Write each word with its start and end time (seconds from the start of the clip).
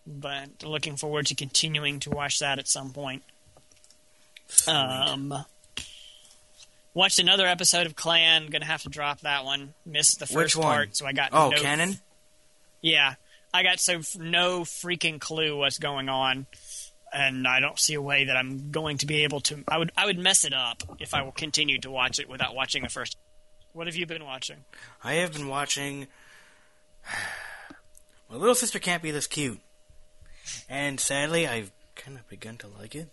but 0.07 0.65
looking 0.65 0.97
forward 0.97 1.27
to 1.27 1.35
continuing 1.35 2.01
to 2.01 2.11
watch 2.11 2.41
that 2.41 2.59
at 2.59 2.69
some 2.69 2.91
point. 2.91 3.23
Um, 4.67 5.33
watched 6.95 7.19
another 7.19 7.47
episode 7.47 7.87
of 7.87 7.97
Clan. 7.97 8.47
Gonna 8.47 8.65
have 8.65 8.83
to 8.83 8.89
drop 8.89 9.21
that 9.21 9.45
one. 9.45 9.75
Missed 9.85 10.19
the 10.19 10.27
first 10.27 10.59
part, 10.59 10.97
so 10.97 11.07
I 11.07 11.13
got 11.13 11.31
oh, 11.33 11.51
no, 11.51 11.61
canon. 11.61 11.99
Yeah, 12.81 13.15
I 13.53 13.63
got 13.63 13.81
so 13.81 13.99
f- 13.99 14.17
no 14.19 14.61
freaking 14.61 15.21
clue 15.21 15.57
what's 15.57 15.79
going 15.79 16.09
on, 16.09 16.47
and 17.13 17.47
I 17.47 17.61
don't 17.61 17.79
see 17.79 17.95
a 17.95 18.03
way 18.03 18.25
that 18.25 18.37
I'm 18.37 18.71
going 18.71 18.99
to 18.99 19.07
be 19.07 19.25
able 19.25 19.41
to. 19.43 19.65
I 19.69 19.79
would 19.79 19.93
I 19.97 20.07
would 20.07 20.19
mess 20.19 20.45
it 20.45 20.53
up 20.53 20.83
if 20.99 21.15
I 21.15 21.23
will 21.23 21.33
continue 21.33 21.79
to 21.81 21.91
watch 21.91 22.19
it 22.19 22.29
without 22.29 22.55
watching 22.55 22.83
the 22.83 22.89
first. 22.89 23.17
What 23.73 23.87
have 23.87 23.97
you 23.97 24.07
been 24.07 24.25
watching? 24.25 24.65
I 25.05 25.15
have 25.15 25.33
been 25.33 25.49
watching. 25.49 26.07
My 28.31 28.37
little 28.37 28.55
sister 28.55 28.79
can't 28.79 29.03
be 29.03 29.11
this 29.11 29.27
cute, 29.27 29.61
and 30.69 31.01
sadly, 31.01 31.49
I've 31.49 31.73
kind 31.97 32.17
of 32.17 32.29
begun 32.29 32.57
to 32.59 32.69
like 32.69 32.95
it. 32.95 33.09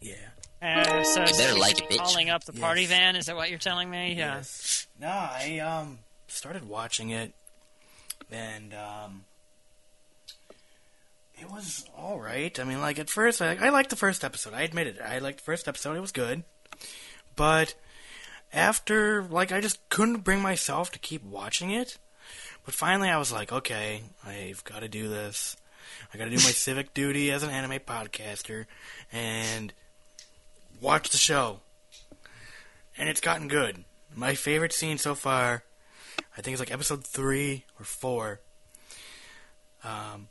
Yeah. 0.00 0.14
Uh, 0.62 1.02
so 1.04 1.20
You 1.24 1.32
better 1.34 1.58
like 1.58 1.78
it, 1.78 1.88
bitch. 1.88 1.96
calling 1.98 2.28
up 2.30 2.44
the 2.44 2.52
party 2.52 2.82
Yes. 2.82 2.90
van. 2.90 3.16
Is 3.16 3.26
that 3.26 3.36
what 3.36 3.48
you're 3.50 3.58
telling 3.58 3.88
me? 3.90 4.14
Yeah. 4.14 4.36
Yes. 4.36 4.86
No, 4.98 5.08
I 5.08 5.58
um 5.60 6.00
started 6.28 6.68
watching 6.68 7.10
it, 7.10 7.32
and 8.30 8.74
um, 8.74 9.24
it 11.40 11.50
was 11.50 11.86
all 11.96 12.20
right. 12.20 12.58
I 12.60 12.64
mean, 12.64 12.80
like 12.80 12.98
at 12.98 13.08
first, 13.08 13.40
I, 13.40 13.56
I 13.60 13.70
liked 13.70 13.90
the 13.90 13.96
first 13.96 14.24
episode. 14.24 14.52
I 14.54 14.62
admit 14.62 14.86
it. 14.86 14.98
I 15.00 15.18
liked 15.18 15.38
the 15.38 15.44
first 15.44 15.66
episode. 15.66 15.96
It 15.96 16.00
was 16.00 16.12
good, 16.12 16.44
but 17.36 17.74
after, 18.52 19.22
like, 19.22 19.52
I 19.52 19.60
just 19.60 19.78
couldn't 19.88 20.18
bring 20.24 20.40
myself 20.40 20.90
to 20.92 20.98
keep 20.98 21.24
watching 21.24 21.70
it. 21.70 21.98
But 22.66 22.74
finally, 22.74 23.08
I 23.08 23.16
was 23.16 23.32
like, 23.32 23.52
okay, 23.52 24.02
I've 24.26 24.62
got 24.64 24.80
to 24.80 24.88
do 24.88 25.08
this. 25.08 25.56
I 26.12 26.18
got 26.18 26.24
to 26.24 26.30
do 26.30 26.36
my 26.36 26.40
civic 26.50 26.92
duty 26.92 27.30
as 27.30 27.42
an 27.42 27.50
anime 27.50 27.78
podcaster 27.80 28.66
and 29.12 29.72
watch 30.80 31.10
the 31.10 31.18
show 31.18 31.60
and 33.00 33.08
it's 33.08 33.20
gotten 33.20 33.48
good. 33.48 33.84
My 34.14 34.34
favorite 34.34 34.72
scene 34.72 34.98
so 34.98 35.14
far, 35.14 35.64
I 36.36 36.42
think 36.42 36.54
it's 36.54 36.60
like 36.60 36.72
episode 36.72 37.04
three 37.04 37.64
or 37.78 37.84
four. 37.84 38.40
Um, 39.82 40.28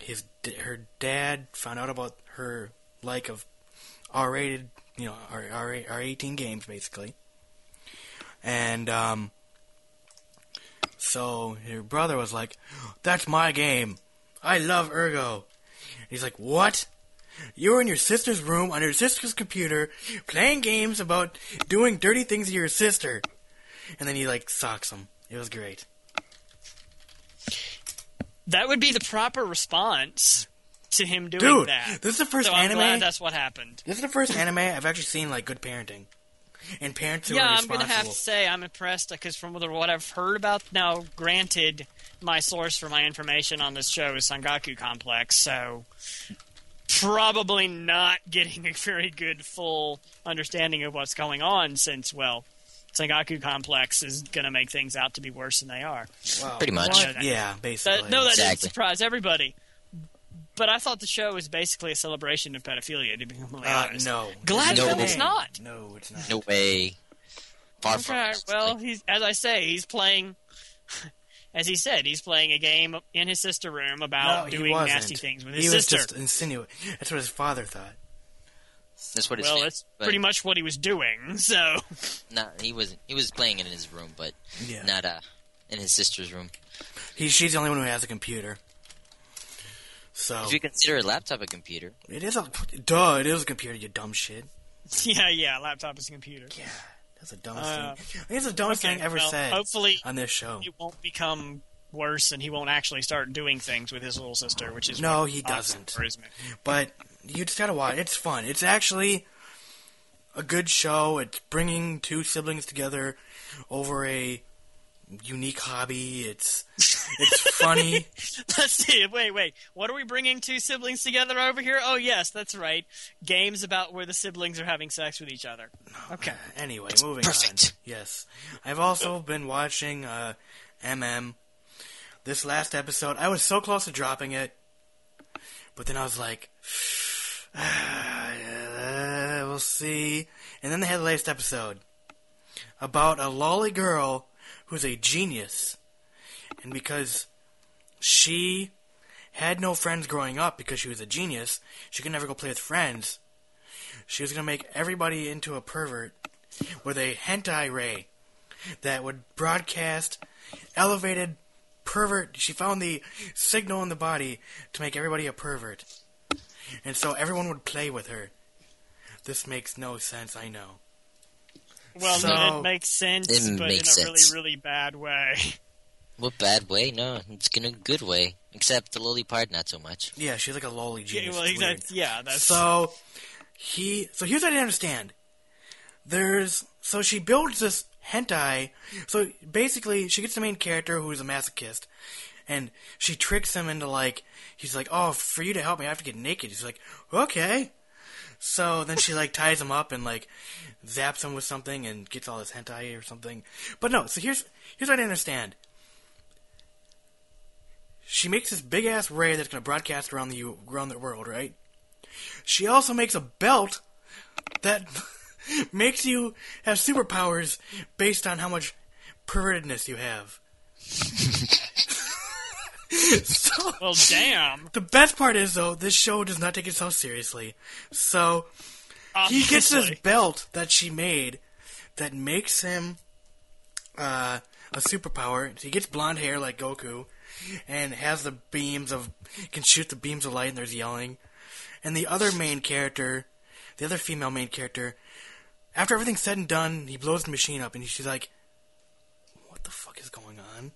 his 0.00 0.24
her 0.62 0.86
dad 0.98 1.48
found 1.52 1.78
out 1.78 1.90
about 1.90 2.16
her 2.36 2.70
like 3.02 3.28
of 3.28 3.44
R-rated, 4.12 4.70
you 4.96 5.06
know, 5.06 5.14
R 5.30 5.44
R 5.52 5.76
R 5.90 6.00
eighteen 6.00 6.36
games 6.36 6.66
basically, 6.66 7.14
and 8.42 8.88
um, 8.88 9.30
so 10.96 11.56
her 11.68 11.82
brother 11.82 12.16
was 12.16 12.32
like, 12.32 12.56
"That's 13.02 13.28
my 13.28 13.52
game. 13.52 13.96
I 14.42 14.58
love 14.58 14.90
Eroge." 14.90 15.44
He's 16.08 16.22
like, 16.22 16.38
"What?" 16.38 16.86
You 17.54 17.72
were 17.72 17.80
in 17.80 17.86
your 17.86 17.96
sister's 17.96 18.42
room 18.42 18.70
on 18.70 18.82
your 18.82 18.92
sister's 18.92 19.34
computer 19.34 19.90
playing 20.26 20.60
games 20.60 21.00
about 21.00 21.38
doing 21.68 21.98
dirty 21.98 22.24
things 22.24 22.48
to 22.48 22.54
your 22.54 22.68
sister. 22.68 23.22
And 23.98 24.08
then 24.08 24.16
he 24.16 24.26
like 24.26 24.50
socks 24.50 24.90
him. 24.90 25.08
It 25.30 25.36
was 25.36 25.48
great. 25.48 25.86
That 28.48 28.68
would 28.68 28.80
be 28.80 28.92
the 28.92 29.00
proper 29.00 29.44
response 29.44 30.46
to 30.92 31.06
him 31.06 31.28
doing 31.28 31.40
Dude, 31.40 31.68
that. 31.68 31.98
this 32.00 32.12
is 32.12 32.18
the 32.18 32.24
first 32.24 32.48
so 32.48 32.54
I'm 32.54 32.66
anime. 32.66 32.78
glad 32.78 33.00
that's 33.00 33.20
what 33.20 33.32
happened. 33.32 33.82
This 33.84 33.96
is 33.96 34.02
the 34.02 34.08
first 34.08 34.36
anime 34.36 34.58
I've 34.58 34.86
actually 34.86 35.04
seen 35.04 35.30
like 35.30 35.44
good 35.44 35.60
parenting, 35.60 36.04
and 36.80 36.94
parents 36.94 37.28
who 37.28 37.34
yeah, 37.34 37.48
are 37.48 37.58
I'm 37.58 37.66
gonna 37.66 37.84
have 37.84 38.06
to 38.06 38.12
say 38.12 38.46
I'm 38.46 38.62
impressed 38.62 39.10
because 39.10 39.36
from 39.36 39.52
what 39.52 39.90
I've 39.90 40.08
heard 40.10 40.36
about 40.36 40.62
now, 40.72 41.04
granted, 41.16 41.86
my 42.22 42.40
source 42.40 42.78
for 42.78 42.88
my 42.88 43.04
information 43.04 43.60
on 43.60 43.74
this 43.74 43.88
show 43.88 44.14
is 44.14 44.28
Sankaku 44.28 44.76
Complex, 44.76 45.36
so 45.36 45.84
probably 47.00 47.68
not 47.68 48.18
getting 48.30 48.66
a 48.66 48.72
very 48.72 49.10
good 49.10 49.44
full 49.44 50.00
understanding 50.24 50.84
of 50.84 50.94
what's 50.94 51.14
going 51.14 51.42
on 51.42 51.76
since 51.76 52.12
well. 52.14 52.44
Sankaku 52.94 53.42
Complex 53.42 54.02
is 54.02 54.22
going 54.22 54.44
to 54.46 54.50
make 54.50 54.70
things 54.70 54.96
out 54.96 55.14
to 55.14 55.20
be 55.20 55.30
worse 55.30 55.60
than 55.60 55.68
they 55.68 55.82
are. 55.82 56.06
Wow. 56.42 56.56
Pretty 56.58 56.72
much. 56.72 56.88
What? 57.04 57.22
Yeah, 57.22 57.54
basically. 57.60 58.02
That, 58.02 58.10
no, 58.10 58.24
that 58.24 58.36
didn't 58.36 58.58
surprise 58.60 59.02
everybody. 59.02 59.54
But 60.56 60.70
I 60.70 60.78
thought 60.78 61.00
the 61.00 61.06
show 61.06 61.34
was 61.34 61.48
basically 61.48 61.92
a 61.92 61.96
celebration 61.96 62.56
of 62.56 62.62
pedophilia, 62.62 63.18
to 63.18 63.26
be 63.26 63.34
completely 63.34 63.68
uh, 63.68 63.86
honest. 63.88 64.06
no. 64.06 64.30
Glad 64.46 64.78
No. 64.78 64.94
no. 64.94 65.02
it's 65.02 65.16
not. 65.18 65.60
No, 65.62 65.94
it's 65.98 66.10
not. 66.10 66.30
No 66.30 66.42
way. 66.48 66.94
Far 67.82 67.98
from 67.98 68.16
Okay, 68.16 68.30
it. 68.30 68.44
well, 68.48 68.68
Like, 68.74 68.80
he's 68.80 69.04
as 69.06 69.20
I 69.20 69.32
say, 69.32 69.66
he's 69.66 69.84
playing. 69.84 70.34
As 71.56 71.66
he 71.66 71.74
said, 71.74 72.04
he's 72.04 72.20
playing 72.20 72.52
a 72.52 72.58
game 72.58 72.94
in 73.14 73.28
his 73.28 73.40
sister 73.40 73.70
room 73.70 74.02
about 74.02 74.50
he 74.50 74.58
doing 74.58 74.72
wasn't. 74.72 74.90
nasty 74.94 75.14
things 75.14 75.42
with 75.42 75.54
his 75.54 75.64
he 75.64 75.66
his 75.68 75.74
was 75.74 75.86
just 75.86 76.12
insinuating. 76.12 76.68
That's 77.00 77.10
what 77.10 77.16
his 77.16 77.28
father 77.28 77.64
thought. 77.64 77.94
that's 79.14 79.30
what 79.30 79.38
it's. 79.38 79.48
well, 79.48 79.62
that's 79.62 79.84
but 79.96 80.04
pretty 80.04 80.18
much 80.18 80.44
what 80.44 80.58
he 80.58 80.62
was 80.62 80.76
doing. 80.76 81.38
So, 81.38 81.78
Not 82.30 82.60
he 82.60 82.74
was 82.74 82.94
he 83.08 83.14
was 83.14 83.30
playing 83.30 83.58
it 83.58 83.64
in 83.66 83.72
his 83.72 83.90
room, 83.90 84.12
but 84.18 84.32
Yeah. 84.66 84.82
not 84.84 85.06
uh 85.06 85.20
in 85.70 85.78
his 85.80 85.92
sister's 85.92 86.30
room. 86.32 86.50
He, 87.16 87.28
she's 87.28 87.52
the 87.52 87.58
only 87.58 87.70
one 87.70 87.78
who 87.78 87.84
has 87.86 88.04
a 88.04 88.06
computer. 88.06 88.58
So 90.12 90.44
If 90.44 90.52
you 90.52 90.60
consider 90.60 90.98
a 90.98 91.02
laptop 91.02 91.40
a 91.42 91.46
computer, 91.46 91.92
it 92.08 92.22
is 92.22 92.36
a 92.36 92.46
duh. 92.84 93.16
It 93.20 93.26
is 93.26 93.42
a 93.42 93.46
computer. 93.46 93.74
You 93.76 93.88
dumb 93.88 94.12
shit. 94.12 94.44
yeah, 95.04 95.28
yeah, 95.30 95.58
laptop 95.58 95.98
is 95.98 96.08
a 96.08 96.12
computer. 96.12 96.46
Yeah, 96.56 96.66
that's 97.30 97.42
the 97.42 97.48
dumbest 97.48 97.66
Uh, 97.70 97.94
thing. 97.94 98.20
I 98.20 98.24
think 98.24 98.36
it's 98.38 98.46
the 98.46 98.52
dumbest 98.52 98.84
Okay, 98.84 98.94
thing 98.94 99.02
ever 99.02 99.16
well, 99.16 99.30
said 99.30 99.52
Hopefully, 99.52 99.98
on 100.04 100.14
this 100.14 100.30
show. 100.30 100.60
it 100.64 100.74
won't 100.78 101.00
become 101.02 101.62
worse, 101.92 102.32
and 102.32 102.42
he 102.42 102.50
won't 102.50 102.68
actually 102.70 103.02
start 103.02 103.32
doing 103.32 103.58
things 103.58 103.90
with 103.92 104.02
his 104.02 104.16
little 104.18 104.34
sister, 104.34 104.72
which 104.72 104.88
is 104.88 105.00
No, 105.00 105.24
he 105.24 105.42
doesn't. 105.42 105.96
But 106.64 106.92
you 107.26 107.44
just 107.44 107.58
gotta 107.58 107.72
watch. 107.74 107.96
It's 107.96 108.16
fun. 108.16 108.44
It's 108.44 108.62
actually 108.62 109.26
a 110.34 110.42
good 110.42 110.68
show. 110.68 111.18
It's 111.18 111.40
bringing 111.50 112.00
two 112.00 112.22
siblings 112.22 112.66
together 112.66 113.16
over 113.70 114.04
a 114.06 114.42
unique 115.22 115.60
hobby. 115.60 116.22
It's 116.22 116.64
it's 117.18 117.50
funny. 117.56 117.92
Let's 118.58 118.72
see. 118.72 119.06
Wait, 119.06 119.32
wait. 119.32 119.54
What 119.74 119.90
are 119.90 119.94
we 119.94 120.04
bringing 120.04 120.40
two 120.40 120.58
siblings 120.58 121.02
together 121.02 121.38
over 121.38 121.60
here? 121.60 121.78
Oh, 121.82 121.96
yes, 121.96 122.30
that's 122.30 122.54
right. 122.54 122.84
Games 123.24 123.62
about 123.62 123.92
where 123.92 124.06
the 124.06 124.14
siblings 124.14 124.60
are 124.60 124.64
having 124.64 124.90
sex 124.90 125.20
with 125.20 125.30
each 125.30 125.46
other. 125.46 125.70
Okay. 126.12 126.34
Anyway, 126.56 126.90
moving 127.02 127.24
perfect. 127.24 127.72
on. 127.74 127.78
Yes, 127.84 128.26
I've 128.64 128.80
also 128.80 129.20
been 129.20 129.46
watching 129.46 130.04
uh, 130.04 130.34
MM. 130.84 131.34
This 132.24 132.44
last 132.44 132.74
episode, 132.74 133.16
I 133.18 133.28
was 133.28 133.40
so 133.40 133.60
close 133.60 133.84
to 133.84 133.92
dropping 133.92 134.32
it, 134.32 134.52
but 135.76 135.86
then 135.86 135.96
I 135.96 136.02
was 136.02 136.18
like, 136.18 136.50
uh, 137.54 139.44
"We'll 139.46 139.60
see." 139.60 140.26
And 140.60 140.72
then 140.72 140.80
they 140.80 140.88
had 140.88 140.98
the 140.98 141.04
latest 141.04 141.28
episode 141.28 141.78
about 142.80 143.20
a 143.20 143.28
lolly 143.28 143.70
girl 143.70 144.26
who's 144.66 144.84
a 144.84 144.96
genius, 144.96 145.76
and 146.62 146.72
because 146.72 147.26
she 148.00 148.70
had 149.32 149.60
no 149.60 149.74
friends 149.74 150.06
growing 150.06 150.38
up 150.38 150.56
because 150.56 150.80
she 150.80 150.88
was 150.88 151.00
a 151.00 151.06
genius, 151.06 151.60
she 151.90 152.02
could 152.02 152.12
never 152.12 152.26
go 152.26 152.34
play 152.34 152.48
with 152.48 152.58
friends. 152.58 153.18
She 154.06 154.22
was 154.22 154.32
gonna 154.32 154.44
make 154.44 154.66
everybody 154.74 155.28
into 155.28 155.54
a 155.54 155.60
pervert 155.60 156.12
with 156.84 156.96
a 156.96 157.14
hentai 157.14 157.70
ray 157.70 158.06
that 158.80 159.04
would 159.04 159.22
broadcast 159.36 160.18
elevated 160.74 161.36
pervert. 161.84 162.36
She 162.36 162.52
found 162.52 162.80
the 162.80 163.02
signal 163.34 163.82
in 163.82 163.88
the 163.88 163.96
body 163.96 164.40
to 164.72 164.82
make 164.82 164.96
everybody 164.96 165.26
a 165.26 165.32
pervert, 165.32 165.84
and 166.84 166.96
so 166.96 167.12
everyone 167.12 167.48
would 167.48 167.64
play 167.64 167.90
with 167.90 168.08
her. 168.08 168.30
This 169.24 169.46
makes 169.46 169.76
no 169.76 169.98
sense. 169.98 170.36
I 170.36 170.48
know. 170.48 170.78
Well, 172.00 172.18
So- 172.18 172.58
it 172.58 172.62
makes 172.62 172.88
sense, 172.88 173.28
It 173.30 173.58
but 173.58 173.68
makes 173.68 173.96
in 173.96 174.02
a 174.04 174.06
sense. 174.06 174.32
really, 174.32 174.42
really 174.52 174.56
bad 174.56 174.94
way. 174.96 175.34
what 176.18 176.36
bad 176.38 176.68
way? 176.68 176.90
No, 176.90 177.20
it's 177.30 177.48
in 177.48 177.64
a 177.64 177.70
good 177.72 178.02
way. 178.02 178.36
Except 178.52 178.92
the 178.92 179.00
lowly 179.02 179.22
part, 179.24 179.50
not 179.50 179.68
so 179.68 179.78
much. 179.78 180.12
Yeah, 180.16 180.36
she's 180.38 180.54
like 180.54 180.64
a 180.64 180.68
lolly 180.70 181.02
Yeah, 181.02 181.06
genius. 181.08 181.34
well, 181.34 181.44
It's 181.44 181.58
weird. 181.58 181.76
that's, 181.78 181.92
yeah, 181.92 182.22
that's 182.22 182.42
So 182.42 182.92
he 183.58 184.08
so 184.12 184.24
here's 184.26 184.42
what 184.42 184.48
I 184.48 184.50
didn't 184.52 184.62
understand. 184.62 185.12
There's 186.04 186.64
so 186.80 187.02
she 187.02 187.18
builds 187.18 187.58
this 187.58 187.84
hentai. 188.10 188.70
So 189.08 189.26
basically, 189.50 190.08
she 190.08 190.22
gets 190.22 190.34
the 190.34 190.40
main 190.40 190.56
character 190.56 191.00
who's 191.00 191.20
a 191.20 191.24
masochist, 191.24 191.86
and 192.48 192.70
she 192.98 193.16
tricks 193.16 193.54
him 193.54 193.68
into 193.68 193.86
like 193.88 194.22
he's 194.56 194.74
like, 194.76 194.88
oh, 194.90 195.12
for 195.12 195.42
you 195.42 195.52
to 195.54 195.62
help 195.62 195.80
me, 195.80 195.86
I 195.86 195.88
have 195.88 195.98
to 195.98 196.04
get 196.04 196.16
naked. 196.16 196.50
He's 196.50 196.64
like, 196.64 196.80
okay. 197.12 197.72
So 198.48 198.84
then 198.84 198.96
she 198.96 199.12
like 199.12 199.32
ties 199.32 199.60
him 199.60 199.72
up 199.72 199.90
and 199.90 200.04
like 200.04 200.28
zaps 200.86 201.24
him 201.24 201.34
with 201.34 201.42
something 201.42 201.84
and 201.84 202.08
gets 202.08 202.28
all 202.28 202.38
this 202.38 202.52
hentai 202.52 202.96
or 202.96 203.02
something. 203.02 203.42
But 203.80 203.90
no, 203.90 204.06
so 204.06 204.20
here's 204.20 204.44
here's 204.76 204.88
what 204.88 205.00
I 205.00 205.02
understand. 205.02 205.56
She 208.06 208.28
makes 208.28 208.50
this 208.50 208.62
big 208.62 208.86
ass 208.86 209.10
ray 209.10 209.34
that's 209.34 209.48
gonna 209.48 209.62
broadcast 209.62 210.12
around 210.12 210.28
the 210.28 210.44
around 210.70 210.90
the 210.90 210.98
world, 210.98 211.26
right? 211.26 211.54
She 212.44 212.68
also 212.68 212.94
makes 212.94 213.16
a 213.16 213.20
belt 213.20 213.80
that 214.62 214.86
makes 215.72 216.06
you 216.06 216.34
have 216.62 216.78
superpowers 216.78 217.58
based 217.96 218.28
on 218.28 218.38
how 218.38 218.48
much 218.48 218.76
pervertedness 219.26 219.88
you 219.88 219.96
have. 219.96 220.38
so 222.90 223.72
well, 223.80 223.94
damn. 224.08 224.68
the 224.72 224.80
best 224.80 225.16
part 225.16 225.36
is 225.36 225.54
though, 225.54 225.74
this 225.74 225.94
show 225.94 226.24
does 226.24 226.38
not 226.38 226.54
take 226.54 226.66
itself 226.66 226.92
seriously. 226.92 227.54
So 227.90 228.46
he 229.28 229.42
gets 229.44 229.70
this 229.70 229.98
belt 230.00 230.46
that 230.52 230.70
she 230.70 230.90
made 230.90 231.38
that 231.96 232.12
makes 232.12 232.60
him 232.60 232.96
uh, 233.98 234.40
a 234.72 234.78
superpower. 234.78 235.58
He 235.60 235.70
gets 235.70 235.86
blonde 235.86 236.18
hair 236.18 236.38
like 236.38 236.58
Goku, 236.58 237.06
and 237.66 237.92
has 237.94 238.22
the 238.22 238.32
beams 238.32 238.92
of 238.92 239.10
can 239.52 239.62
shoot 239.62 239.88
the 239.88 239.96
beams 239.96 240.26
of 240.26 240.32
light. 240.32 240.48
And 240.48 240.58
there's 240.58 240.74
yelling. 240.74 241.18
And 241.82 241.96
the 241.96 242.06
other 242.06 242.32
main 242.32 242.60
character, 242.60 243.26
the 243.76 243.84
other 243.84 243.98
female 243.98 244.30
main 244.30 244.48
character, 244.48 244.96
after 245.74 245.94
everything's 245.94 246.20
said 246.20 246.38
and 246.38 246.48
done, 246.48 246.86
he 246.86 246.96
blows 246.96 247.24
the 247.24 247.30
machine 247.30 247.60
up, 247.60 247.74
and 247.74 247.86
she's 247.86 248.06
like, 248.06 248.30
"What 249.48 249.64
the 249.64 249.70
fuck 249.70 250.00
is 250.00 250.10
going 250.10 250.40
on?" 250.56 250.72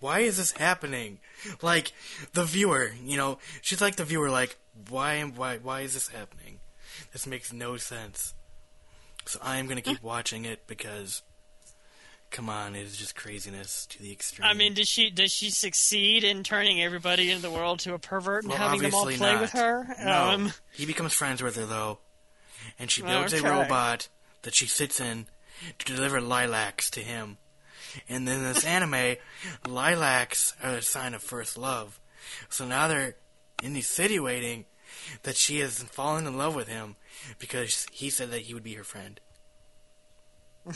Why 0.00 0.20
is 0.20 0.36
this 0.36 0.52
happening? 0.52 1.18
Like 1.62 1.92
the 2.32 2.44
viewer, 2.44 2.92
you 3.04 3.16
know, 3.16 3.38
she's 3.62 3.80
like 3.80 3.96
the 3.96 4.04
viewer, 4.04 4.30
like, 4.30 4.56
why 4.88 5.14
am 5.14 5.34
why 5.34 5.58
why 5.58 5.80
is 5.80 5.94
this 5.94 6.08
happening? 6.08 6.60
This 7.12 7.26
makes 7.26 7.52
no 7.52 7.76
sense. 7.76 8.34
So 9.26 9.38
I 9.42 9.58
am 9.58 9.66
gonna 9.66 9.82
keep 9.82 10.02
watching 10.02 10.44
it 10.44 10.66
because, 10.66 11.22
come 12.30 12.48
on, 12.48 12.74
it 12.76 12.82
is 12.82 12.96
just 12.96 13.14
craziness 13.16 13.86
to 13.86 14.02
the 14.02 14.10
extreme. 14.12 14.46
I 14.48 14.54
mean, 14.54 14.74
does 14.74 14.88
she 14.88 15.10
does 15.10 15.32
she 15.32 15.50
succeed 15.50 16.24
in 16.24 16.42
turning 16.44 16.80
everybody 16.82 17.30
in 17.30 17.42
the 17.42 17.50
world 17.50 17.80
to 17.80 17.94
a 17.94 17.98
pervert 17.98 18.44
and 18.44 18.50
Well, 18.52 18.58
having 18.58 18.80
them 18.82 18.94
all 18.94 19.04
play 19.04 19.16
not. 19.32 19.40
with 19.40 19.52
her? 19.52 19.96
No, 20.04 20.12
Um, 20.30 20.52
he 20.72 20.86
becomes 20.86 21.12
friends 21.12 21.42
with 21.42 21.56
her 21.56 21.66
though, 21.66 21.98
and 22.78 22.90
she 22.90 23.02
builds 23.02 23.32
a 23.32 23.42
robot 23.42 24.08
that 24.42 24.54
she 24.54 24.66
sits 24.66 25.00
in 25.00 25.26
to 25.78 25.84
deliver 25.92 26.20
lilacs 26.20 26.88
to 26.90 27.00
him. 27.00 27.38
And 28.08 28.26
then 28.28 28.42
this 28.44 28.64
anime, 28.64 29.16
lilacs 29.66 30.54
are 30.62 30.76
a 30.76 30.82
sign 30.82 31.14
of 31.14 31.22
first 31.22 31.56
love. 31.56 32.00
So 32.48 32.66
now 32.66 32.88
they're 32.88 33.16
insinuating 33.62 34.64
that 35.22 35.36
she 35.36 35.60
has 35.60 35.82
fallen 35.84 36.26
in 36.26 36.36
love 36.36 36.54
with 36.54 36.68
him 36.68 36.96
because 37.38 37.86
he 37.92 38.10
said 38.10 38.30
that 38.30 38.42
he 38.42 38.54
would 38.54 38.62
be 38.64 38.74
her 38.74 38.84
friend. 38.84 39.20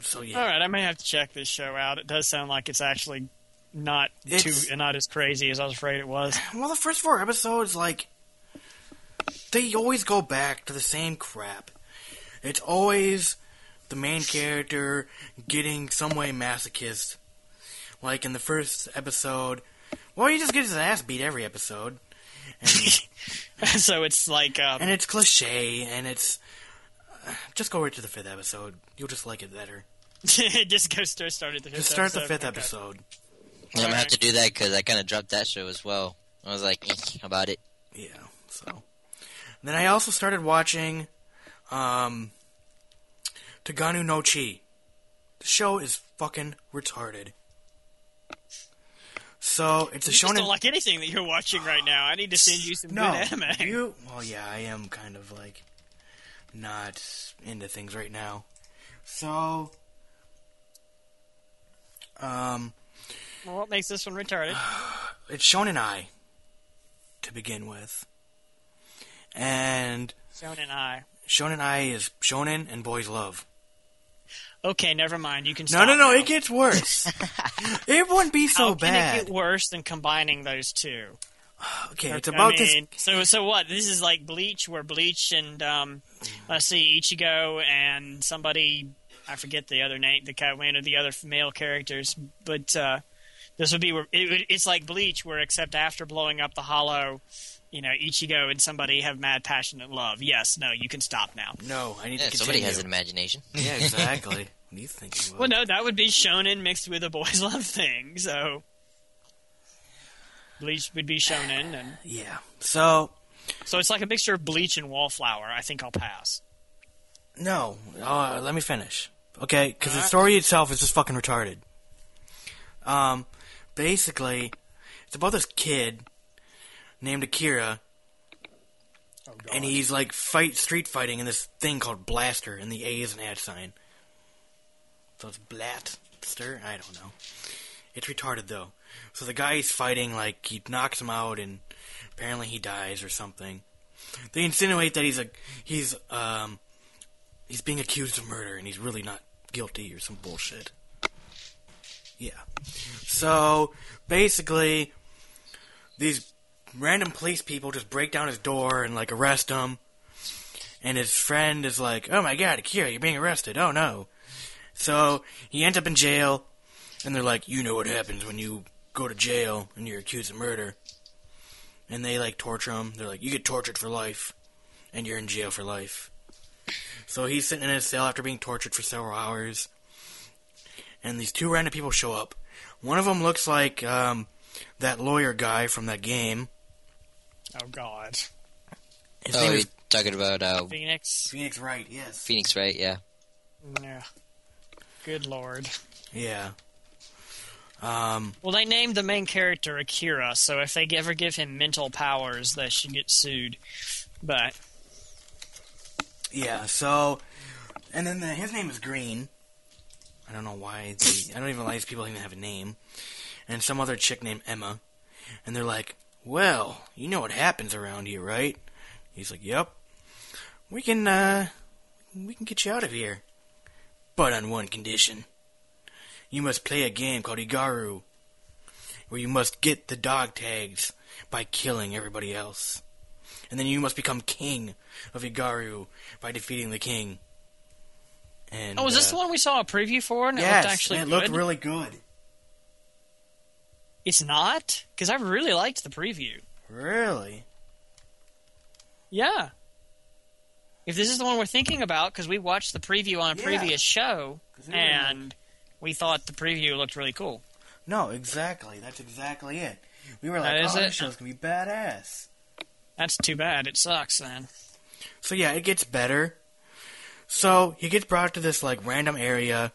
So 0.00 0.20
yeah, 0.22 0.38
all 0.40 0.46
right, 0.46 0.60
I 0.60 0.66
may 0.66 0.82
have 0.82 0.98
to 0.98 1.04
check 1.04 1.32
this 1.32 1.48
show 1.48 1.74
out. 1.76 1.98
It 1.98 2.06
does 2.06 2.26
sound 2.28 2.48
like 2.50 2.68
it's 2.68 2.80
actually 2.80 3.28
not 3.72 4.10
It's- 4.26 4.66
too 4.66 4.76
not 4.76 4.96
as 4.96 5.06
crazy 5.06 5.50
as 5.50 5.60
I 5.60 5.64
was 5.64 5.74
afraid 5.74 6.00
it 6.00 6.08
was. 6.08 6.38
Well, 6.54 6.68
the 6.68 6.76
first 6.76 7.00
four 7.00 7.22
episodes, 7.22 7.74
like, 7.76 8.08
they 9.52 9.72
always 9.74 10.04
go 10.04 10.20
back 10.20 10.64
to 10.66 10.72
the 10.72 10.80
same 10.80 11.16
crap. 11.16 11.70
It's 12.42 12.60
always 12.60 13.36
the 13.90 13.96
main 13.96 14.22
character 14.22 15.06
getting 15.48 15.90
some 15.90 16.12
way 16.16 16.30
masochist. 16.32 17.16
Like 18.02 18.24
in 18.24 18.32
the 18.32 18.38
first 18.38 18.88
episode, 18.94 19.60
well, 20.16 20.28
he 20.28 20.38
just 20.38 20.54
gets 20.54 20.68
his 20.68 20.76
ass 20.78 21.02
beat 21.02 21.20
every 21.20 21.44
episode, 21.44 21.98
and, 22.62 22.70
so 23.80 24.04
it's 24.04 24.26
like 24.26 24.58
um, 24.58 24.80
and 24.80 24.90
it's 24.90 25.04
cliche, 25.04 25.82
and 25.82 26.06
it's 26.06 26.38
uh, 27.26 27.32
just 27.54 27.70
go 27.70 27.82
right 27.82 27.92
to 27.92 28.00
the 28.00 28.08
fifth 28.08 28.26
episode. 28.26 28.76
You'll 28.96 29.08
just 29.08 29.26
like 29.26 29.42
it 29.42 29.52
better. 29.52 29.84
just 30.24 30.94
go 30.96 31.04
start 31.04 31.32
start 31.32 31.54
at 31.56 31.62
the 31.62 31.68
fifth 31.70 31.78
Just 31.80 31.90
start 31.90 32.12
the 32.12 32.20
episode. 32.20 32.28
fifth 32.28 32.44
Okay. 32.46 32.58
episode. 32.58 32.98
I'm 33.76 33.82
gonna 33.82 33.94
have 33.96 34.06
to 34.08 34.18
do 34.18 34.32
that 34.32 34.46
because 34.46 34.72
I 34.74 34.80
kind 34.82 34.98
of 34.98 35.06
dropped 35.06 35.28
that 35.30 35.46
show 35.46 35.66
as 35.66 35.84
well. 35.84 36.16
I 36.44 36.52
was 36.52 36.62
like, 36.62 36.88
eh, 36.90 37.18
about 37.22 37.50
it. 37.50 37.60
Yeah. 37.94 38.08
So 38.48 38.82
then 39.62 39.74
I 39.74 39.86
also 39.86 40.10
started 40.10 40.42
watching 40.42 41.06
um 41.70 42.30
Togainu 43.64 44.04
no 44.04 44.22
Chi. 44.22 44.60
The 45.38 45.46
show 45.46 45.78
is 45.78 46.00
fucking 46.18 46.54
retarded. 46.72 47.28
So 49.38 49.88
it's 49.94 50.06
a 50.06 50.10
You 50.10 50.16
shonen. 50.16 50.34
don't 50.36 50.48
like 50.48 50.64
anything 50.66 51.00
that 51.00 51.08
you're 51.08 51.22
watching 51.22 51.64
right 51.64 51.82
now. 51.84 52.04
I 52.06 52.14
need 52.14 52.30
to 52.30 52.36
send 52.38 52.64
you 52.66 52.74
some 52.74 52.92
no, 52.94 53.12
good 53.12 53.32
anime. 53.32 53.66
you. 53.68 53.94
Well, 54.06 54.22
yeah, 54.22 54.44
I 54.48 54.58
am 54.60 54.88
kind 54.88 55.16
of 55.16 55.32
like 55.32 55.64
not 56.52 57.02
into 57.44 57.66
things 57.68 57.94
right 57.94 58.12
now. 58.12 58.44
So, 59.04 59.70
um, 62.20 62.74
Well, 63.46 63.56
what 63.56 63.70
makes 63.70 63.88
this 63.88 64.04
one 64.06 64.14
retarded? 64.14 64.56
it's 65.30 65.44
Shonen 65.44 65.76
Ai 65.78 66.08
to 67.22 67.32
begin 67.32 67.66
with, 67.66 68.04
and 69.34 70.12
Shonen 70.34 70.70
I. 70.70 71.04
Shonen 71.26 71.58
Ai 71.60 71.80
is 71.82 72.10
shonen 72.20 72.66
and 72.70 72.84
boys 72.84 73.08
love. 73.08 73.46
Okay, 74.64 74.92
never 74.94 75.18
mind. 75.18 75.46
You 75.46 75.54
can 75.54 75.64
No, 75.64 75.68
stop. 75.68 75.86
no, 75.88 75.94
no, 75.96 76.10
now. 76.12 76.18
it 76.18 76.26
gets 76.26 76.50
worse. 76.50 77.06
it 77.86 78.08
wouldn't 78.08 78.32
be 78.32 78.46
so 78.46 78.68
How 78.68 78.74
can 78.74 78.78
bad. 78.92 79.16
it 79.16 79.26
get 79.26 79.34
worse 79.34 79.68
than 79.68 79.82
combining 79.82 80.44
those 80.44 80.72
two? 80.72 81.06
okay, 81.92 82.10
it's 82.12 82.28
I 82.28 82.32
about 82.34 82.56
this. 82.58 82.76
So, 82.96 83.24
so 83.24 83.44
what? 83.44 83.68
This 83.68 83.88
is 83.88 84.02
like 84.02 84.26
Bleach, 84.26 84.68
where 84.68 84.82
Bleach 84.82 85.32
and 85.32 85.62
um, 85.62 86.02
let's 86.48 86.66
see, 86.66 87.00
Ichigo 87.00 87.62
and 87.64 88.22
somebody 88.22 88.88
I 89.28 89.36
forget 89.36 89.68
the 89.68 89.82
other 89.82 89.98
name, 89.98 90.24
the 90.24 90.34
one 90.56 90.76
of 90.76 90.84
the 90.84 90.96
other 90.96 91.10
male 91.24 91.52
characters, 91.52 92.16
but 92.44 92.74
uh, 92.74 93.00
this 93.56 93.70
would 93.72 93.80
be 93.80 93.92
where 93.92 94.06
it, 94.12 94.46
it's 94.48 94.66
like 94.66 94.86
Bleach, 94.86 95.24
where 95.24 95.38
except 95.38 95.74
after 95.74 96.04
blowing 96.04 96.40
up 96.40 96.54
the 96.54 96.62
Hollow, 96.62 97.20
you 97.70 97.80
know, 97.82 97.90
Ichigo 97.90 98.50
and 98.50 98.60
somebody 98.60 99.00
have 99.02 99.18
mad 99.18 99.44
passionate 99.44 99.90
love. 99.90 100.22
Yes, 100.22 100.58
no, 100.58 100.70
you 100.76 100.88
can 100.88 101.00
stop 101.00 101.30
now. 101.36 101.54
No, 101.66 101.96
I 102.02 102.08
need 102.08 102.20
Yeah, 102.20 102.26
to 102.26 102.30
continue. 102.30 102.36
somebody 102.38 102.60
has 102.62 102.78
an 102.78 102.86
imagination. 102.86 103.42
Yeah, 103.54 103.74
exactly. 103.74 104.48
what 104.70 104.78
are 104.78 104.80
you 104.80 104.88
thinking? 104.88 105.36
Well, 105.38 105.48
no, 105.48 105.64
that 105.64 105.84
would 105.84 105.96
be 105.96 106.08
shonen 106.08 106.62
mixed 106.62 106.88
with 106.88 107.04
a 107.04 107.10
boys' 107.10 107.40
love 107.42 107.64
thing. 107.64 108.18
So 108.18 108.62
Bleach 110.60 110.90
would 110.94 111.06
be 111.06 111.18
shonen, 111.18 111.74
and 111.74 111.96
Yeah. 112.04 112.38
So 112.58 113.10
so 113.64 113.78
it's 113.78 113.90
like 113.90 114.02
a 114.02 114.06
mixture 114.06 114.34
of 114.34 114.44
Bleach 114.44 114.76
and 114.76 114.90
Wallflower. 114.90 115.46
I 115.46 115.62
think 115.62 115.82
I'll 115.82 115.90
pass. 115.90 116.42
No, 117.38 117.78
uh, 118.02 118.40
let 118.42 118.54
me 118.54 118.60
finish. 118.60 119.10
Okay, 119.40 119.68
because 119.68 119.94
the 119.94 120.02
story 120.02 120.36
itself 120.36 120.70
is 120.70 120.80
just 120.80 120.92
fucking 120.92 121.16
retarded. 121.16 121.58
Um, 122.84 123.24
basically, 123.74 124.52
it's 125.06 125.16
about 125.16 125.32
this 125.32 125.46
kid 125.46 126.00
named 127.00 127.24
Akira, 127.24 127.80
and 129.52 129.64
he's 129.64 129.90
like 129.90 130.12
fight 130.12 130.56
street 130.56 130.88
fighting 130.88 131.18
in 131.18 131.26
this 131.26 131.46
thing 131.60 131.78
called 131.78 132.06
Blaster, 132.06 132.54
and 132.54 132.70
the 132.70 132.84
A 132.84 133.00
is 133.00 133.14
an 133.14 133.20
ad 133.20 133.38
sign. 133.38 133.72
So 135.18 135.28
it's 135.28 135.38
Blaster. 135.38 136.60
I 136.64 136.72
don't 136.72 136.94
know. 136.94 137.12
It's 137.94 138.06
retarded 138.06 138.46
though. 138.46 138.68
So 139.12 139.24
the 139.24 139.32
guy 139.32 139.56
he's 139.56 139.70
fighting, 139.70 140.14
like 140.14 140.44
he 140.46 140.62
knocks 140.68 141.00
him 141.00 141.10
out, 141.10 141.38
and 141.38 141.60
apparently 142.12 142.46
he 142.46 142.58
dies 142.58 143.02
or 143.02 143.08
something. 143.08 143.62
They 144.32 144.44
insinuate 144.44 144.94
that 144.94 145.04
he's 145.04 145.18
a 145.18 145.26
he's 145.64 145.94
um 146.10 146.58
he's 147.48 147.60
being 147.60 147.80
accused 147.80 148.18
of 148.18 148.28
murder 148.28 148.56
and 148.56 148.66
he's 148.66 148.78
really 148.78 149.02
not 149.02 149.20
guilty 149.52 149.92
or 149.94 149.98
some 149.98 150.18
bullshit. 150.22 150.70
Yeah. 152.18 152.30
So 153.02 153.72
basically, 154.08 154.92
these 155.98 156.29
random 156.78 157.10
police 157.10 157.42
people 157.42 157.70
just 157.70 157.90
break 157.90 158.12
down 158.12 158.28
his 158.28 158.38
door 158.38 158.84
and 158.84 158.94
like 158.94 159.12
arrest 159.12 159.50
him. 159.50 159.78
And 160.82 160.96
his 160.96 161.12
friend 161.12 161.66
is 161.66 161.78
like, 161.78 162.08
"Oh 162.10 162.22
my 162.22 162.36
God, 162.36 162.58
Akira, 162.58 162.90
you're 162.90 163.00
being 163.00 163.16
arrested! 163.16 163.58
Oh 163.58 163.70
no!" 163.70 164.06
So 164.72 165.24
he 165.50 165.64
ends 165.64 165.76
up 165.76 165.86
in 165.86 165.94
jail, 165.94 166.44
and 167.04 167.14
they're 167.14 167.22
like, 167.22 167.48
"You 167.48 167.62
know 167.62 167.74
what 167.74 167.86
happens 167.86 168.24
when 168.24 168.38
you 168.38 168.64
go 168.94 169.06
to 169.06 169.14
jail 169.14 169.68
and 169.76 169.86
you're 169.86 169.98
accused 169.98 170.30
of 170.30 170.36
murder." 170.36 170.76
And 171.90 172.04
they 172.04 172.18
like 172.18 172.38
torture 172.38 172.72
him. 172.72 172.94
They're 172.96 173.08
like, 173.08 173.22
"You 173.22 173.30
get 173.30 173.44
tortured 173.44 173.76
for 173.76 173.88
life, 173.88 174.32
and 174.92 175.06
you're 175.06 175.18
in 175.18 175.26
jail 175.26 175.50
for 175.50 175.64
life." 175.64 176.10
So 177.06 177.26
he's 177.26 177.46
sitting 177.46 177.64
in 177.64 177.74
his 177.74 177.84
cell 177.84 178.06
after 178.06 178.22
being 178.22 178.38
tortured 178.38 178.74
for 178.74 178.82
several 178.82 179.14
hours, 179.14 179.68
and 181.02 181.18
these 181.18 181.32
two 181.32 181.50
random 181.50 181.72
people 181.72 181.90
show 181.90 182.12
up. 182.12 182.34
One 182.80 182.98
of 182.98 183.04
them 183.04 183.22
looks 183.22 183.46
like 183.46 183.82
um, 183.82 184.28
that 184.78 185.00
lawyer 185.00 185.32
guy 185.32 185.66
from 185.66 185.86
that 185.86 186.00
game. 186.00 186.48
Oh 187.56 187.66
God, 187.70 188.18
His 189.26 189.36
oh, 189.36 189.40
name 189.40 189.50
you're 189.50 189.58
is 189.58 189.68
talking 189.88 190.14
about 190.14 190.42
uh, 190.42 190.66
Phoenix. 190.66 191.28
Phoenix 191.30 191.58
Wright. 191.58 191.86
Yes. 191.90 192.18
Phoenix, 192.22 192.54
right? 192.56 192.74
Yeah. 192.74 192.96
Yeah. 193.82 194.02
Good 195.04 195.26
lord. 195.26 195.68
Yeah. 196.12 196.50
Um. 197.82 198.34
Well, 198.42 198.52
they 198.52 198.64
named 198.66 198.94
the 198.94 199.02
main 199.02 199.26
character 199.26 199.78
Akira, 199.78 200.36
so 200.36 200.60
if 200.60 200.74
they 200.74 200.86
ever 200.92 201.14
give 201.14 201.36
him 201.36 201.56
mental 201.58 201.88
powers, 201.90 202.54
they 202.54 202.68
should 202.68 202.92
get 202.92 203.10
sued. 203.10 203.56
But 204.22 204.58
Yeah. 206.30 206.66
So, 206.66 207.20
and 207.92 208.06
then 208.06 208.20
the, 208.20 208.26
his 208.26 208.52
name 208.52 208.68
is 208.70 208.78
Green. 208.78 209.28
I 210.28 210.32
don't 210.32 210.44
know 210.44 210.54
why. 210.54 210.94
They, 210.98 211.34
I 211.34 211.40
don't 211.40 211.48
even 211.48 211.64
like 211.64 211.74
these 211.74 211.84
people 211.86 212.06
even 212.06 212.20
have 212.20 212.32
a 212.32 212.36
name. 212.36 212.76
And 213.48 213.62
some 213.62 213.80
other 213.80 213.96
chick 213.96 214.22
named 214.22 214.42
Emma, 214.46 214.78
and 215.44 215.56
they're 215.56 215.64
like, 215.64 215.96
"Well, 216.24 216.82
you 216.94 217.08
know 217.08 217.20
what 217.20 217.32
happens 217.32 217.74
around 217.74 218.06
here, 218.06 218.20
right?" 218.20 218.56
He's 219.14 219.30
like, 219.30 219.44
"Yep. 219.44 219.70
We 220.70 220.82
can, 220.82 221.06
uh, 221.06 221.48
we 222.14 222.34
can 222.34 222.44
get 222.44 222.64
you 222.64 222.72
out 222.72 222.84
of 222.84 222.92
here, 222.92 223.22
but 224.16 224.32
on 224.32 224.50
one 224.50 224.68
condition. 224.68 225.24
You 226.30 226.42
must 226.42 226.64
play 226.64 226.84
a 226.84 226.90
game 226.90 227.22
called 227.22 227.38
Igura, 227.38 228.02
where 229.08 229.20
you 229.20 229.28
must 229.28 229.60
get 229.60 229.88
the 229.88 229.96
dog 229.96 230.34
tags 230.34 230.92
by 231.30 231.44
killing 231.44 231.96
everybody 231.96 232.34
else." 232.34 232.82
and 233.50 233.58
then 233.58 233.66
you 233.66 233.80
must 233.80 233.96
become 233.96 234.20
king 234.20 234.74
of 235.12 235.22
Igura 235.22 235.86
by 236.20 236.32
defeating 236.32 236.70
the 236.70 236.78
king. 236.78 237.18
And 238.52 238.78
oh, 238.78 238.84
was 238.84 238.94
this 238.94 239.08
uh, 239.08 239.10
the 239.12 239.16
one 239.16 239.30
we 239.30 239.38
saw 239.38 239.60
a 239.60 239.64
preview 239.64 240.02
for? 240.02 240.28
And 240.28 240.38
it 240.38 240.42
looked 240.42 240.66
actually 240.66 240.98
it 240.98 241.04
good. 241.04 241.10
looked 241.10 241.28
really 241.28 241.56
good. 241.56 241.88
It's 244.04 244.22
not 244.22 244.84
because 244.94 245.10
I 245.10 245.16
really 245.16 245.52
liked 245.52 245.82
the 245.84 245.90
preview. 245.90 246.40
Really? 246.68 247.44
Yeah. 249.10 249.50
If 250.86 250.96
this 250.96 251.10
is 251.10 251.18
the 251.18 251.24
one 251.24 251.36
we're 251.38 251.46
thinking 251.46 251.82
about, 251.82 252.12
because 252.12 252.26
we 252.28 252.38
watched 252.38 252.72
the 252.72 252.80
preview 252.80 253.20
on 253.20 253.32
a 253.32 253.34
Yeah. 253.40 253.44
previous 253.44 253.80
show, 253.82 254.40
and 254.72 255.34
we 255.80 255.92
thought 255.92 256.26
the 256.26 256.32
preview 256.32 256.76
looked 256.76 256.96
really 256.96 257.12
cool. 257.12 257.42
No, 257.86 258.10
exactly. 258.10 258.78
That's 258.78 259.00
exactly 259.00 259.58
it. 259.58 259.78
We 260.22 260.30
were 260.30 260.40
like, 260.40 260.62
"Oh, 260.62 260.76
it? 260.78 260.80
this 260.82 260.94
show's 260.94 261.16
gonna 261.16 261.32
be 261.32 261.38
badass." 261.38 262.26
That's 262.96 263.16
too 263.16 263.36
bad. 263.36 263.66
It 263.66 263.76
sucks 263.76 264.18
then. 264.18 264.48
So 265.20 265.34
yeah, 265.34 265.52
it 265.52 265.62
gets 265.62 265.84
better. 265.84 266.36
So 267.26 267.76
he 267.78 267.88
gets 267.88 268.04
brought 268.04 268.34
to 268.34 268.40
this 268.40 268.62
like 268.62 268.84
random 268.84 269.16
area, 269.16 269.72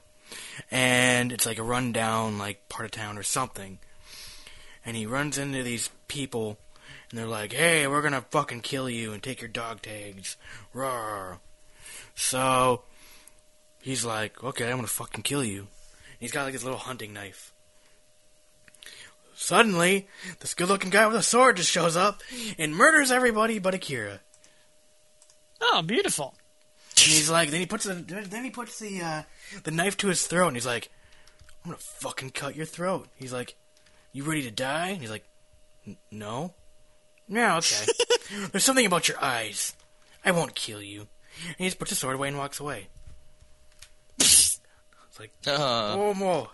and 0.71 1.31
it's 1.31 1.45
like 1.45 1.57
a 1.57 1.63
rundown 1.63 2.37
like 2.37 2.67
part 2.69 2.85
of 2.85 2.91
town 2.91 3.17
or 3.17 3.23
something. 3.23 3.79
And 4.85 4.95
he 4.95 5.05
runs 5.05 5.37
into 5.37 5.63
these 5.63 5.89
people, 6.07 6.57
and 7.09 7.17
they're 7.17 7.25
like, 7.25 7.53
"Hey, 7.53 7.87
we're 7.87 8.01
gonna 8.01 8.25
fucking 8.29 8.61
kill 8.61 8.89
you 8.89 9.13
and 9.13 9.21
take 9.23 9.41
your 9.41 9.49
dog 9.49 9.81
tags." 9.81 10.37
Roar. 10.73 11.39
So 12.13 12.83
he's 13.81 14.05
like, 14.05 14.43
"Okay, 14.43 14.69
I'm 14.69 14.77
gonna 14.77 14.87
fucking 14.87 15.23
kill 15.23 15.43
you." 15.43 15.61
And 15.61 16.19
he's 16.19 16.31
got 16.31 16.43
like 16.43 16.53
his 16.53 16.63
little 16.63 16.79
hunting 16.79 17.13
knife. 17.13 17.51
Suddenly, 19.35 20.07
this 20.39 20.53
good-looking 20.53 20.91
guy 20.91 21.05
with 21.07 21.17
a 21.17 21.23
sword 21.23 21.57
just 21.57 21.69
shows 21.69 21.97
up 21.97 22.21
and 22.57 22.73
murders 22.73 23.11
everybody 23.11 23.59
but 23.59 23.73
Akira. 23.73 24.21
Oh, 25.59 25.81
beautiful. 25.81 26.35
And 26.91 26.99
he's 26.99 27.29
like, 27.29 27.49
then 27.49 27.59
he 27.59 27.65
puts 27.65 27.83
the 27.83 27.95
then 27.95 28.43
he 28.45 28.49
puts 28.49 28.79
the 28.79 29.01
uh, 29.01 29.23
the 29.63 29.71
knife 29.71 29.97
to 29.97 30.07
his 30.07 30.25
throat, 30.25 30.47
and 30.47 30.55
he's 30.55 30.65
like, 30.65 30.89
"I'm 31.63 31.71
gonna 31.71 31.81
fucking 31.99 32.29
cut 32.29 32.55
your 32.55 32.65
throat." 32.65 33.09
He's 33.15 33.33
like, 33.33 33.55
"You 34.15 34.23
ready 34.23 34.43
to 34.43 34.51
die?" 34.51 34.89
And 34.89 35.01
he's 35.01 35.09
like, 35.11 35.25
no. 36.09 36.53
"No." 37.27 37.57
Okay. 37.57 37.85
There's 38.51 38.63
something 38.63 38.85
about 38.85 39.07
your 39.07 39.21
eyes. 39.21 39.75
I 40.23 40.31
won't 40.31 40.55
kill 40.55 40.81
you. 40.81 41.01
And 41.47 41.55
he 41.57 41.65
just 41.65 41.79
puts 41.79 41.91
his 41.91 41.99
sword 41.99 42.15
away 42.15 42.29
and 42.29 42.37
walks 42.37 42.59
away. 42.61 42.87
It's 44.19 44.59
like, 45.19 45.31
Uh, 45.47 45.93
oh 45.97 46.13
more. 46.13 46.49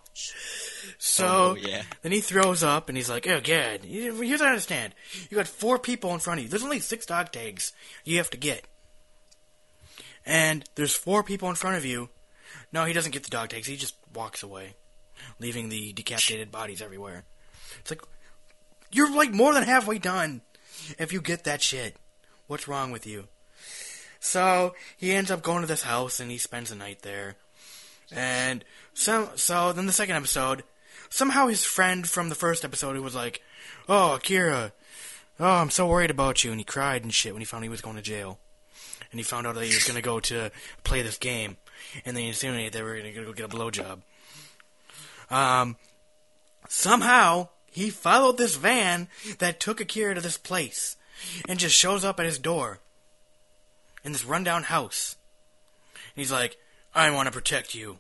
So 0.98 1.26
Oh, 1.28 1.56
yeah. 1.56 1.84
then 2.02 2.12
he 2.12 2.22
throws 2.22 2.64
up 2.64 2.90
and 2.90 2.98
he's 2.98 3.10
like, 3.10 3.28
"Oh 3.28 3.40
god." 3.42 3.82
Here's 3.84 4.18
what 4.20 4.42
I 4.42 4.48
understand: 4.50 4.94
you 5.30 5.38
got 5.38 5.48
four 5.48 5.80
people 5.80 6.14
in 6.14 6.20
front 6.20 6.40
of 6.40 6.44
you. 6.46 6.50
There's 6.50 6.64
only 6.64 6.80
six 6.80 7.06
dog 7.06 7.32
tags 7.32 7.74
you 8.04 8.18
have 8.18 8.30
to 8.32 8.38
get, 8.38 8.66
and 10.26 10.64
there's 10.76 10.96
four 10.96 11.24
people 11.24 11.50
in 11.50 11.56
front 11.56 11.78
of 11.78 11.86
you. 11.86 12.10
No, 12.74 12.86
he 12.86 12.94
doesn't 12.94 13.12
get 13.14 13.24
the 13.24 13.30
dog 13.30 13.50
tags. 13.50 13.68
He 13.68 13.78
just 13.78 13.96
walks 14.14 14.44
away, 14.44 14.76
leaving 15.40 15.70
the 15.70 15.94
decapitated 15.94 16.52
bodies 16.52 16.82
everywhere. 16.82 17.24
It's 17.80 17.92
like, 17.92 18.02
You're 18.92 19.16
like 19.16 19.32
more 19.32 19.54
than 19.54 19.64
halfway 19.64 19.98
done. 19.98 20.42
If 20.98 21.14
you 21.14 21.22
get 21.22 21.44
that 21.44 21.62
shit, 21.62 21.96
what's 22.48 22.68
wrong 22.68 22.92
with 22.92 23.06
you? 23.08 23.28
So 24.20 24.76
he 24.98 25.12
ends 25.12 25.32
up 25.32 25.42
going 25.42 25.62
to 25.62 25.68
this 25.68 25.84
house 25.84 26.20
and 26.20 26.30
he 26.30 26.38
spends 26.38 26.70
the 26.70 26.76
night 26.76 27.02
there. 27.02 27.36
And 28.12 28.64
so, 28.94 29.30
so 29.36 29.74
then 29.74 29.86
the 29.88 29.94
second 29.94 30.16
episode, 30.16 30.64
somehow 31.10 31.48
his 31.48 31.64
friend 31.64 32.08
from 32.08 32.30
the 32.30 32.36
first 32.36 32.64
episode 32.66 32.96
who 32.96 33.02
was 33.02 33.16
like, 33.16 33.42
"Oh, 33.88 34.16
Akira, 34.16 34.74
oh, 35.40 35.46
I'm 35.46 35.70
so 35.70 35.88
worried 35.88 36.12
about 36.12 36.44
you," 36.44 36.52
and 36.52 36.60
he 36.60 36.66
cried 36.66 37.04
and 37.04 37.14
shit 37.14 37.34
when 37.34 37.42
he 37.42 37.46
found 37.46 37.64
he 37.64 37.70
was 37.70 37.82
going 37.82 37.96
to 37.96 38.02
jail, 38.02 38.38
and 39.12 39.20
he 39.20 39.24
found 39.24 39.48
out 39.48 39.56
that 39.56 39.66
he 39.66 39.74
was 39.74 39.86
gonna 39.86 40.02
go 40.02 40.20
to 40.20 40.52
play 40.84 41.02
this 41.02 41.18
game, 41.18 41.58
and 42.06 42.16
they 42.16 42.28
insinuated 42.28 42.74
they 42.74 42.82
were 42.82 42.98
gonna 42.98 43.12
go 43.14 43.34
get 43.34 43.46
a 43.46 43.56
blowjob. 43.56 44.02
Um, 45.30 45.78
somehow 46.68 47.48
he 47.72 47.90
followed 47.90 48.38
this 48.38 48.56
van 48.56 49.08
that 49.40 49.60
took 49.60 49.82
Akira 49.82 50.14
to 50.14 50.22
this 50.22 50.38
place, 50.38 50.98
and 51.48 51.58
just 51.58 51.76
shows 51.76 52.04
up 52.04 52.20
at 52.20 52.26
his 52.26 52.38
door 52.38 52.80
in 54.04 54.12
this 54.12 54.26
rundown 54.26 54.64
house. 54.64 55.16
And 55.94 56.22
he's 56.22 56.32
like, 56.32 56.58
I 56.94 57.10
want 57.12 57.28
to 57.28 57.32
protect 57.32 57.74
you, 57.74 58.00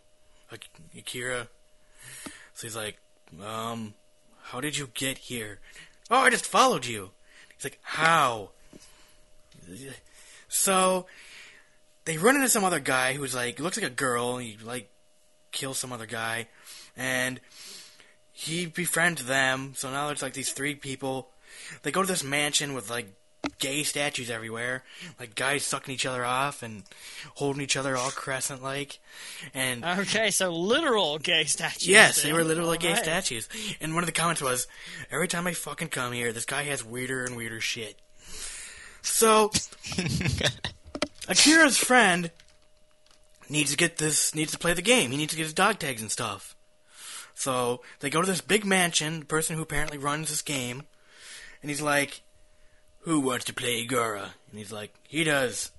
Akira. 0.97 1.47
So 2.53 2.67
he's 2.67 2.75
like, 2.75 2.97
um, 3.43 3.93
how 4.43 4.59
did 4.59 4.77
you 4.77 4.89
get 4.93 5.17
here? 5.17 5.59
Oh, 6.09 6.19
I 6.19 6.29
just 6.29 6.45
followed 6.45 6.85
you. 6.85 7.11
He's 7.55 7.63
like, 7.63 7.79
how? 7.81 8.49
So 10.49 11.05
they 12.03 12.17
run 12.17 12.35
into 12.35 12.49
some 12.49 12.65
other 12.65 12.79
guy 12.79 13.13
who's 13.13 13.33
like, 13.33 13.59
looks 13.59 13.77
like 13.77 13.89
a 13.89 13.93
girl. 13.93 14.37
He 14.37 14.57
like 14.61 14.89
kills 15.51 15.77
some 15.77 15.93
other 15.93 16.05
guy, 16.05 16.47
and 16.97 17.39
he 18.41 18.65
befriends 18.65 19.25
them. 19.25 19.73
So 19.75 19.91
now 19.91 20.07
there's 20.07 20.21
like 20.21 20.33
these 20.33 20.51
three 20.51 20.75
people. 20.75 21.29
They 21.83 21.91
go 21.91 22.01
to 22.01 22.07
this 22.07 22.23
mansion 22.23 22.73
with 22.73 22.89
like 22.89 23.07
gay 23.59 23.83
statues 23.83 24.29
everywhere, 24.29 24.83
like 25.19 25.35
guys 25.35 25.63
sucking 25.63 25.93
each 25.93 26.05
other 26.05 26.23
off 26.25 26.63
and 26.63 26.83
holding 27.35 27.61
each 27.61 27.77
other 27.77 27.95
all 27.95 28.09
crescent 28.11 28.63
like. 28.63 28.99
And 29.53 29.83
Okay, 29.85 30.31
so 30.31 30.51
literal 30.51 31.17
gay 31.19 31.43
statues. 31.45 31.87
yes, 31.87 32.23
they 32.23 32.33
were 32.33 32.43
literally 32.43 32.77
gay 32.77 32.89
Alright. 32.89 33.03
statues. 33.03 33.47
And 33.79 33.93
one 33.93 34.03
of 34.03 34.07
the 34.07 34.11
comments 34.13 34.41
was, 34.41 34.67
"Every 35.11 35.27
time 35.27 35.45
I 35.47 35.53
fucking 35.53 35.89
come 35.89 36.13
here, 36.13 36.31
this 36.33 36.45
guy 36.45 36.63
has 36.63 36.83
weirder 36.83 37.25
and 37.25 37.35
weirder 37.35 37.61
shit." 37.61 37.99
So 39.03 39.51
Akira's 41.27 41.77
friend 41.77 42.31
needs 43.49 43.71
to 43.71 43.77
get 43.77 43.97
this 43.97 44.33
needs 44.33 44.51
to 44.51 44.57
play 44.59 44.73
the 44.73 44.81
game. 44.81 45.11
He 45.11 45.17
needs 45.17 45.31
to 45.33 45.37
get 45.37 45.43
his 45.43 45.53
dog 45.53 45.79
tags 45.79 46.01
and 46.01 46.11
stuff. 46.11 46.55
So 47.41 47.81
they 48.01 48.11
go 48.11 48.21
to 48.21 48.27
this 48.27 48.39
big 48.39 48.65
mansion, 48.65 49.21
the 49.21 49.25
person 49.25 49.55
who 49.55 49.63
apparently 49.63 49.97
runs 49.97 50.29
this 50.29 50.43
game, 50.43 50.83
and 51.63 51.71
he's 51.71 51.81
like, 51.81 52.21
Who 52.99 53.19
wants 53.19 53.45
to 53.45 53.53
play 53.53 53.83
Igura? 53.83 54.33
And 54.51 54.59
he's 54.59 54.71
like, 54.71 54.93
He 55.07 55.23
does. 55.23 55.71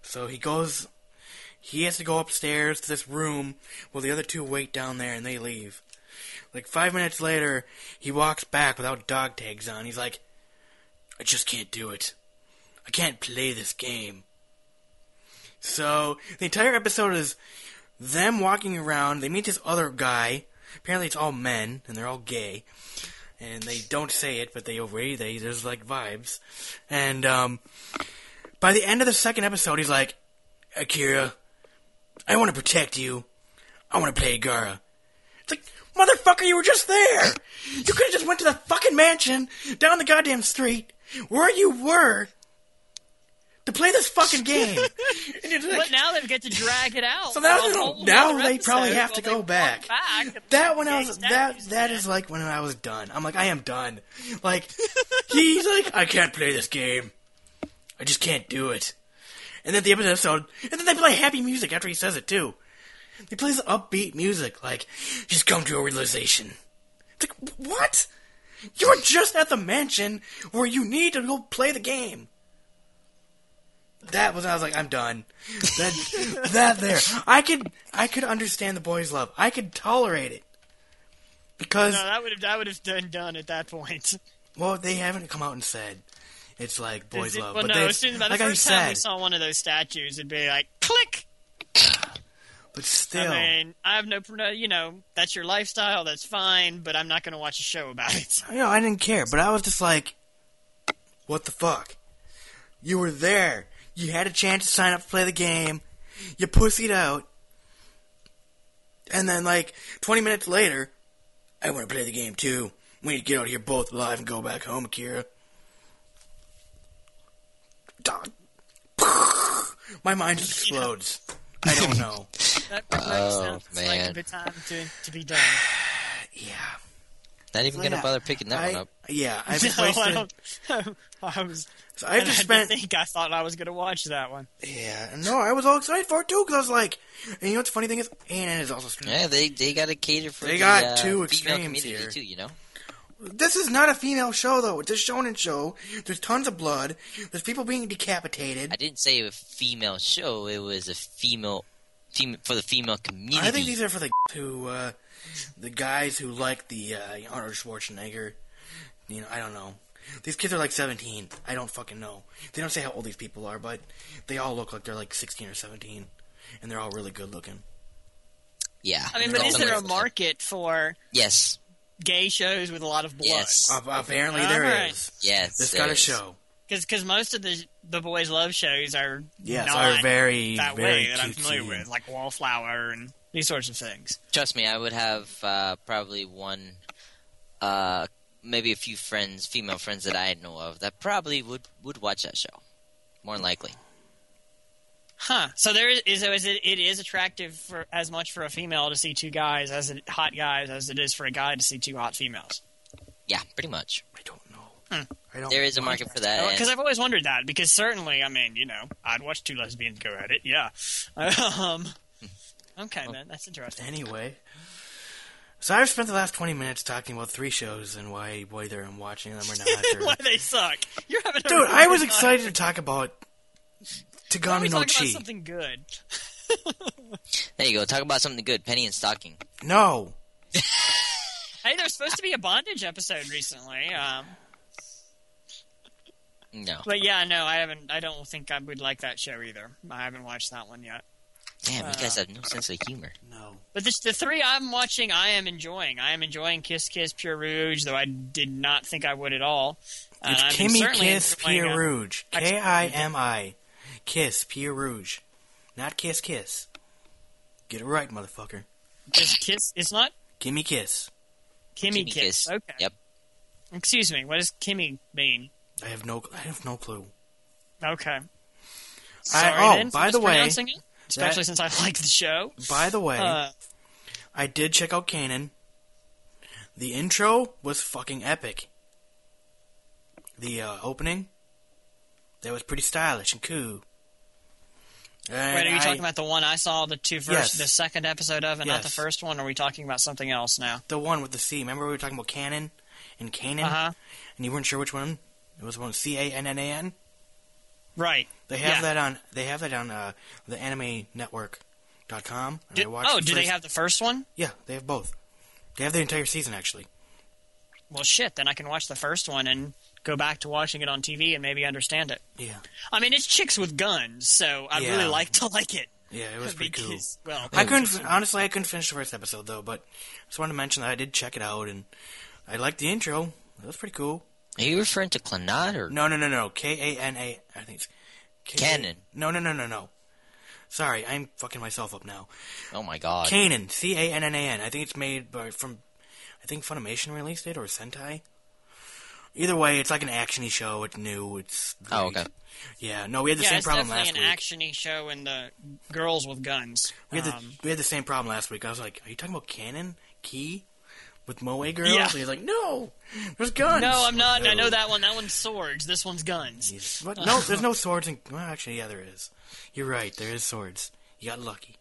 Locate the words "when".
50.76-50.88, 52.30-52.40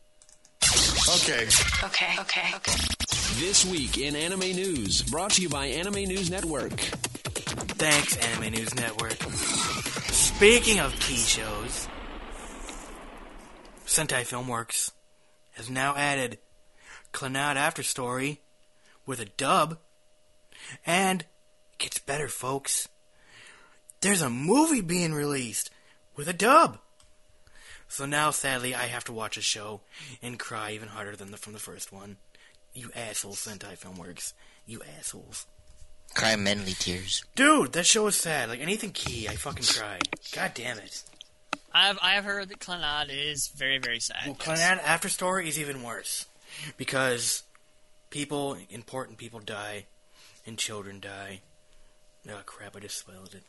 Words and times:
Okay. 0.64 1.48
Okay, 1.84 2.16
okay, 2.20 2.50
okay. 2.56 2.74
This 3.38 3.66
week 3.66 3.98
in 3.98 4.16
anime 4.16 4.40
news, 4.40 5.04
brought 5.04 5.32
to 5.32 5.42
you 5.42 5.50
by 5.50 5.68
Anime 5.68 6.06
News 6.06 6.32
Network. 6.32 6.72
Thanks, 7.78 8.16
Anime 8.18 8.54
News 8.54 8.74
Network. 8.76 9.22
Speaking 10.12 10.80
of 10.80 10.98
key 11.00 11.18
shows, 11.18 11.88
Sentai 13.86 14.24
Filmworks 14.24 14.92
has 15.54 15.70
now 15.70 15.96
added 15.96 16.40
Clannad 17.14 17.56
After 17.56 17.84
Story 17.84 18.42
with 19.06 19.20
a 19.20 19.26
dub, 19.26 19.78
and 20.86 21.22
it 21.22 21.28
gets 21.78 22.00
better, 22.00 22.28
folks. 22.28 22.88
There's 24.02 24.22
a 24.22 24.30
movie 24.30 24.82
being 24.82 25.14
released 25.14 25.70
with 26.16 26.28
a 26.28 26.34
dub. 26.34 26.80
So 27.88 28.06
now, 28.06 28.32
sadly, 28.32 28.74
I 28.76 28.88
have 28.88 29.04
to 29.06 29.14
watch 29.14 29.38
a 29.38 29.42
show 29.42 29.82
and 30.22 30.40
cry 30.40 30.72
even 30.72 30.90
harder 30.90 31.16
than 31.16 31.32
the 31.32 31.38
from 31.38 31.54
the 31.54 31.60
first 31.60 31.92
one. 31.92 32.18
You 32.74 32.92
assholes, 32.96 33.38
Sentai 33.38 33.80
Filmworks. 33.80 34.34
You 34.66 34.82
assholes. 35.00 35.46
Cry 36.14 36.36
manly 36.36 36.74
tears. 36.74 37.24
Dude, 37.36 37.74
that 37.74 37.86
show 37.86 38.08
is 38.08 38.16
sad. 38.16 38.50
Like 38.50 38.60
anything 38.60 38.92
key, 38.92 39.28
I 39.28 39.36
fucking 39.36 39.66
cry. 39.66 40.00
God 40.34 40.52
damn 40.54 40.78
it. 40.80 41.04
I've 41.74 42.00
I 42.02 42.12
have 42.12 42.24
heard 42.24 42.50
that 42.50 42.60
Clannad 42.60 43.08
is 43.10 43.48
very 43.50 43.78
very 43.78 44.00
sad. 44.00 44.26
Well, 44.26 44.38
yes. 44.40 44.48
Clannad 44.48 44.84
After 44.84 45.10
Story 45.10 45.48
is 45.48 45.60
even 45.60 45.84
worse 45.84 46.26
because 46.78 47.44
people, 48.16 48.56
important 48.70 49.18
people, 49.18 49.42
die 49.42 49.86
and 50.46 50.58
children 50.58 51.02
die. 51.02 51.42
Oh 52.30 52.42
crap! 52.46 52.76
I 52.76 52.80
just 52.80 52.98
spoiled 52.98 53.36
it. 53.36 53.44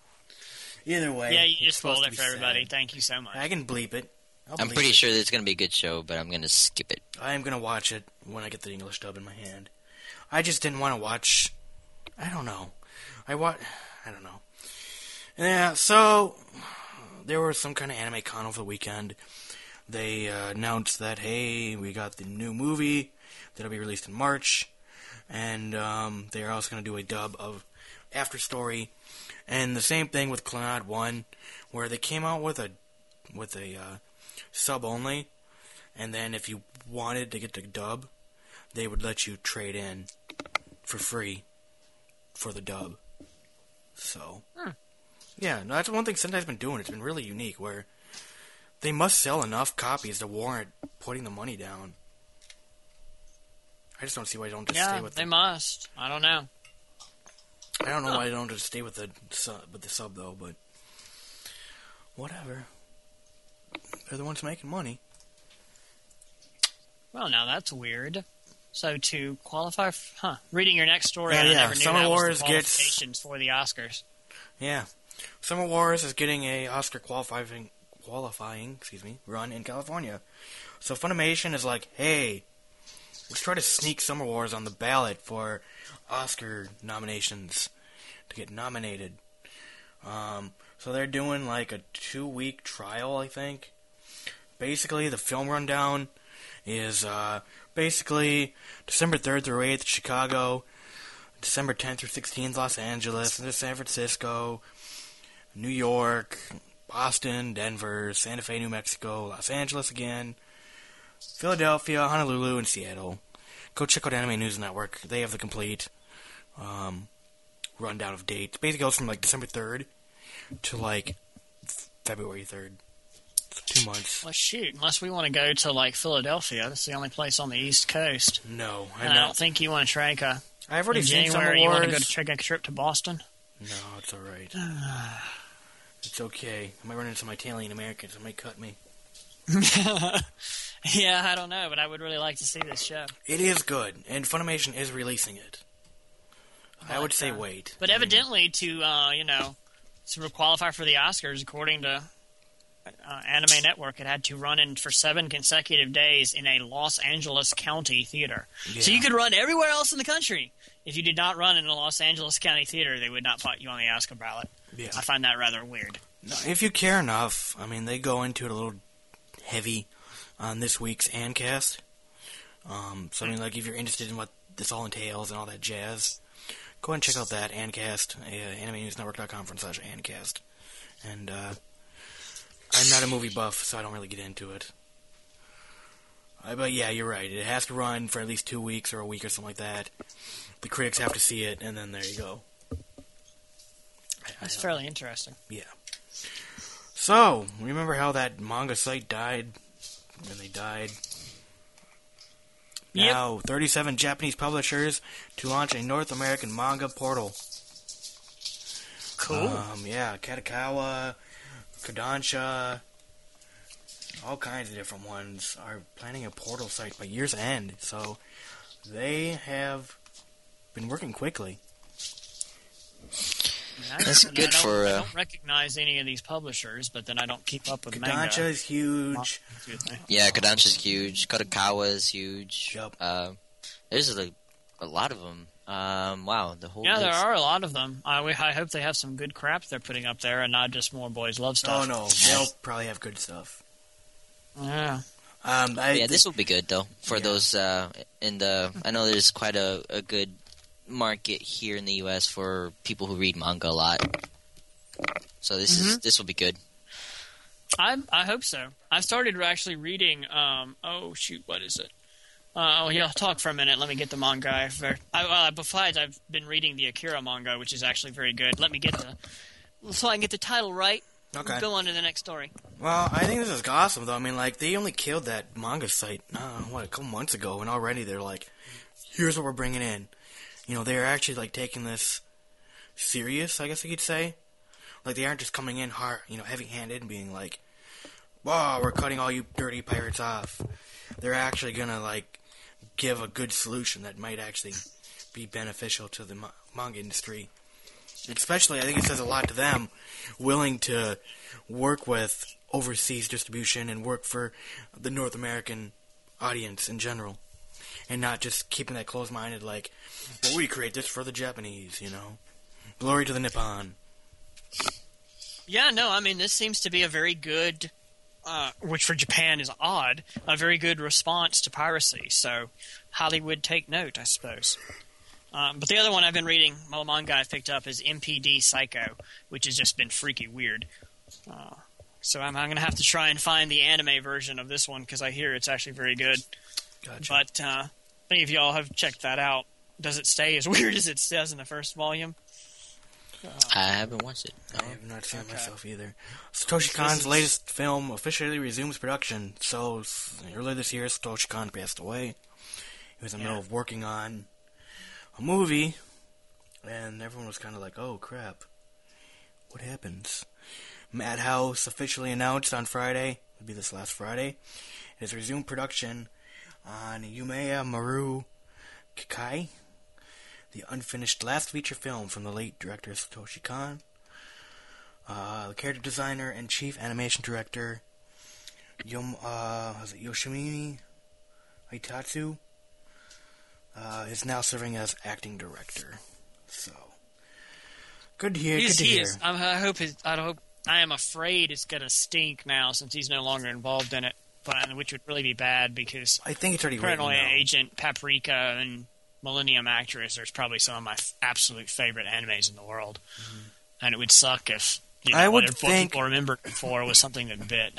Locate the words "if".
36.35-36.49, 160.85-160.97, 166.47-166.63, 173.57-173.65, 337.85-337.91, 404.71-405.01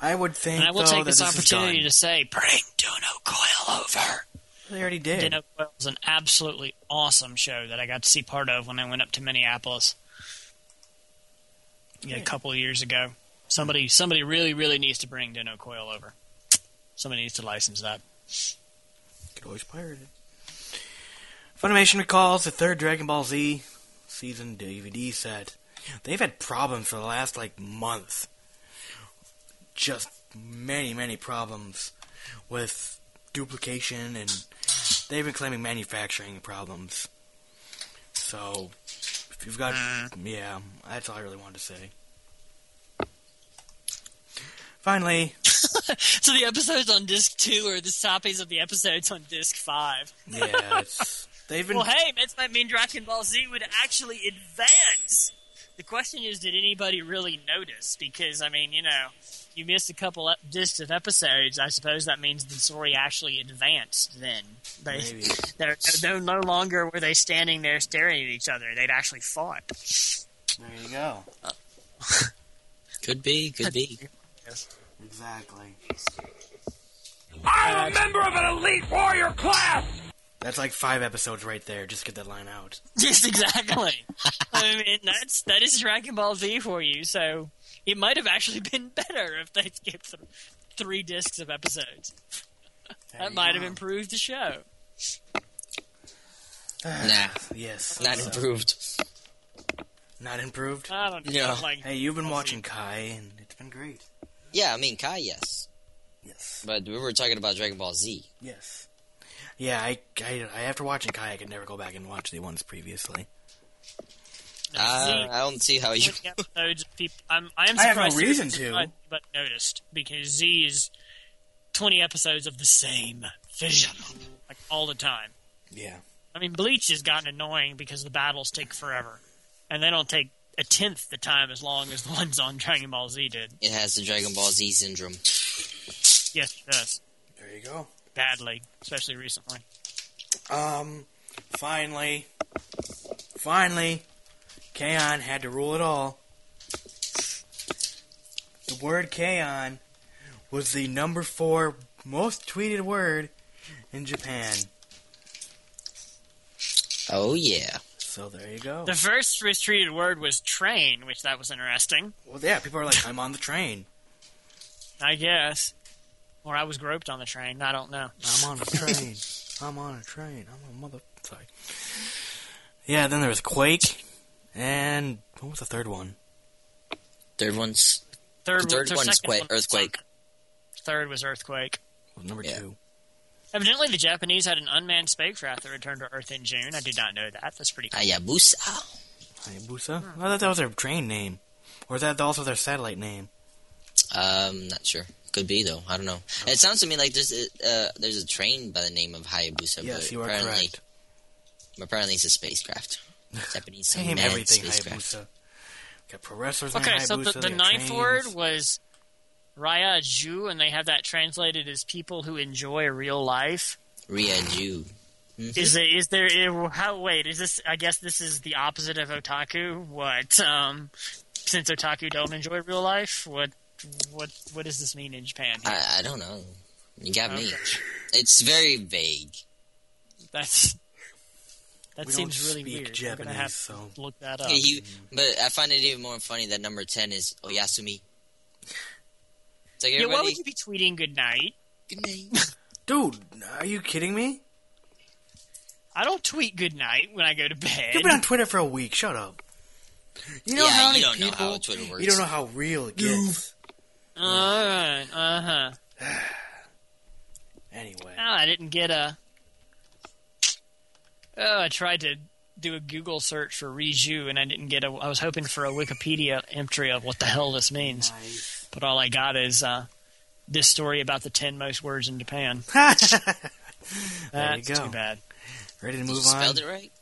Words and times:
I 0.00 0.14
would 0.14 0.34
think. 0.36 0.60
And 0.60 0.68
I 0.68 0.70
will 0.72 0.84
though, 0.84 0.92
take 0.92 1.04
this 1.04 1.18
this 1.18 1.34
opportunity 1.36 1.82
to 1.82 1.90
say, 1.90 2.22
bring 2.24 2.42
Dennou 2.76 3.24
Coil 3.24 3.80
over. 3.80 4.26
They 4.70 4.80
already 4.80 4.98
did. 5.00 5.32
Dennou 5.32 5.42
Coil 5.56 5.72
was 5.76 5.86
an 5.86 5.96
absolutely 6.06 6.74
awesome 6.90 7.34
show 7.36 7.66
that 7.66 7.80
I 7.80 7.86
got 7.86 8.02
to 8.02 8.08
see 8.08 8.22
part 8.22 8.48
of 8.48 8.66
when 8.66 8.78
I 8.78 8.88
went 8.88 9.02
up 9.02 9.10
to 9.12 9.22
Minneapolis 9.22 9.94
yeah, 12.02 12.16
a 12.16 12.20
couple 12.22 12.50
of 12.52 12.56
years 12.56 12.82
ago. 12.82 13.10
Somebody, 13.48 13.88
somebody 13.88 14.22
really, 14.22 14.54
really 14.54 14.78
needs 14.78 14.98
to 14.98 15.08
bring 15.08 15.34
Dennou 15.34 15.58
Coil 15.58 15.90
over. 15.94 16.14
Somebody 16.94 17.22
needs 17.22 17.34
to 17.34 17.44
license 17.44 17.80
that. 17.80 18.00
Could 19.34 19.46
always 19.46 19.64
pirate 19.64 19.98
it. 20.02 20.80
Funimation 21.60 21.98
recalls 21.98 22.44
the 22.44 22.50
third 22.50 22.78
Dragon 22.78 23.06
Ball 23.06 23.24
Z 23.24 23.62
season 24.06 24.56
DVD 24.56 25.12
set. 25.12 25.56
They've 26.02 26.20
had 26.20 26.38
problems 26.38 26.88
for 26.88 26.96
the 26.96 27.02
last 27.02 27.36
like 27.36 27.58
month. 27.58 28.28
Just 29.74 30.08
many, 30.36 30.92
many 30.92 31.16
problems 31.16 31.92
with 32.48 33.00
duplication, 33.32 34.16
and 34.16 34.44
they've 35.08 35.24
been 35.24 35.34
claiming 35.34 35.62
manufacturing 35.62 36.40
problems. 36.40 37.08
So, 38.12 38.70
if 38.86 39.42
you've 39.46 39.58
got, 39.58 39.74
mm. 39.74 40.10
yeah, 40.24 40.58
that's 40.88 41.08
all 41.08 41.16
I 41.16 41.20
really 41.20 41.36
wanted 41.36 41.54
to 41.54 41.60
say. 41.60 41.90
Finally, 44.80 45.34
So 45.42 46.32
the 46.32 46.44
episodes 46.44 46.90
on 46.90 47.04
disc 47.06 47.36
two 47.36 47.66
are 47.66 47.80
the 47.80 47.96
copies 48.02 48.40
of 48.40 48.48
the 48.48 48.60
episodes 48.60 49.10
on 49.10 49.22
disc 49.28 49.56
five. 49.56 50.12
yeah, 50.28 50.80
it's 50.80 51.26
they've 51.48 51.66
been 51.66 51.76
Well, 51.76 51.86
hey, 51.86 52.12
that 52.16 52.34
might 52.36 52.52
mean 52.52 52.68
Dragon 52.68 53.04
Ball 53.04 53.24
Z 53.24 53.46
would 53.50 53.62
actually 53.82 54.20
advance. 54.28 55.32
The 55.76 55.82
question 55.84 56.22
is, 56.24 56.40
did 56.40 56.54
anybody 56.54 57.02
really 57.02 57.40
notice? 57.46 57.96
Because 57.98 58.42
I 58.42 58.48
mean, 58.48 58.72
you 58.72 58.82
know, 58.82 59.06
you 59.54 59.64
missed 59.64 59.90
a 59.90 59.94
couple 59.94 60.28
ep- 60.28 60.38
discs 60.50 60.80
of 60.80 60.90
episodes. 60.90 61.58
I 61.58 61.68
suppose 61.68 62.04
that 62.06 62.18
means 62.20 62.44
the 62.44 62.54
story 62.54 62.94
actually 62.94 63.40
advanced. 63.40 64.20
Then 64.20 64.42
they, 64.82 64.98
Maybe. 64.98 65.24
they're, 65.58 65.76
they're 66.00 66.20
no 66.20 66.40
longer 66.40 66.88
were 66.88 67.00
they 67.00 67.14
standing 67.14 67.62
there 67.62 67.80
staring 67.80 68.22
at 68.24 68.28
each 68.28 68.48
other. 68.48 68.66
They'd 68.74 68.90
actually 68.90 69.20
fought. 69.20 69.62
there 70.58 70.68
you 70.82 70.88
go. 70.90 71.24
Could 73.02 73.22
be, 73.22 73.50
could 73.52 73.72
be. 73.72 73.98
Exactly. 75.04 75.76
I'm 77.44 77.92
a 77.92 77.94
member 77.94 78.20
of 78.20 78.34
an 78.34 78.44
elite 78.58 78.90
warrior 78.90 79.30
class! 79.30 79.84
That's 80.40 80.58
like 80.58 80.72
five 80.72 81.02
episodes 81.02 81.44
right 81.44 81.64
there. 81.66 81.86
Just 81.86 82.04
get 82.04 82.14
that 82.14 82.26
line 82.28 82.46
out. 82.48 82.80
Just 82.98 83.26
exactly. 83.26 83.92
I 84.52 84.76
mean, 84.76 84.98
that's 85.04 85.42
that 85.42 85.62
is 85.62 85.78
Dragon 85.80 86.14
Ball 86.14 86.34
Z 86.36 86.60
for 86.60 86.80
you. 86.80 87.04
So 87.04 87.50
it 87.86 87.96
might 87.98 88.16
have 88.16 88.26
actually 88.26 88.60
been 88.60 88.88
better 88.94 89.38
if 89.40 89.52
they 89.52 89.70
skipped 89.72 90.10
th- 90.10 90.22
three 90.76 91.02
discs 91.02 91.38
of 91.40 91.50
episodes. 91.50 92.14
There 93.12 93.20
That 93.20 93.30
you 93.30 93.34
might 93.34 93.54
have 93.54 93.64
improved 93.64 94.10
the 94.12 94.16
show. 94.16 94.58
Nah, 96.84 97.28
Yes. 97.54 98.00
not 98.00 98.16
So- 98.18 98.26
improved. 98.26 98.74
Not 100.20 100.40
improved. 100.40 100.90
I 100.90 101.10
don't 101.10 101.26
know. 101.26 101.32
Yeah. 101.32 101.56
Like, 101.62 101.78
Hey, 101.80 101.96
you've 101.96 102.14
been 102.16 102.28
watching 102.30 102.62
Kai, 102.62 103.14
and 103.16 103.32
it's 103.38 103.54
been 103.54 103.70
great. 103.70 104.02
Yeah, 104.52 104.72
I 104.74 104.76
mean 104.76 104.96
Kai, 104.96 105.18
yes, 105.18 105.68
Yes. 106.24 106.62
but 106.66 106.84
we 106.84 106.96
were 106.98 107.12
talking 107.12 107.36
about 107.38 107.56
Dragon 107.56 107.78
Ball 107.78 107.94
Z. 107.94 108.24
Yes. 108.40 108.88
Yeah, 109.56 109.80
I, 109.80 109.98
I, 110.24 110.46
I 110.54 110.60
after 110.62 110.84
watching 110.84 111.12
Kai, 111.12 111.32
I 111.32 111.36
could 111.36 111.48
never 111.50 111.64
go 111.64 111.76
back 111.76 111.94
and 111.94 112.08
watch 112.08 112.30
the 112.30 112.38
ones 112.40 112.62
previously. 112.62 113.26
Uh, 114.78 115.06
Z, 115.06 115.12
I 115.30 115.38
don't 115.40 115.62
see 115.62 115.78
how 115.78 115.92
you. 115.92 116.12
episodes 116.24 116.84
people. 116.96 117.16
I'm, 117.30 117.48
I 117.56 117.70
am 117.70 117.78
I 117.78 117.82
have 117.84 117.96
no 117.96 118.16
reason 118.16 118.50
to. 118.50 118.88
But 119.08 119.22
noticed 119.34 119.82
because 119.92 120.28
Z 120.28 120.64
is 120.66 120.90
twenty 121.72 122.02
episodes 122.02 122.46
of 122.46 122.58
the 122.58 122.64
same 122.66 123.24
thing, 123.52 123.72
like 124.48 124.58
all 124.70 124.86
the 124.86 124.94
time. 124.94 125.30
Yeah. 125.70 125.96
I 126.34 126.38
mean, 126.38 126.52
Bleach 126.52 126.88
has 126.88 127.02
gotten 127.02 127.26
annoying 127.28 127.76
because 127.76 128.04
the 128.04 128.10
battles 128.10 128.50
take 128.50 128.74
forever, 128.74 129.20
and 129.70 129.82
they 129.82 129.90
don't 129.90 130.08
take 130.08 130.30
a 130.58 130.64
tenth 130.64 131.08
the 131.08 131.16
time 131.16 131.50
as 131.50 131.62
long 131.62 131.90
as 131.92 132.02
the 132.02 132.12
ones 132.14 132.38
on 132.38 132.56
Dragon 132.58 132.90
Ball 132.90 133.08
Z 133.08 133.28
did. 133.30 133.54
It 133.60 133.70
has 133.72 133.94
the 133.94 134.02
Dragon 134.04 134.34
Ball 134.34 134.50
Z 134.50 134.70
syndrome. 134.72 135.12
Yes, 136.34 136.62
it 136.66 136.70
does 136.70 137.00
There 137.38 137.56
you 137.56 137.62
go. 137.62 137.86
badly, 138.14 138.62
especially 138.82 139.16
recently. 139.16 139.58
Um, 140.50 141.06
finally, 141.56 142.26
finally, 143.38 144.02
Kaon 144.74 145.20
had 145.20 145.42
to 145.42 145.50
rule 145.50 145.74
it 145.74 145.80
all. 145.80 146.18
The 148.66 148.78
word 148.82 149.10
Kaon 149.10 149.78
was 150.50 150.72
the 150.72 150.86
number 150.88 151.22
four 151.22 151.76
most 152.04 152.46
tweeted 152.46 152.80
word 152.82 153.30
in 153.92 154.04
Japan. 154.04 154.54
Oh 157.10 157.32
yeah. 157.34 157.78
So 158.08 158.30
there 158.30 158.50
you 158.50 158.58
go. 158.58 158.84
The 158.86 158.94
first 158.94 159.44
mistreated 159.44 159.92
word 159.92 160.18
was 160.18 160.40
train, 160.40 161.04
which 161.06 161.22
that 161.22 161.38
was 161.38 161.50
interesting, 161.50 162.14
Well, 162.26 162.40
yeah, 162.42 162.58
people 162.58 162.80
are 162.80 162.84
like, 162.86 163.06
I'm 163.06 163.18
on 163.18 163.32
the 163.32 163.38
train. 163.38 163.84
I 165.00 165.14
guess. 165.14 165.74
Or 166.42 166.56
I 166.56 166.64
was 166.64 166.78
groped 166.78 167.10
on 167.10 167.18
the 167.18 167.26
train. 167.26 167.60
I 167.60 167.70
don't 167.70 167.90
know. 167.90 168.08
I'm 168.42 168.50
on 168.50 168.60
a 168.60 168.64
train. 168.64 169.14
I'm 169.60 169.76
on 169.78 169.96
a 169.96 170.02
train. 170.02 170.46
I'm 170.50 170.74
a 170.76 170.80
mother. 170.80 170.98
Sorry. 171.22 171.44
Yeah, 172.86 173.06
then 173.08 173.20
there 173.20 173.28
was 173.28 173.42
Quake, 173.42 174.02
and 174.54 175.18
what 175.40 175.50
was 175.50 175.58
the 175.58 175.66
third 175.66 175.86
one? 175.86 176.16
Third 177.36 177.56
one's 177.56 178.04
Third, 178.46 178.62
The 178.62 178.68
third 178.68 178.88
the 178.88 178.94
one's 178.94 179.06
second 179.08 179.28
Quake- 179.28 179.40
one 179.42 179.48
Earthquake. 179.58 179.96
Third 180.80 181.08
was 181.08 181.22
earthquake. 181.22 181.78
What 182.14 182.22
was 182.22 182.28
number 182.30 182.42
Yeah. 182.44 182.58
two? 182.60 182.76
Evidently, 183.54 183.88
the 183.88 183.96
Japanese 183.96 184.44
had 184.46 184.58
an 184.58 184.68
unmanned 184.70 185.08
spacecraft 185.08 185.62
that 185.62 185.70
returned 185.70 186.00
to 186.00 186.12
Earth 186.12 186.30
in 186.30 186.44
June. 186.44 186.74
I 186.74 186.80
did 186.80 186.96
not 186.96 187.14
know 187.14 187.30
that. 187.30 187.40
That's 187.56 187.70
pretty 187.70 187.88
cool. 187.88 188.00
Hayabusa. 188.00 188.56
Hayabusa? 189.44 190.02
I 190.18 190.20
thought 190.20 190.40
that 190.40 190.48
was 190.48 190.58
their 190.58 190.68
train 190.68 191.08
name. 191.08 191.38
Or 191.88 191.96
is 191.96 192.02
that 192.02 192.20
also 192.20 192.44
their 192.44 192.56
satellite 192.56 192.98
name? 192.98 193.28
Um, 194.14 194.68
not 194.68 194.84
sure. 194.84 195.04
Could 195.32 195.46
be 195.46 195.62
though. 195.62 195.82
I 195.88 195.96
don't 195.96 196.06
know. 196.06 196.18
It 196.46 196.58
sounds 196.58 196.80
to 196.80 196.86
me 196.86 196.96
like 196.96 197.12
there's 197.12 197.32
a, 197.32 197.44
uh, 197.66 197.88
there's 197.98 198.22
a 198.22 198.26
train 198.26 198.70
by 198.72 198.80
the 198.82 198.90
name 198.90 199.14
of 199.14 199.22
Hayabusa. 199.26 199.82
yes, 199.82 200.04
but 200.04 200.12
you 200.12 200.20
are 200.22 200.24
apparently, 200.24 200.52
correct. 200.52 200.80
Apparently, 201.80 202.14
it's 202.14 202.24
a 202.24 202.30
spacecraft. 202.30 203.00
Japanese 203.54 203.94
Name 203.96 204.10
unmanned 204.10 204.26
everything 204.30 204.64
spacecraft. 204.64 205.14
Hayabusa. 205.14 205.26
Got 206.12 206.22
pro 206.22 206.36
wrestlers 206.38 206.74
Okay, 206.76 206.90
named 206.90 207.02
so 207.02 207.16
the, 207.18 207.38
the 207.38 207.50
ninth 207.50 207.86
trains. 207.88 207.90
word 207.92 208.22
was 208.34 208.80
Raya 209.58 210.00
Ju, 210.02 210.46
and 210.46 210.60
they 210.60 210.70
have 210.70 210.86
that 210.86 211.02
translated 211.04 211.68
as 211.68 211.84
people 211.84 212.22
who 212.22 212.36
enjoy 212.36 212.86
real 212.86 213.24
life. 213.24 213.78
Ryaju. 214.08 214.84
Is 215.38 215.76
it? 215.76 215.82
Is 215.94 216.08
there? 216.08 216.28
How? 216.68 216.98
Wait. 216.98 217.26
Is 217.26 217.38
this? 217.38 217.60
I 217.66 217.76
guess 217.76 217.98
this 217.98 218.20
is 218.20 218.40
the 218.40 218.56
opposite 218.56 218.98
of 218.98 219.08
otaku. 219.10 219.86
What? 219.86 220.40
Um, 220.40 220.90
since 221.34 221.70
otaku 221.70 222.10
don't 222.10 222.32
enjoy 222.32 222.60
real 222.62 222.82
life, 222.82 223.26
what? 223.26 223.50
What? 224.10 224.30
What 224.52 224.64
does 224.64 224.80
this 224.80 224.96
mean 224.96 225.14
in 225.14 225.24
Japan? 225.24 225.58
I, 225.64 225.98
I 225.98 226.02
don't 226.02 226.18
know. 226.18 226.40
You 227.00 227.12
got 227.12 227.32
me. 227.32 227.48
It's 228.12 228.40
very 228.40 228.76
vague. 228.78 229.30
That's 230.32 230.74
that 231.96 232.06
We 232.06 232.12
seems 232.12 232.36
don't 232.38 232.48
really 232.56 232.62
speak 232.62 232.74
weird. 232.84 232.94
Japanese, 232.94 233.18
I'm 233.20 233.24
gonna 233.26 233.38
have 233.38 233.50
so- 233.52 233.90
to 233.94 234.00
look 234.00 234.18
that 234.20 234.40
up. 234.40 234.48
Yeah, 234.50 234.56
you, 234.56 234.82
but 235.12 235.24
I 235.42 235.48
find 235.50 235.70
it 235.72 235.80
even 235.82 236.02
more 236.02 236.18
funny 236.18 236.46
that 236.46 236.60
number 236.60 236.84
ten 236.84 237.12
is 237.12 237.36
Oyasumi. 237.44 238.00
It's 239.78 239.84
like 239.84 239.92
yeah, 239.92 240.06
why 240.06 240.22
would 240.22 240.36
you 240.36 240.42
be 240.42 240.54
tweeting 240.54 240.96
good 240.96 241.14
night? 241.14 241.54
Good 241.88 242.04
night. 242.04 242.54
Dude, 242.86 243.16
are 243.60 243.64
you 243.64 243.80
kidding 243.80 244.12
me? 244.12 244.40
I 245.94 246.02
don't 246.04 246.22
tweet 246.24 246.56
good 246.56 246.74
night 246.74 247.10
when 247.12 247.24
I 247.24 247.34
go 247.34 247.46
to 247.46 247.54
bed. 247.54 247.90
You've 247.94 248.02
been 248.02 248.10
on 248.12 248.20
Twitter 248.20 248.44
for 248.44 248.58
a 248.58 248.64
week. 248.64 248.94
Shut 248.94 249.14
up. 249.14 249.40
You 250.44 250.56
know 250.56 250.64
Yeah, 250.64 250.70
how 250.70 250.86
you 250.88 250.92
many 250.94 251.00
don't 251.02 251.20
know 251.20 251.26
people, 251.30 251.46
how 251.52 251.58
Twitter 251.58 251.90
works. 251.90 252.02
You 252.02 252.08
don't 252.08 252.18
know 252.18 252.24
how 252.24 252.44
real 252.54 252.88
it 252.88 252.96
gets. 252.96 253.54
Uh 254.16 255.04
huh. 255.12 255.70
Anyway. 257.72 258.14
Oh, 258.18 258.22
I 258.32 258.46
didn't 258.46 258.70
get 258.70 258.90
a. 258.90 259.16
Oh, 261.36 261.60
I 261.62 261.68
tried 261.68 262.00
to 262.00 262.16
do 262.58 262.74
a 262.74 262.80
Google 262.80 263.20
search 263.20 263.56
for 263.56 263.68
Riju, 263.68 264.28
and 264.28 264.36
I 264.38 264.44
didn't 264.46 264.66
get 264.68 264.82
a. 264.82 264.88
I 264.88 265.06
was 265.08 265.20
hoping 265.20 265.44
for 265.44 265.64
a 265.64 265.70
Wikipedia 265.70 266.42
entry 266.50 266.90
of 266.90 267.04
what 267.04 267.20
the 267.20 267.26
hell 267.26 267.52
this 267.52 267.70
means, 267.70 268.10
Nice. 268.10 268.57
But 268.70 268.84
all 268.84 268.98
I 268.98 269.08
got 269.08 269.36
is 269.36 269.62
uh, 269.62 269.86
this 270.46 270.68
story 270.68 271.00
about 271.00 271.22
the 271.22 271.30
ten 271.30 271.58
most 271.58 271.82
words 271.82 272.08
in 272.08 272.18
Japan. 272.18 272.62
there 272.74 272.96
you 273.02 274.28
That's 274.32 274.68
go. 274.68 274.86
too 274.86 274.90
bad. 274.90 275.18
Ready 275.82 275.98
to 275.98 276.02
You 276.04 276.08
move 276.08 276.16
on? 276.18 276.22
spelled 276.22 276.58
it 276.58 276.66
right. 276.66 276.92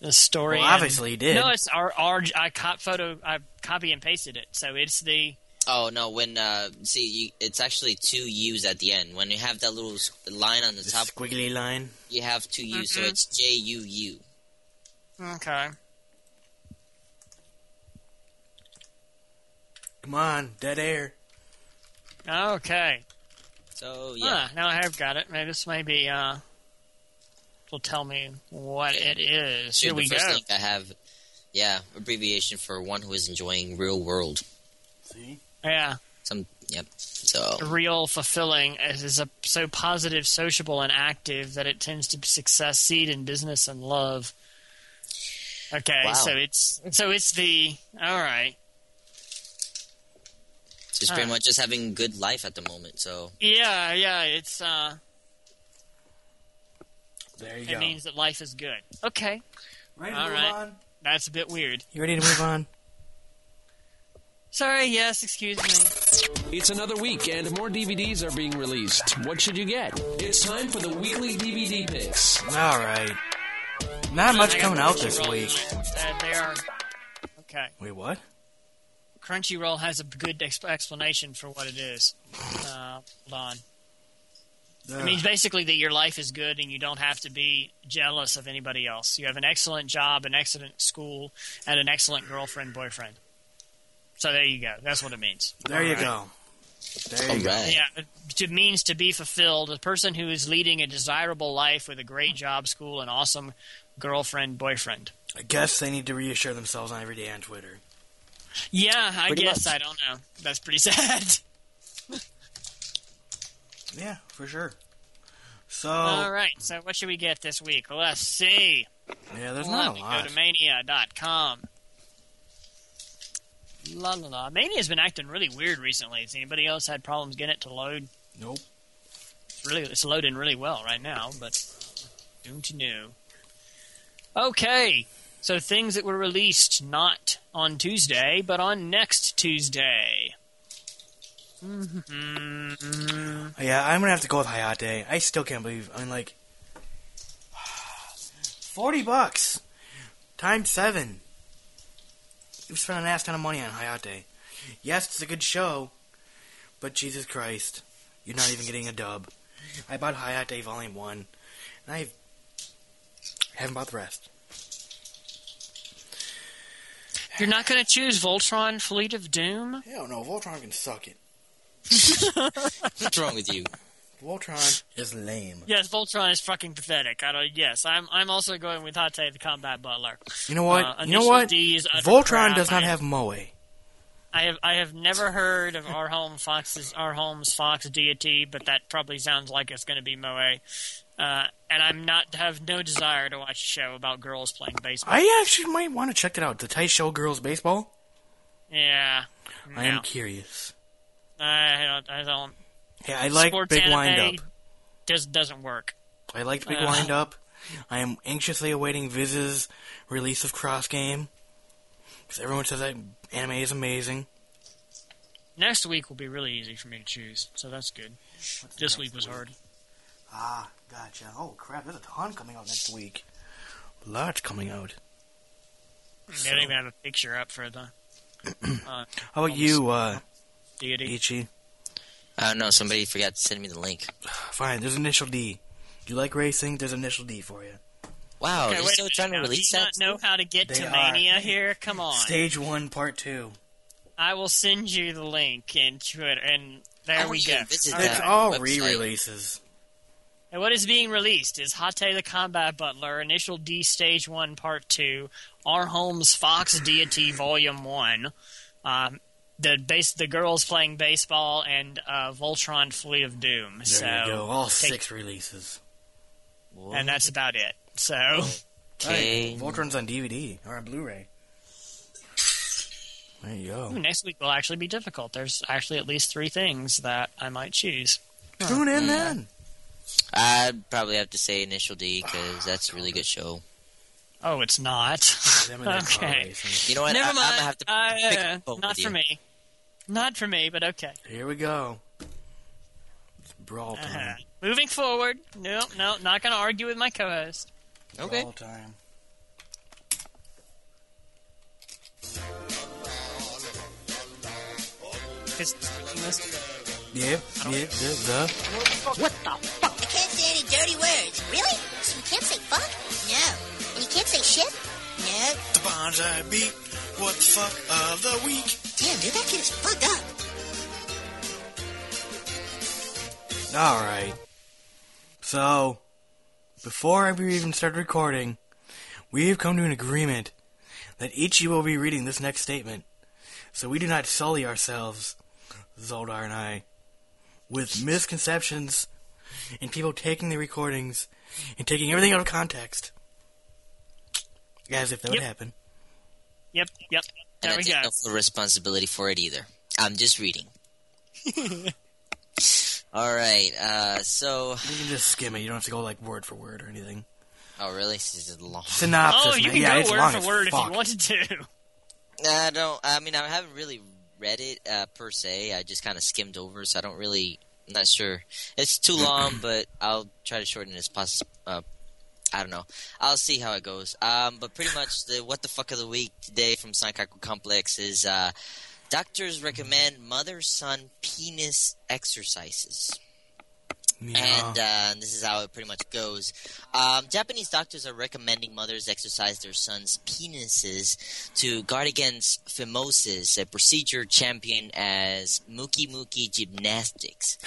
the 0.00 0.12
story. 0.12 0.58
Well, 0.58 0.66
and- 0.66 0.74
obviously 0.74 1.10
he 1.10 1.16
did. 1.16 1.36
No, 1.36 1.48
it's 1.50 1.68
our, 1.68 1.92
our 1.96 2.22
I 2.36 2.50
cop 2.50 2.80
photo. 2.80 3.16
I 3.24 3.38
copy 3.62 3.92
and 3.92 4.02
pasted 4.02 4.36
it, 4.36 4.46
so 4.52 4.74
it's 4.74 5.00
the 5.00 5.34
Oh 5.66 5.88
no! 5.90 6.10
When 6.10 6.36
uh, 6.36 6.68
see, 6.82 7.08
you, 7.08 7.30
it's 7.40 7.58
actually 7.58 7.94
two 7.94 8.30
U's 8.30 8.66
at 8.66 8.80
the 8.80 8.92
end. 8.92 9.14
When 9.14 9.30
you 9.30 9.38
have 9.38 9.60
that 9.60 9.72
little 9.72 9.96
line 10.30 10.62
on 10.62 10.76
the 10.76 10.82
The 10.82 10.90
top, 10.90 11.06
squiggly 11.06 11.50
line. 11.50 11.88
you 12.10 12.20
have 12.20 12.46
two 12.48 12.66
U's, 12.66 12.92
so 12.92 13.00
Mhm. 13.00 13.08
it's 13.08 13.24
J 13.24 13.44
U 13.54 13.80
U. 13.80 14.20
okay. 15.36 15.68
Come 20.04 20.14
on, 20.14 20.50
dead 20.60 20.78
air. 20.78 21.14
Okay. 22.28 23.00
So 23.74 24.14
yeah, 24.16 24.48
Ah, 24.48 24.50
now 24.54 24.68
I 24.68 24.74
have 24.74 24.96
got 24.98 25.16
it. 25.16 25.30
Maybe 25.30 25.46
this 25.48 25.66
may 25.66 25.82
be 25.82 26.08
uh 26.10 26.36
will 27.72 27.78
tell 27.80 28.04
me 28.04 28.30
what 28.50 28.94
it 28.94 29.18
is. 29.18 29.78
Shoot, 29.78 29.86
Here 29.86 29.94
we 29.94 30.08
the 30.08 30.14
first 30.16 30.26
go. 30.26 30.32
link 30.34 30.44
I 30.50 30.54
have, 30.54 30.92
yeah, 31.54 31.78
abbreviation 31.96 32.58
for 32.58 32.80
one 32.82 33.00
who 33.02 33.12
is 33.14 33.28
enjoying 33.30 33.78
real 33.78 33.98
world. 34.00 34.42
See? 35.04 35.40
Yeah. 35.64 35.94
Some, 36.22 36.46
yep. 36.68 36.86
So 36.98 37.56
Real 37.66 38.06
fulfilling 38.06 38.74
it 38.76 39.02
is 39.02 39.18
a 39.18 39.28
so 39.42 39.66
positive, 39.68 40.26
sociable 40.26 40.82
and 40.82 40.92
active 40.94 41.54
that 41.54 41.66
it 41.66 41.80
tends 41.80 42.08
to 42.08 42.18
succeed 42.26 43.08
in 43.08 43.24
business 43.24 43.66
and 43.68 43.82
love. 43.82 44.34
Okay, 45.72 46.02
Wow. 46.04 46.12
so 46.12 46.36
it's 46.36 46.80
so 46.92 47.10
it's 47.10 47.32
the 47.32 47.74
all 48.00 48.18
right. 48.18 48.54
Just 50.98 51.12
pretty 51.12 51.26
Huh. 51.28 51.34
much 51.34 51.44
just 51.44 51.60
having 51.60 51.94
good 51.94 52.18
life 52.18 52.44
at 52.44 52.54
the 52.54 52.62
moment. 52.62 53.00
So 53.00 53.32
Yeah, 53.40 53.92
yeah, 53.92 54.22
it's 54.22 54.60
uh 54.60 54.96
There 57.38 57.58
you 57.58 57.64
it 57.64 57.72
go. 57.72 57.78
means 57.80 58.04
that 58.04 58.14
life 58.14 58.40
is 58.40 58.54
good. 58.54 58.80
Okay. 59.02 59.40
ready 59.96 60.12
to 60.14 60.18
All 60.20 60.24
move 60.28 60.34
right. 60.34 60.52
on? 60.52 60.76
That's 61.02 61.26
a 61.26 61.30
bit 61.30 61.48
weird. 61.48 61.84
You 61.92 62.00
ready 62.00 62.16
to 62.18 62.22
move 62.22 62.40
on? 62.40 62.66
Sorry, 64.50 64.86
yes, 64.86 65.22
excuse 65.24 65.56
me. 65.58 66.56
It's 66.56 66.70
another 66.70 66.94
week 66.96 67.28
and 67.28 67.50
more 67.58 67.68
DVDs 67.68 68.22
are 68.22 68.34
being 68.36 68.52
released. 68.52 69.18
What 69.26 69.40
should 69.40 69.58
you 69.58 69.64
get? 69.64 69.98
It's 70.20 70.40
time 70.44 70.68
for 70.68 70.78
the 70.78 70.90
weekly 70.90 71.36
DVD 71.36 71.86
picks. 71.90 72.40
All 72.54 72.78
right. 72.78 73.10
Not 74.12 74.36
much 74.36 74.56
coming 74.58 74.78
out 74.78 74.96
this 75.00 75.18
week. 75.26 75.50
Uh, 75.72 76.18
they 76.20 76.32
are 76.34 76.54
okay. 77.40 77.66
Wait, 77.80 77.90
what? 77.92 78.18
Crunchyroll 79.24 79.80
has 79.80 80.00
a 80.00 80.04
good 80.04 80.38
exp- 80.40 80.68
explanation 80.68 81.32
for 81.34 81.48
what 81.48 81.66
it 81.66 81.78
is. 81.78 82.14
Uh, 82.66 83.00
hold 83.28 83.32
on. 83.32 83.56
It 84.86 85.04
means 85.04 85.22
basically 85.22 85.64
that 85.64 85.76
your 85.76 85.90
life 85.90 86.18
is 86.18 86.30
good 86.30 86.58
and 86.58 86.70
you 86.70 86.78
don't 86.78 86.98
have 86.98 87.18
to 87.20 87.32
be 87.32 87.72
jealous 87.88 88.36
of 88.36 88.46
anybody 88.46 88.86
else. 88.86 89.18
You 89.18 89.26
have 89.26 89.38
an 89.38 89.44
excellent 89.44 89.88
job, 89.88 90.26
an 90.26 90.34
excellent 90.34 90.78
school, 90.80 91.32
and 91.66 91.80
an 91.80 91.88
excellent 91.88 92.28
girlfriend, 92.28 92.74
boyfriend. 92.74 93.14
So 94.16 94.30
there 94.30 94.44
you 94.44 94.60
go. 94.60 94.74
That's 94.82 95.02
what 95.02 95.12
it 95.14 95.18
means. 95.18 95.54
there 95.66 95.82
you 95.82 95.90
All 95.90 95.94
right. 95.94 96.04
go. 96.04 96.24
There 97.10 97.30
all 97.30 97.36
you 97.38 97.44
go. 97.44 97.66
Yeah, 97.70 98.04
it 98.38 98.50
means 98.50 98.82
to 98.84 98.94
be 98.94 99.12
fulfilled. 99.12 99.70
A 99.70 99.78
person 99.78 100.14
who 100.14 100.28
is 100.28 100.48
leading 100.50 100.82
a 100.82 100.86
desirable 100.86 101.54
life 101.54 101.88
with 101.88 101.98
a 101.98 102.04
great 102.04 102.34
job, 102.34 102.68
school, 102.68 103.00
and 103.00 103.08
awesome 103.08 103.54
girlfriend, 103.98 104.58
boyfriend. 104.58 105.12
I 105.36 105.42
guess 105.42 105.78
they 105.78 105.90
need 105.90 106.06
to 106.06 106.14
reassure 106.14 106.52
themselves 106.52 106.92
on 106.92 107.00
every 107.00 107.16
day 107.16 107.30
on 107.30 107.40
Twitter. 107.40 107.78
Yeah, 108.70 109.12
I 109.16 109.28
Pretty 109.28 109.42
guess 109.42 109.64
much. 109.66 109.74
I 109.74 109.78
don't 109.78 109.98
know. 110.08 110.16
That's 110.42 110.58
pretty 110.58 110.78
sad. 110.78 111.38
Yeah, 113.96 114.16
for 114.28 114.46
sure. 114.46 114.72
So, 115.68 115.90
All 115.90 116.30
right, 116.32 116.52
so 116.58 116.80
what 116.82 116.96
should 116.96 117.08
we 117.08 117.16
get 117.16 117.40
this 117.40 117.60
week? 117.60 117.90
Let's 117.90 118.20
see. 118.20 118.86
yeah, 119.38 119.52
there's 119.52 119.66
Let 119.68 119.72
not 119.72 119.96
a 119.96 120.00
lot. 120.00 120.22
go 120.22 120.28
to 120.28 120.34
mania.com. 120.34 121.60
La 123.94 124.14
la 124.14 124.28
la. 124.28 124.50
Mania's 124.50 124.88
been 124.88 124.98
acting 124.98 125.26
really 125.26 125.48
weird 125.50 125.78
recently. 125.78 126.22
Has 126.22 126.34
anybody 126.34 126.66
else 126.66 126.86
had 126.86 127.04
problems 127.04 127.36
getting 127.36 127.54
it 127.54 127.60
to 127.62 127.72
load? 127.72 128.08
Nope. 128.40 128.58
It's 129.48 129.66
really 129.66 129.82
it's 129.82 130.04
loading 130.04 130.34
really 130.36 130.56
well 130.56 130.82
right 130.86 131.02
now, 131.02 131.30
but 131.38 131.62
don't 132.44 132.68
you 132.70 132.78
know? 132.78 133.06
Okay, 134.36 135.06
so 135.44 135.60
things 135.60 135.94
that 135.94 136.06
were 136.06 136.16
released 136.16 136.82
not 136.82 137.36
on 137.52 137.76
Tuesday, 137.76 138.40
but 138.40 138.60
on 138.60 138.88
next 138.88 139.36
Tuesday. 139.36 140.34
hmm 141.60 141.98
Yeah, 143.60 143.86
I'm 143.86 144.00
gonna 144.00 144.12
have 144.12 144.22
to 144.22 144.28
go 144.28 144.38
with 144.38 144.46
Hayate. 144.46 145.04
I 145.06 145.18
still 145.18 145.44
can't 145.44 145.62
believe. 145.62 145.90
I 145.94 145.98
mean, 145.98 146.08
like, 146.08 146.32
forty 148.62 149.02
bucks 149.02 149.60
times 150.38 150.70
seven. 150.70 151.20
You 152.66 152.76
spent 152.76 153.00
an 153.00 153.06
ass 153.06 153.24
ton 153.24 153.34
of 153.34 153.42
money 153.42 153.60
on 153.60 153.68
Hayate. 153.68 154.24
Yes, 154.80 155.04
it's 155.08 155.20
a 155.20 155.26
good 155.26 155.42
show, 155.42 155.90
but 156.80 156.94
Jesus 156.94 157.26
Christ, 157.26 157.82
you're 158.24 158.34
not 158.34 158.50
even 158.50 158.64
getting 158.64 158.88
a 158.88 158.92
dub. 158.92 159.28
I 159.90 159.98
bought 159.98 160.14
Hayate 160.14 160.62
Volume 160.62 160.94
One, 160.94 161.26
and 161.86 161.94
I 161.94 162.08
haven't 163.56 163.74
bought 163.74 163.88
the 163.88 163.98
rest. 163.98 164.30
You're 167.38 167.48
not 167.48 167.66
going 167.66 167.82
to 167.84 167.86
choose 167.90 168.22
Voltron 168.22 168.80
Fleet 168.80 169.14
of 169.14 169.30
Doom? 169.30 169.82
Hell 169.84 170.06
no, 170.08 170.22
Voltron 170.22 170.60
can 170.60 170.70
suck 170.72 171.08
it. 171.08 171.16
what's 172.34 173.18
wrong 173.18 173.34
with 173.34 173.52
you? 173.52 173.64
Voltron 174.22 174.82
is 174.96 175.14
lame. 175.14 175.58
Yes, 175.66 175.88
Voltron 175.88 176.30
is 176.32 176.40
fucking 176.40 176.72
pathetic. 176.72 177.22
I 177.22 177.32
don't. 177.32 177.50
Yes, 177.54 177.84
I'm. 177.84 178.08
I'm 178.10 178.30
also 178.30 178.56
going 178.56 178.82
with 178.82 178.94
Hayate 178.94 179.32
the 179.32 179.38
Combat 179.38 179.82
Butler. 179.82 180.18
You 180.48 180.54
know 180.54 180.62
what? 180.64 180.84
Uh, 180.84 180.94
you 181.04 181.12
know 181.12 181.26
what? 181.26 181.48
D 181.48 181.76
is 181.76 181.86
Voltron 182.02 182.24
crap. 182.24 182.56
does 182.56 182.70
not 182.70 182.84
I- 182.84 182.86
have 182.86 183.02
Moe. 183.02 183.32
I 184.32 184.42
have. 184.44 184.56
I 184.62 184.74
have 184.76 184.94
never 184.94 185.30
heard 185.30 185.76
of 185.76 185.86
our 185.86 186.08
home 186.08 186.38
Fox's 186.38 186.92
our 186.96 187.12
home's 187.12 187.52
Fox 187.54 187.88
deity, 187.90 188.46
but 188.50 188.64
that 188.66 188.88
probably 188.88 189.18
sounds 189.18 189.50
like 189.50 189.70
it's 189.70 189.84
going 189.84 189.98
to 189.98 190.02
be 190.02 190.16
Moe. 190.16 190.54
Uh, 191.18 191.44
and 191.70 191.82
I'm 191.82 192.04
not 192.04 192.34
have 192.34 192.66
no 192.66 192.82
desire 192.82 193.28
to 193.28 193.38
watch 193.38 193.52
a 193.62 193.66
show 193.66 193.94
about 193.94 194.20
girls 194.20 194.52
playing 194.52 194.76
baseball. 194.82 195.14
I 195.14 195.40
actually 195.42 195.72
might 195.72 195.92
want 195.92 196.10
to 196.10 196.14
check 196.14 196.36
it 196.38 196.42
out. 196.44 196.58
The 196.58 196.66
Taisho 196.68 197.12
Girls 197.12 197.38
Baseball. 197.40 197.92
yeah, 198.70 199.24
I 199.76 199.84
am 199.86 200.02
curious. 200.02 200.74
I 201.38 201.84
don't. 201.86 202.10
I 202.10 202.22
don't. 202.24 202.52
Yeah, 203.08 203.20
I 203.20 203.28
like 203.28 203.48
Sports 203.52 203.74
Big 203.74 203.88
Wind 203.92 204.20
Up. 204.20 204.34
Does 205.06 205.26
doesn't 205.26 205.62
work. 205.62 205.94
I 206.34 206.42
like 206.42 206.66
Big 206.66 206.78
Uh. 206.78 206.86
Wind 206.90 207.10
Up. 207.10 207.34
I 207.90 208.00
am 208.00 208.16
anxiously 208.26 208.70
awaiting 208.72 209.08
Viz's 209.08 209.68
release 210.08 210.44
of 210.44 210.52
Cross 210.52 210.88
Game. 210.88 211.28
Because 212.26 212.42
everyone 212.42 212.64
says 212.64 212.80
that 212.80 212.94
anime 213.32 213.52
is 213.52 213.70
amazing. 213.72 214.26
Next 215.56 215.86
week 215.86 216.08
will 216.08 216.16
be 216.16 216.26
really 216.28 216.52
easy 216.52 216.74
for 216.74 216.88
me 216.88 216.98
to 216.98 217.04
choose, 217.04 217.48
so 217.54 217.70
that's 217.70 217.90
good. 217.90 218.16
This 218.78 218.98
week 218.98 219.14
was 219.14 219.26
hard. 219.26 219.50
Ah, 220.34 220.68
gotcha. 220.90 221.26
Oh, 221.38 221.54
crap. 221.56 221.84
There's 221.84 221.96
a 221.96 222.00
ton 222.00 222.32
coming 222.32 222.56
out 222.56 222.66
next 222.66 222.92
week. 222.92 223.24
Lots 224.06 224.40
coming 224.40 224.68
out. 224.68 224.94
They 226.42 226.50
don't 226.50 226.60
even 226.62 226.74
have 226.76 226.86
a 226.86 226.92
picture 227.02 227.36
up 227.36 227.52
for 227.52 227.70
the 227.70 227.88
uh, 228.86 229.04
How 229.32 229.44
about 229.44 229.56
you, 229.56 229.88
uh, 229.90 230.18
deity. 230.78 231.14
Ichi? 231.14 231.48
I 232.36 232.48
don't 232.48 232.58
know. 232.58 232.70
Somebody 232.70 233.04
forgot 233.04 233.34
to 233.36 233.40
send 233.40 233.60
me 233.62 233.68
the 233.68 233.78
link. 233.78 234.06
Fine, 234.22 234.80
there's 234.80 234.96
initial 234.96 235.26
D. 235.26 235.60
You 236.06 236.16
like 236.16 236.34
racing? 236.34 236.78
There's 236.78 236.92
initial 236.92 237.24
D 237.24 237.40
for 237.40 237.62
you. 237.64 237.70
Wow, 238.40 238.66
Okay, 238.66 238.74
they're 238.74 238.82
wait 238.82 238.90
a 238.90 238.92
still 238.94 239.04
minute 239.04 239.14
trying 239.14 239.30
to 239.30 239.36
now. 239.36 239.42
release 239.42 239.70
Do 239.70 239.78
you 239.78 239.84
that. 239.84 239.92
not 240.00 240.06
know 240.06 240.18
how 240.20 240.36
to 240.36 240.44
get 240.44 240.68
They 240.68 240.74
to 240.74 240.86
are. 240.88 241.12
Mania 241.12 241.34
here? 241.40 241.74
Come 241.80 242.00
on. 242.00 242.12
Stage 242.14 242.58
1, 242.58 242.88
Part 242.90 243.16
2. 243.16 243.52
I 244.18 244.34
will 244.34 244.48
send 244.48 244.90
you 244.90 245.12
the 245.14 245.24
link 245.24 245.74
in 245.76 245.98
Twitter, 245.98 246.40
and 246.42 246.82
there 247.06 247.20
I 247.20 247.22
we 247.26 247.38
want 247.38 247.46
go. 247.46 247.52
you 247.54 247.58
to 247.60 247.64
visit 247.64 247.94
All 247.94 248.00
It's 248.02 248.20
all 248.20 248.58
re-releases. 248.58 249.60
And 250.54 250.60
what 250.60 250.70
is 250.70 250.86
being 250.86 251.10
released 251.10 251.58
is 251.58 251.74
Hayate 251.74 252.14
the 252.14 252.22
Combat 252.22 252.76
Butler, 252.76 253.20
Initial 253.20 253.58
D 253.58 253.82
Stage 253.82 254.28
1 254.28 254.54
Part 254.54 254.88
2, 254.88 255.28
Our 255.66 255.86
Home's 255.86 256.32
Fox 256.32 256.78
Deity 256.78 257.32
Volume 257.32 257.82
1, 257.82 258.30
um, 258.84 259.18
the 259.58 259.76
base, 259.84 260.12
the 260.12 260.28
girls 260.28 260.64
playing 260.64 260.96
baseball, 260.96 261.64
and 261.68 261.98
uh, 262.06 262.30
Voltron 262.30 262.92
Fleet 262.92 263.24
of 263.24 263.40
Doom. 263.40 263.78
There 263.78 263.84
so, 263.84 264.06
you 264.06 264.26
go. 264.26 264.46
All 264.46 264.66
take- 264.66 264.92
six 264.92 265.10
releases. 265.10 265.80
And 266.92 267.08
that's 267.08 267.28
about 267.28 267.56
it. 267.56 267.74
So, 267.96 268.14
Okay. 269.00 269.54
Right. 269.54 269.60
Voltron's 269.60 269.96
on 269.96 270.06
DVD 270.06 270.60
or 270.64 270.76
on 270.76 270.84
Blu-ray. 270.84 271.26
There 273.42 273.54
you 273.56 273.72
go. 273.72 273.90
ooh, 273.92 273.98
next 273.98 274.24
week 274.24 274.36
will 274.40 274.52
actually 274.52 274.76
be 274.76 274.86
difficult. 274.86 275.32
There's 275.32 275.64
actually 275.68 275.98
at 275.98 276.06
least 276.06 276.30
three 276.30 276.48
things 276.48 276.98
that 276.98 277.30
I 277.40 277.48
might 277.48 277.72
choose. 277.72 278.20
Tune 278.60 278.86
in 278.86 279.08
then. 279.08 279.48
I'd 280.32 280.88
probably 280.90 281.16
have 281.16 281.30
to 281.30 281.38
say 281.38 281.62
Initial 281.62 281.96
D 281.96 282.22
because 282.22 282.64
that's 282.64 282.92
a 282.92 282.96
really 282.96 283.12
good 283.12 283.26
show. 283.26 283.62
Oh, 284.42 284.60
it's 284.60 284.78
not. 284.78 285.36
okay. 285.70 286.52
You 286.86 286.94
know 286.94 287.02
what? 287.02 287.12
Never 287.14 287.32
mind. 287.32 287.38
I'm 287.38 287.50
gonna 287.50 287.62
have 287.62 287.78
to 287.78 287.84
uh, 287.88 288.12
pick 288.30 288.38
uh, 288.66 288.74
Not 288.82 288.96
for 288.96 289.00
you. 289.00 289.10
me. 289.10 289.40
Not 290.06 290.36
for 290.36 290.46
me, 290.46 290.68
but 290.68 290.82
okay. 290.84 291.12
Here 291.26 291.46
we 291.46 291.54
go. 291.54 291.98
It's 292.20 293.54
brawl 293.64 293.94
uh-huh. 293.94 294.06
time. 294.06 294.28
Uh-huh. 294.28 294.68
Moving 294.68 294.88
forward. 294.88 295.38
No, 295.58 295.80
no, 295.96 296.16
not 296.22 296.42
gonna 296.42 296.56
argue 296.56 296.86
with 296.86 296.98
my 296.98 297.10
co-host. 297.10 297.72
Okay. 298.20 298.42
Brawl 298.42 298.52
time. 298.52 298.94
Yeah, 307.14 307.30
yeah, 307.30 307.38
the, 307.64 308.10
the. 308.26 309.20
What 309.20 309.32
the? 309.44 309.83
Say 310.44 310.50
any 310.50 310.68
dirty 310.68 310.96
words. 310.96 311.42
Really? 311.50 311.78
So 312.02 312.16
you 312.16 312.24
can't 312.24 312.42
say 312.42 312.58
fuck? 312.58 312.90
No. 313.32 313.44
And 313.94 314.04
you 314.04 314.10
can't 314.10 314.26
say 314.26 314.42
shit? 314.42 314.72
No. 315.24 315.54
The 315.72 315.80
bonsai 315.80 316.50
beat. 316.50 316.72
What 317.20 317.34
the 317.34 317.42
fuck 317.42 317.72
of 318.12 318.22
the 318.22 318.44
week? 318.44 318.78
Damn, 318.96 319.18
dude, 319.20 319.32
that 319.32 319.46
kid 319.46 319.60
is 319.60 319.70
fucked 319.70 320.04
up. 320.04 320.22
All 323.76 324.00
right. 324.04 324.34
So, 325.40 325.98
before 326.82 327.32
we 327.34 327.54
even 327.54 327.72
start 327.72 327.94
recording, 327.94 328.56
we 329.30 329.48
have 329.48 329.58
come 329.58 329.76
to 329.76 329.84
an 329.84 329.92
agreement 329.92 330.52
that 331.18 331.30
each 331.34 331.60
of 331.60 331.64
you 331.64 331.70
will 331.70 331.82
be 331.82 331.96
reading 331.96 332.24
this 332.24 332.40
next 332.40 332.62
statement, 332.62 333.04
so 333.72 333.88
we 333.88 333.98
do 333.98 334.06
not 334.06 334.26
sully 334.26 334.66
ourselves, 334.66 335.36
Zoldar 336.00 336.42
and 336.42 336.52
I, 336.52 336.82
with 337.68 338.04
misconceptions 338.04 339.06
and 339.80 339.90
people 339.92 340.12
taking 340.12 340.48
the 340.48 340.56
recordings 340.58 341.28
and 341.78 341.86
taking 341.86 342.10
everything 342.10 342.32
out 342.32 342.40
of 342.40 342.46
context, 342.46 343.12
as 344.90 345.12
if 345.12 345.22
that 345.22 345.30
would 345.30 345.40
happen. 345.42 345.72
Yep, 346.72 346.88
yep. 347.10 347.22
And 347.62 347.70
There 347.70 347.72
I 347.72 347.76
we 347.76 347.82
take 347.84 347.94
go. 347.94 348.00
no 348.02 348.10
full 348.10 348.32
responsibility 348.32 349.06
for 349.06 349.30
it 349.30 349.38
either. 349.38 349.66
I'm 349.98 350.16
just 350.16 350.38
reading. 350.38 350.66
All 353.12 353.32
right. 353.34 353.70
Uh, 353.80 354.18
so, 354.22 354.70
You 354.72 354.96
can 354.98 355.06
just 355.06 355.28
skim 355.28 355.54
it. 355.54 355.60
You 355.60 355.68
don't 355.68 355.76
have 355.76 355.84
to 355.84 355.90
go 355.90 356.00
like 356.00 356.20
word 356.20 356.44
for 356.44 356.56
word 356.56 356.82
or 356.82 356.88
anything. 356.88 357.24
oh 357.80 357.94
really? 357.94 358.14
This 358.16 358.48
is 358.48 358.60
long. 358.60 358.82
Synopsis. 358.86 359.52
Oh, 359.52 359.56
you 359.56 359.64
man. 359.64 359.72
can 359.72 359.82
yeah, 359.82 359.94
go 359.94 360.00
it's 360.00 360.10
word 360.10 360.18
long 360.18 360.32
for 360.32 360.38
as 360.38 360.46
word 360.46 360.66
if 360.66 360.72
you 360.72 360.90
wanted 360.90 361.20
to. 361.20 361.56
I 362.50 362.70
don't. 362.70 363.00
I 363.04 363.20
mean, 363.20 363.36
I 363.36 363.46
haven't 363.48 363.74
really 363.74 364.00
read 364.40 364.58
it 364.60 364.80
uh, 364.90 365.06
per 365.14 365.30
se. 365.30 365.72
I 365.74 365.82
just 365.84 366.02
kind 366.02 366.16
of 366.16 366.24
skimmed 366.24 366.56
over, 366.56 366.84
so 366.84 366.98
I 366.98 367.02
don't 367.02 367.16
really. 367.16 367.60
I'm 367.86 367.92
not 367.92 368.06
sure. 368.06 368.42
It's 368.76 368.98
too 368.98 369.16
long, 369.16 369.54
but 369.62 369.86
I'll 370.00 370.28
try 370.44 370.60
to 370.60 370.66
shorten 370.66 370.94
it 370.94 370.98
as 370.98 371.08
possible. 371.08 371.50
Uh, 371.66 371.82
I 372.52 372.60
don't 372.60 372.70
know. 372.70 372.84
I'll 373.20 373.36
see 373.36 373.58
how 373.58 373.74
it 373.74 373.82
goes. 373.82 374.14
Um, 374.22 374.58
but 374.60 374.74
pretty 374.74 374.94
much 374.94 375.26
the 375.26 375.44
what 375.44 375.62
the 375.62 375.68
fuck 375.68 375.90
of 375.90 375.98
the 375.98 376.06
week 376.06 376.32
today 376.40 376.76
from 376.76 376.92
Sankaku 376.92 377.40
Complex 377.40 377.98
is 377.98 378.24
uh, 378.24 378.52
doctors 379.10 379.62
recommend 379.62 380.20
mother-son 380.20 381.10
penis 381.20 381.96
exercises. 382.08 383.18
Yeah. 384.28 384.68
And 384.68 384.78
uh, 384.78 385.20
this 385.20 385.34
is 385.34 385.44
how 385.44 385.62
it 385.62 385.72
pretty 385.72 385.88
much 385.88 386.08
goes. 386.10 386.52
Um, 386.92 387.26
Japanese 387.28 387.68
doctors 387.68 388.06
are 388.06 388.14
recommending 388.14 388.74
mothers 388.74 389.08
exercise 389.08 389.58
their 389.58 389.72
sons' 389.72 390.18
penises 390.24 391.52
to 391.56 391.82
guard 391.82 392.06
against 392.06 392.64
phimosis, 392.66 393.60
a 393.60 393.66
procedure 393.66 394.24
championed 394.24 394.92
as 394.94 395.60
muki 395.68 396.06
muki 396.06 396.48
gymnastics. 396.48 397.58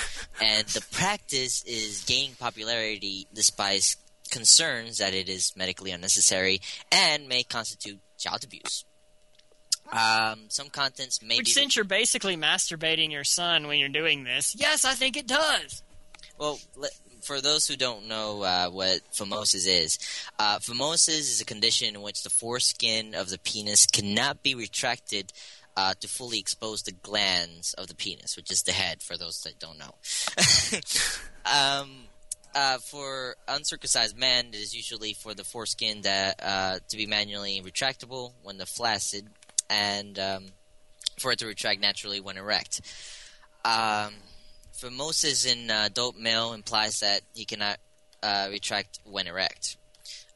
and 0.42 0.68
the 0.68 0.82
practice 0.92 1.64
is 1.64 2.04
gaining 2.06 2.36
popularity 2.36 3.28
despite 3.34 3.96
concerns 4.30 4.98
that 4.98 5.14
it 5.14 5.30
is 5.30 5.54
medically 5.56 5.92
unnecessary 5.92 6.62
and 6.92 7.28
may 7.28 7.44
constitute 7.44 8.00
child 8.18 8.44
abuse. 8.44 8.84
Um, 9.92 10.46
some 10.50 10.70
contents 10.70 11.22
may 11.22 11.38
Which, 11.38 11.46
be 11.46 11.52
since 11.52 11.76
you're 11.76 11.86
basically 11.86 12.36
masturbating 12.36 13.10
your 13.12 13.24
son 13.24 13.68
when 13.68 13.80
you're 13.80 13.88
doing 13.88 14.26
this, 14.26 14.54
yes, 14.58 14.84
I 14.84 14.94
think 14.94 15.16
it 15.16 15.28
does. 15.28 15.82
Well, 16.38 16.60
for 17.22 17.42
those 17.42 17.68
who 17.68 17.76
don't 17.76 18.08
know 18.08 18.44
uh, 18.44 18.70
what 18.70 19.02
phimosis 19.12 19.68
is, 19.68 20.00
uh, 20.40 20.60
phimosis 20.60 21.20
is 21.20 21.42
a 21.42 21.46
condition 21.46 21.96
in 21.96 22.02
which 22.02 22.24
the 22.24 22.30
foreskin 22.30 23.16
of 23.16 23.30
the 23.30 23.40
penis 23.40 23.86
cannot 23.88 24.44
be 24.44 24.56
retracted 24.56 25.34
uh, 25.76 25.94
to 26.00 26.08
fully 26.08 26.40
expose 26.40 26.84
the 26.84 26.92
glands 26.92 27.74
of 27.74 27.88
the 27.88 27.96
penis, 27.96 28.36
which 28.36 28.52
is 28.52 28.64
the 28.64 28.72
head, 28.72 29.02
for 29.02 29.18
those 29.18 29.42
that 29.42 29.60
don't 29.60 29.78
know. 29.78 29.94
um, 31.46 32.08
uh, 32.56 32.78
for 32.80 33.36
uncircumcised 33.48 34.18
men, 34.18 34.48
it 34.48 34.56
is 34.56 34.74
usually 34.74 35.14
for 35.14 35.36
the 35.36 35.44
foreskin 35.44 36.02
that 36.02 36.40
uh, 36.42 36.80
to 36.88 36.98
be 36.98 37.06
manually 37.06 37.62
retractable 37.62 38.34
when 38.42 38.58
the 38.58 38.66
flaccid, 38.66 39.28
and 39.70 40.18
um, 40.18 40.46
for 41.20 41.32
it 41.32 41.40
to 41.40 41.46
retract 41.46 41.82
naturally 41.82 42.20
when 42.20 42.38
erect. 42.38 42.82
Um, 43.64 44.14
phimosis 44.80 45.52
in 45.52 45.72
uh, 45.72 45.84
adult 45.86 46.18
male 46.18 46.54
implies 46.54 47.00
that 47.00 47.22
he 47.34 47.46
cannot 47.46 47.78
uh, 48.24 48.48
retract 48.50 49.00
when 49.04 49.28
erect, 49.28 49.78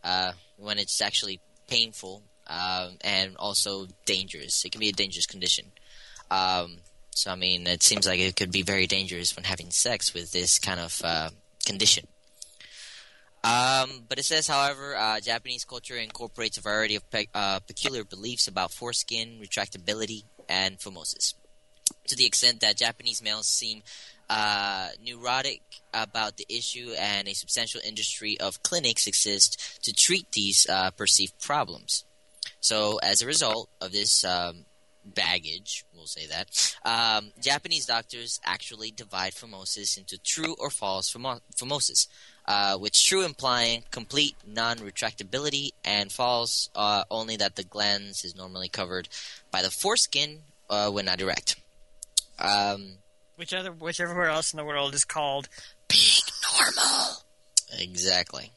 uh, 0.04 0.32
when 0.58 0.80
it's 0.80 1.02
actually 1.02 1.40
painful 1.68 2.24
um, 2.48 2.98
and 3.02 3.38
also 3.38 3.88
dangerous. 4.06 4.66
It 4.66 4.72
can 4.72 4.80
be 4.80 4.90
a 4.90 4.94
dangerous 4.94 5.26
condition. 5.26 5.66
Um, 6.30 6.78
so, 7.14 7.32
I 7.32 7.36
mean, 7.36 7.68
it 7.68 7.84
seems 7.84 8.08
like 8.08 8.20
it 8.20 8.36
could 8.36 8.52
be 8.52 8.62
very 8.62 8.88
dangerous 8.88 9.36
when 9.36 9.44
having 9.44 9.70
sex 9.70 10.14
with 10.14 10.32
this 10.32 10.60
kind 10.60 10.80
of 10.80 11.02
uh, 11.04 11.30
condition. 11.66 12.08
Um, 13.44 14.06
but 14.08 14.20
it 14.20 14.26
says, 14.26 14.48
however, 14.48 14.96
uh, 14.96 15.20
Japanese 15.20 15.66
culture 15.66 15.96
incorporates 15.96 16.58
a 16.58 16.62
variety 16.62 16.96
of 16.96 17.10
pe- 17.10 17.26
uh, 17.34 17.60
peculiar 17.60 18.04
beliefs 18.04 18.48
about 18.48 18.72
foreskin, 18.72 19.40
retractability, 19.42 20.24
and 20.48 20.78
phimosis. 20.78 21.34
To 22.08 22.16
the 22.16 22.26
extent 22.26 22.62
that 22.62 22.78
Japanese 22.78 23.22
males 23.22 23.48
seem 23.48 23.82
uh, 24.32 24.88
neurotic 25.06 25.62
about 25.94 26.38
the 26.38 26.46
issue, 26.48 26.94
and 26.98 27.28
a 27.28 27.34
substantial 27.34 27.82
industry 27.84 28.40
of 28.40 28.64
clinics 28.64 29.06
exist 29.06 29.84
to 29.84 29.92
treat 29.92 30.32
these 30.32 30.66
uh, 30.70 30.90
perceived 30.92 31.38
problems. 31.42 32.06
So, 32.62 32.98
as 33.04 33.22
a 33.22 33.28
result 33.28 33.70
of 33.82 33.92
this 33.92 34.24
um, 34.24 34.66
baggage, 35.04 35.84
we'll 35.94 36.06
say 36.06 36.28
that, 36.28 36.76
um, 36.86 37.32
Japanese 37.42 37.86
doctors 37.86 38.40
actually 38.46 38.92
divide 38.92 39.34
phimosis 39.34 39.98
into 39.98 40.18
true 40.18 40.56
or 40.58 40.70
false 40.70 41.12
phimo- 41.12 41.42
phimosis, 41.54 42.08
uh, 42.48 42.78
with 42.80 42.94
true 42.94 43.26
implying 43.26 43.84
complete 43.92 44.36
non-retractability, 44.48 45.72
and 45.84 46.10
false 46.10 46.70
uh, 46.74 47.04
only 47.12 47.36
that 47.36 47.58
the 47.58 47.66
glands 47.66 48.24
is 48.24 48.34
normally 48.34 48.70
covered 48.70 49.10
by 49.52 49.62
the 49.62 49.70
foreskin 49.70 50.40
uh, 50.70 50.90
when 50.90 51.04
not 51.04 51.20
erect. 51.20 51.58
Um, 52.40 52.94
Which 53.42 53.56
other, 53.56 53.72
whichever 53.72 54.26
else 54.28 54.54
in 54.54 54.58
the 54.58 54.64
world 54.64 54.94
is 54.94 55.04
called 55.04 55.50
being 55.88 56.22
normal. 56.60 57.24
Exactly. 57.76 58.52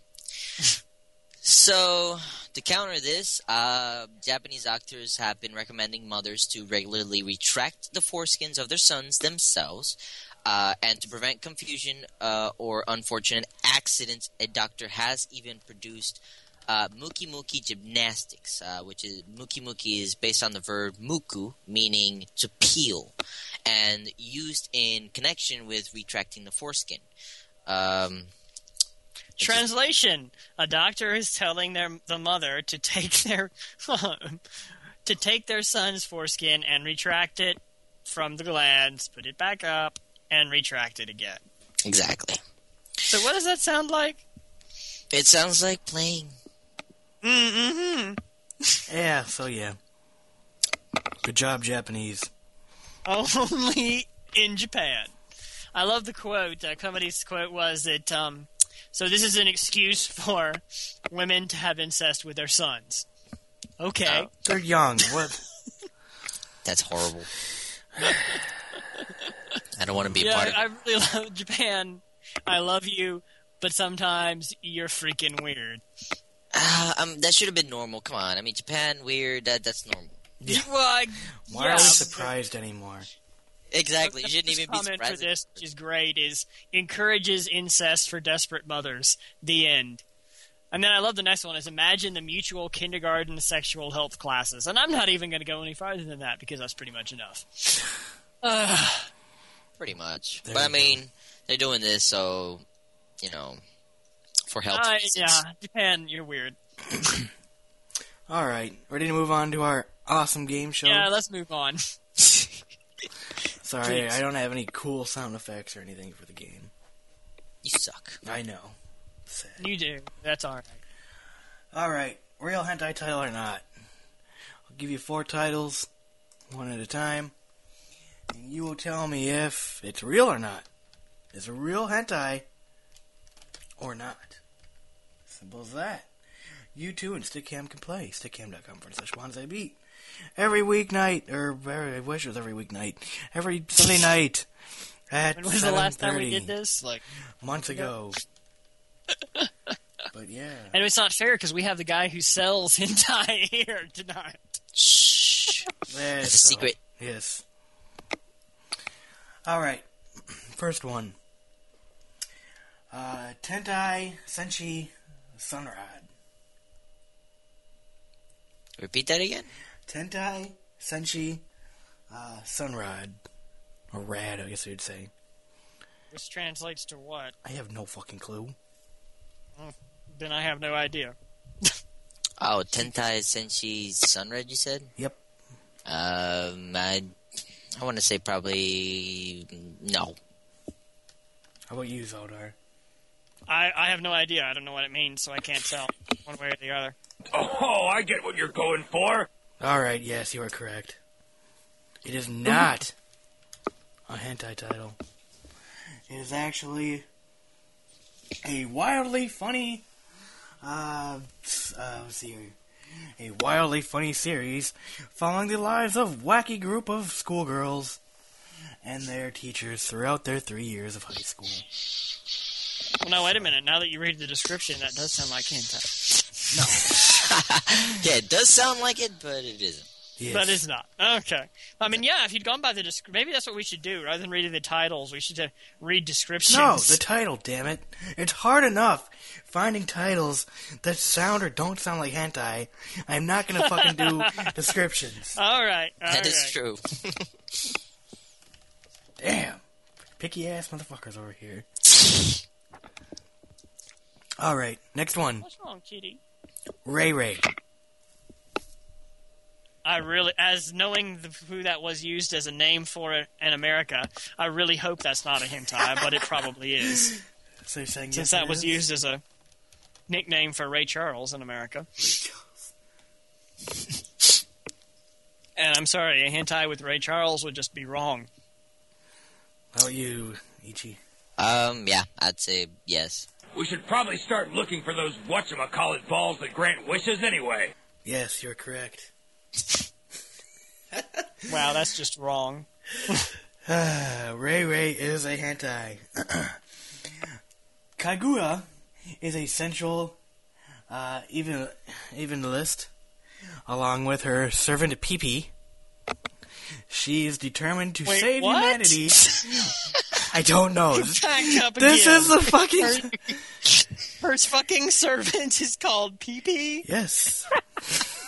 so, 1.40 2.18
to 2.52 2.60
counter 2.60 3.00
this, 3.00 3.40
uh, 3.48 4.08
Japanese 4.22 4.64
doctors 4.64 5.16
have 5.16 5.40
been 5.40 5.54
recommending 5.54 6.06
mothers 6.06 6.44
to 6.48 6.66
regularly 6.66 7.22
retract 7.22 7.94
the 7.94 8.00
foreskins 8.00 8.58
of 8.58 8.68
their 8.68 8.76
sons 8.76 9.20
themselves. 9.20 9.96
Uh, 10.44 10.74
and 10.82 11.00
to 11.00 11.08
prevent 11.08 11.40
confusion 11.40 12.04
uh, 12.20 12.50
or 12.58 12.84
unfortunate 12.86 13.46
accidents, 13.64 14.28
a 14.38 14.46
doctor 14.46 14.88
has 14.88 15.26
even 15.30 15.60
produced 15.64 16.20
uh, 16.68 16.88
muki 16.96 17.26
muki 17.26 17.60
gymnastics, 17.60 18.62
uh, 18.62 18.82
which 18.82 19.04
is 19.04 19.22
muki 19.36 19.60
muki 19.60 20.00
is 20.02 20.14
based 20.14 20.42
on 20.42 20.52
the 20.52 20.60
verb 20.60 20.94
muku, 21.02 21.54
meaning 21.66 22.26
to 22.36 22.48
peel, 22.60 23.12
and 23.66 24.10
used 24.16 24.68
in 24.72 25.10
connection 25.12 25.66
with 25.66 25.92
retracting 25.94 26.44
the 26.44 26.50
foreskin. 26.50 26.98
Um, 27.66 28.24
Translation: 29.38 30.30
A 30.58 30.66
doctor 30.66 31.12
is 31.14 31.34
telling 31.34 31.72
their 31.72 31.90
the 32.06 32.18
mother 32.18 32.62
to 32.62 32.78
take 32.78 33.22
their 33.22 33.50
to 35.04 35.14
take 35.14 35.46
their 35.46 35.62
son's 35.62 36.04
foreskin 36.04 36.62
and 36.62 36.84
retract 36.84 37.40
it 37.40 37.58
from 38.04 38.36
the 38.36 38.44
glands, 38.44 39.08
put 39.08 39.26
it 39.26 39.36
back 39.36 39.64
up, 39.64 39.98
and 40.30 40.50
retract 40.50 41.00
it 41.00 41.08
again. 41.08 41.38
exactly. 41.84 42.36
So 42.96 43.18
what 43.20 43.32
does 43.34 43.44
that 43.44 43.58
sound 43.58 43.90
like? 43.90 44.24
It 45.12 45.26
sounds 45.26 45.62
like 45.62 45.84
playing. 45.84 46.28
Mm-hmm. 47.24 48.14
Yeah, 48.94 49.24
so 49.24 49.46
yeah. 49.46 49.72
Good 51.22 51.36
job, 51.36 51.64
Japanese. 51.64 52.22
Only 53.06 54.06
in 54.36 54.56
Japan. 54.56 55.06
I 55.74 55.84
love 55.84 56.04
the 56.04 56.12
quote. 56.12 56.62
Uh, 56.62 56.74
Comedy's 56.76 57.24
quote 57.24 57.50
was 57.50 57.84
that, 57.84 58.12
um, 58.12 58.46
so 58.92 59.08
this 59.08 59.22
is 59.22 59.36
an 59.36 59.48
excuse 59.48 60.06
for 60.06 60.52
women 61.10 61.48
to 61.48 61.56
have 61.56 61.78
incest 61.78 62.24
with 62.24 62.36
their 62.36 62.48
sons. 62.48 63.06
Okay. 63.80 64.28
They're 64.46 64.58
young. 64.58 64.98
What? 65.12 65.40
That's 66.64 66.82
horrible. 66.82 67.24
I 69.80 69.84
don't 69.84 69.96
want 69.96 70.08
to 70.08 70.14
be 70.14 70.22
a 70.22 70.24
yeah, 70.26 70.34
part 70.34 70.48
of 70.48 70.54
it. 70.54 70.58
I 70.58 70.68
really 70.86 71.06
love 71.14 71.34
Japan. 71.34 72.02
I 72.46 72.58
love 72.60 72.86
you, 72.86 73.22
but 73.60 73.72
sometimes 73.72 74.54
you're 74.62 74.88
freaking 74.88 75.42
weird. 75.42 75.80
Uh, 76.54 76.92
um, 76.98 77.20
that 77.20 77.34
should 77.34 77.46
have 77.48 77.54
been 77.54 77.68
normal. 77.68 78.00
Come 78.00 78.16
on. 78.16 78.38
I 78.38 78.40
mean, 78.42 78.54
Japan, 78.54 78.98
weird. 79.04 79.46
That, 79.46 79.64
that's 79.64 79.86
normal. 79.86 80.10
Yeah. 80.40 80.58
Well, 80.68 80.76
I, 80.78 81.06
Why 81.52 81.64
yeah, 81.64 81.70
are 81.70 81.72
we 81.72 81.76
but- 81.76 81.80
surprised 81.82 82.54
anymore? 82.56 83.00
Exactly. 83.72 84.22
You 84.22 84.28
shouldn't 84.28 84.50
even 84.50 84.56
be 84.70 84.76
surprised. 84.78 84.84
comment 84.86 85.00
surprised. 85.02 85.20
for 85.22 85.26
this, 85.26 85.46
which 85.54 85.64
is 85.64 85.74
great, 85.74 86.16
is 86.16 86.46
encourages 86.72 87.48
incest 87.48 88.08
for 88.08 88.20
desperate 88.20 88.66
mothers. 88.68 89.16
The 89.42 89.66
end. 89.66 90.04
And 90.70 90.82
then 90.84 90.92
I 90.92 90.98
love 91.00 91.16
the 91.16 91.22
next 91.24 91.44
one 91.44 91.56
is 91.56 91.66
imagine 91.66 92.14
the 92.14 92.20
mutual 92.20 92.68
kindergarten 92.68 93.40
sexual 93.40 93.90
health 93.90 94.18
classes. 94.18 94.66
And 94.68 94.78
I'm 94.78 94.92
not 94.92 95.08
even 95.08 95.30
going 95.30 95.40
to 95.40 95.46
go 95.46 95.62
any 95.62 95.74
farther 95.74 96.04
than 96.04 96.20
that 96.20 96.38
because 96.40 96.60
that's 96.60 96.74
pretty 96.74 96.92
much 96.92 97.12
enough. 97.12 97.46
Pretty 99.78 99.94
much. 99.94 100.42
There 100.44 100.54
but 100.54 100.60
I 100.60 100.66
you 100.66 100.68
go. 100.72 100.78
mean, 100.78 101.10
they're 101.46 101.56
doing 101.56 101.80
this 101.80 102.04
so, 102.04 102.60
you 103.22 103.30
know, 103.30 103.56
for 104.54 104.60
health 104.62 104.80
Uh, 104.84 104.92
reasons. 104.92 105.16
yeah, 105.16 105.42
Japan, 105.60 106.06
you're 106.08 106.22
weird. 106.24 106.54
All 108.30 108.46
right, 108.46 108.72
ready 108.88 109.08
to 109.08 109.12
move 109.12 109.32
on 109.32 109.50
to 109.50 109.62
our 109.62 109.86
awesome 110.06 110.46
game 110.46 110.70
show? 110.70 110.86
Yeah, 110.86 111.08
let's 111.08 111.28
move 111.28 111.50
on. 111.50 111.76
Sorry, 112.14 113.84
please. 113.84 114.12
I 114.14 114.20
don't 114.20 114.36
have 114.36 114.52
any 114.52 114.66
cool 114.72 115.04
sound 115.04 115.34
effects 115.34 115.76
or 115.76 115.80
anything 115.80 116.12
for 116.12 116.24
the 116.24 116.32
game. 116.32 116.70
You 117.64 117.70
suck. 117.70 118.12
I 118.28 118.42
know. 118.42 118.60
Sad. 119.24 119.50
You 119.66 119.76
do. 119.76 119.98
That's 120.22 120.44
all 120.44 120.54
right. 120.54 120.64
All 121.74 121.90
right, 121.90 122.20
real 122.40 122.62
hentai 122.62 122.94
title 122.94 123.20
or 123.20 123.30
not? 123.32 123.60
I'll 123.76 124.76
give 124.78 124.90
you 124.90 124.98
four 124.98 125.24
titles, 125.24 125.88
one 126.52 126.70
at 126.70 126.78
a 126.78 126.86
time, 126.86 127.32
and 128.32 128.52
you 128.52 128.62
will 128.62 128.76
tell 128.76 129.08
me 129.08 129.30
if 129.30 129.80
it's 129.82 130.04
real 130.04 130.26
or 130.30 130.38
not. 130.38 130.62
Is 131.32 131.48
it 131.48 131.52
real 131.52 131.88
hentai 131.88 132.42
or 133.76 133.96
not? 133.96 134.33
Simple 135.44 135.60
as 135.60 135.72
that. 135.74 136.06
You 136.74 136.94
too 136.94 137.12
and 137.12 137.22
Stickcam 137.22 137.68
can 137.68 137.78
play. 137.78 138.08
Stickcam.com 138.10 138.76
forward 138.76 138.94
slash 138.94 139.12
bonsai 139.12 139.46
beat. 139.46 139.76
Every 140.38 140.62
weeknight, 140.62 141.30
or 141.30 141.52
very, 141.52 141.96
I 141.96 142.00
wish 142.00 142.24
it 142.24 142.28
was 142.28 142.38
every 142.38 142.54
weeknight. 142.54 142.94
Every 143.34 143.62
Sunday 143.68 144.00
night 144.00 144.46
at 145.12 145.36
When 145.36 145.44
was 145.44 145.60
the 145.60 145.70
last 145.70 146.00
time 146.00 146.16
we 146.16 146.30
did 146.30 146.46
this? 146.46 146.82
Like, 146.82 147.02
Months 147.42 147.68
ago. 147.68 148.12
but 150.14 150.30
yeah. 150.30 150.54
and 150.72 150.82
it's 150.82 150.96
not 150.96 151.12
fair 151.12 151.34
because 151.34 151.52
we 151.52 151.64
have 151.64 151.76
the 151.76 151.84
guy 151.84 152.08
who 152.08 152.22
sells 152.22 152.78
hentai 152.78 153.40
here 153.50 153.86
tonight. 153.92 154.38
Shh. 154.72 155.66
Yes, 155.88 155.94
That's 155.94 156.34
a 156.34 156.38
secret. 156.38 156.76
Yes. 156.98 157.44
All 159.46 159.60
right. 159.60 159.82
First 160.56 160.86
one. 160.86 161.12
Uh, 162.94 163.32
Tentai 163.42 164.12
Senshi 164.24 164.86
Sunrad. 165.38 166.08
Repeat 168.80 169.06
that 169.08 169.20
again? 169.20 169.44
Tentai 169.86 170.52
Senshi 170.80 171.38
uh, 172.12 172.40
Sunrad. 172.44 173.10
Or 173.92 174.00
Rad, 174.00 174.40
I 174.40 174.48
guess 174.48 174.66
you'd 174.66 174.80
say. 174.80 175.08
Which 176.12 176.28
translates 176.30 176.84
to 176.86 176.98
what? 176.98 177.34
I 177.44 177.50
have 177.50 177.72
no 177.72 177.84
fucking 177.86 178.18
clue. 178.18 178.48
Then 180.18 180.32
I 180.32 180.42
have 180.42 180.60
no 180.60 180.74
idea. 180.74 181.14
Oh, 182.40 182.64
Tentai 182.68 183.20
Senshi 183.20 183.90
Sunred, 183.90 184.50
you 184.50 184.56
said? 184.56 184.82
Yep. 184.96 185.16
Um, 185.86 186.72
I, 186.74 187.04
I 187.80 187.84
want 187.84 187.96
to 187.96 188.02
say 188.02 188.18
probably 188.18 189.46
no. 189.80 190.16
How 191.66 191.76
about 191.76 191.88
you, 191.88 192.02
Zodar? 192.02 192.54
I, 193.48 193.70
I 193.76 193.86
have 193.90 194.00
no 194.00 194.12
idea. 194.12 194.44
I 194.44 194.54
don't 194.54 194.64
know 194.64 194.72
what 194.72 194.84
it 194.84 194.92
means, 194.92 195.22
so 195.22 195.32
I 195.32 195.38
can't 195.38 195.64
tell 195.64 195.86
one 196.24 196.36
way 196.36 196.48
or 196.48 196.56
the 196.60 196.70
other. 196.70 196.94
Oh, 197.32 197.88
I 197.92 198.02
get 198.02 198.24
what 198.24 198.36
you're 198.36 198.48
going 198.48 198.84
for. 198.84 199.28
All 199.60 199.80
right, 199.80 200.00
yes, 200.00 200.34
you 200.34 200.42
are 200.42 200.50
correct. 200.50 200.98
It 202.04 202.14
is 202.14 202.28
not 202.28 202.92
a 204.08 204.14
hentai 204.14 204.54
title. 204.54 204.94
It 206.10 206.16
is 206.16 206.32
actually 206.32 207.04
a 208.46 208.66
wildly 208.66 209.28
funny, 209.28 209.84
uh, 210.62 211.18
uh, 211.78 212.00
let's 212.02 212.16
see 212.16 212.32
here. 212.32 212.52
A 213.18 213.30
wildly 213.40 213.80
funny 213.80 214.12
series 214.12 214.72
following 215.12 215.48
the 215.48 215.58
lives 215.58 215.96
of 215.96 216.22
wacky 216.22 216.60
group 216.60 216.88
of 216.88 217.10
schoolgirls 217.10 218.00
and 218.84 219.04
their 219.04 219.30
teachers 219.30 219.84
throughout 219.84 220.24
their 220.24 220.38
three 220.38 220.64
years 220.64 220.94
of 220.94 221.04
high 221.04 221.14
school. 221.14 221.48
Well, 223.02 223.10
no, 223.10 223.24
wait 223.24 223.36
a 223.36 223.40
minute. 223.40 223.64
Now 223.64 223.80
that 223.80 223.90
you 223.90 224.00
read 224.00 224.18
the 224.18 224.26
description, 224.26 224.80
that 224.80 224.94
does 224.94 225.12
sound 225.12 225.30
like 225.30 225.44
hentai. 225.44 225.82
No. 226.56 226.64
yeah, 228.10 228.18
it 228.18 228.28
does 228.28 228.48
sound 228.48 228.80
like 228.80 229.00
it, 229.00 229.12
but 229.22 229.44
it 229.44 229.60
isn't. 229.60 229.88
Yes. 230.16 230.32
But 230.32 230.48
it's 230.48 230.66
not. 230.68 230.86
Okay. 231.18 231.50
I 231.80 231.88
mean, 231.88 232.04
yeah, 232.04 232.24
if 232.24 232.32
you'd 232.32 232.44
gone 232.44 232.60
by 232.60 232.72
the 232.72 232.84
descri- 232.84 233.12
maybe 233.12 233.32
that's 233.32 233.48
what 233.48 233.56
we 233.56 233.64
should 233.64 233.82
do. 233.82 234.04
Rather 234.04 234.18
than 234.18 234.30
reading 234.30 234.52
the 234.52 234.60
titles, 234.60 235.12
we 235.12 235.18
should 235.18 235.40
uh, 235.40 235.48
read 235.80 236.04
descriptions. 236.04 236.56
No, 236.56 236.76
the 236.76 236.96
title, 236.96 237.36
damn 237.42 237.66
it. 237.66 237.80
It's 238.16 238.30
hard 238.30 238.62
enough 238.62 239.10
finding 239.44 239.86
titles 239.86 240.46
that 240.82 240.96
sound 240.98 241.42
or 241.42 241.50
don't 241.50 241.80
sound 241.80 241.98
like 241.98 242.12
hentai. 242.12 242.68
I'm 243.08 243.26
not 243.26 243.48
gonna 243.48 243.68
fucking 243.68 243.96
do 243.96 244.22
descriptions. 244.54 245.36
all 245.36 245.64
right. 245.64 245.90
all 246.00 246.12
That 246.12 246.26
is 246.26 246.34
right. 246.34 246.52
true. 246.52 246.76
Damn. 249.18 249.60
Picky 250.18 250.46
ass 250.48 250.68
motherfuckers 250.68 251.16
over 251.18 251.32
here. 251.32 251.64
Alright, 254.40 254.78
next 254.94 255.16
one. 255.16 255.40
What's 255.42 255.58
wrong, 255.64 255.80
Kitty? 255.88 256.18
Rei 256.84 257.12
Rei. 257.12 257.38
I 259.84 259.98
really, 259.98 260.32
as 260.38 260.72
knowing 260.72 261.18
the, 261.18 261.28
who 261.48 261.62
that 261.64 261.82
was 261.82 262.02
used 262.02 262.32
as 262.32 262.46
a 262.46 262.52
name 262.52 262.84
for 262.84 263.12
it 263.12 263.28
in 263.40 263.52
America, 263.52 264.08
I 264.38 264.46
really 264.46 264.76
hope 264.76 265.00
that's 265.00 265.24
not 265.24 265.42
a 265.42 265.44
hentai, 265.44 266.02
but 266.02 266.14
it 266.14 266.22
probably 266.22 266.74
is, 266.74 267.22
So 267.66 267.80
you're 267.80 267.86
saying 267.86 268.12
since 268.12 268.30
yes, 268.32 268.40
that 268.40 268.48
was 268.48 268.58
is? 268.58 268.64
used 268.64 268.92
as 268.92 269.04
a 269.04 269.22
nickname 270.08 270.52
for 270.52 270.68
Ray 270.68 270.84
Charles 270.84 271.34
in 271.34 271.42
America. 271.42 271.86
And 275.56 275.76
I'm 275.76 275.86
sorry, 275.86 276.26
a 276.26 276.30
hentai 276.30 276.68
with 276.68 276.82
Ray 276.82 276.98
Charles 276.98 277.44
would 277.44 277.54
just 277.54 277.74
be 277.74 277.84
wrong. 277.84 278.26
How 279.72 279.82
about 279.82 279.94
you, 279.94 280.34
Ichi? 280.66 280.98
Um, 281.38 281.86
yeah, 281.86 282.02
I'd 282.18 282.40
say 282.40 282.66
yes. 282.86 283.26
We 283.56 283.64
should 283.66 283.86
probably 283.86 284.16
start 284.16 284.52
looking 284.52 284.82
for 284.82 284.94
those 284.94 285.14
whatchamacallit 285.28 286.08
balls 286.08 286.38
that 286.40 286.54
grant 286.54 286.86
wishes 286.88 287.22
anyway. 287.22 287.74
Yes, 288.04 288.42
you're 288.42 288.54
correct. 288.54 289.12
Wow, 291.52 291.72
that's 291.72 291.96
just 291.96 292.18
wrong. 292.18 292.66
Rei 293.68 294.64
Rei 294.64 294.90
is 294.92 295.24
a 295.24 295.36
hentai. 295.36 295.98
Kagura 297.98 298.62
is 299.20 299.36
a 299.36 299.46
central, 299.46 300.16
uh, 300.90 301.22
even 301.30 301.68
list 302.42 302.88
along 303.66 304.04
with 304.04 304.22
her 304.22 304.50
servant 304.50 305.00
Peepee. 305.00 305.46
She 306.88 307.26
is 307.26 307.38
determined 307.38 307.94
to 307.96 308.04
Wait, 308.04 308.20
save 308.20 308.42
what? 308.42 308.56
humanity. 308.62 309.08
I 310.34 310.42
don't 310.42 310.74
know. 310.74 310.96
This, 310.96 311.20
Back 311.20 311.44
up 311.64 311.74
this 311.78 312.02
again. 312.02 312.16
is 312.18 312.28
the 312.28 312.40
fucking 312.42 313.10
Her 314.20 314.36
fucking 314.36 314.90
servant 314.90 315.60
is 315.60 315.76
called 315.76 316.18
PP. 316.18 316.82
yes. 316.88 317.46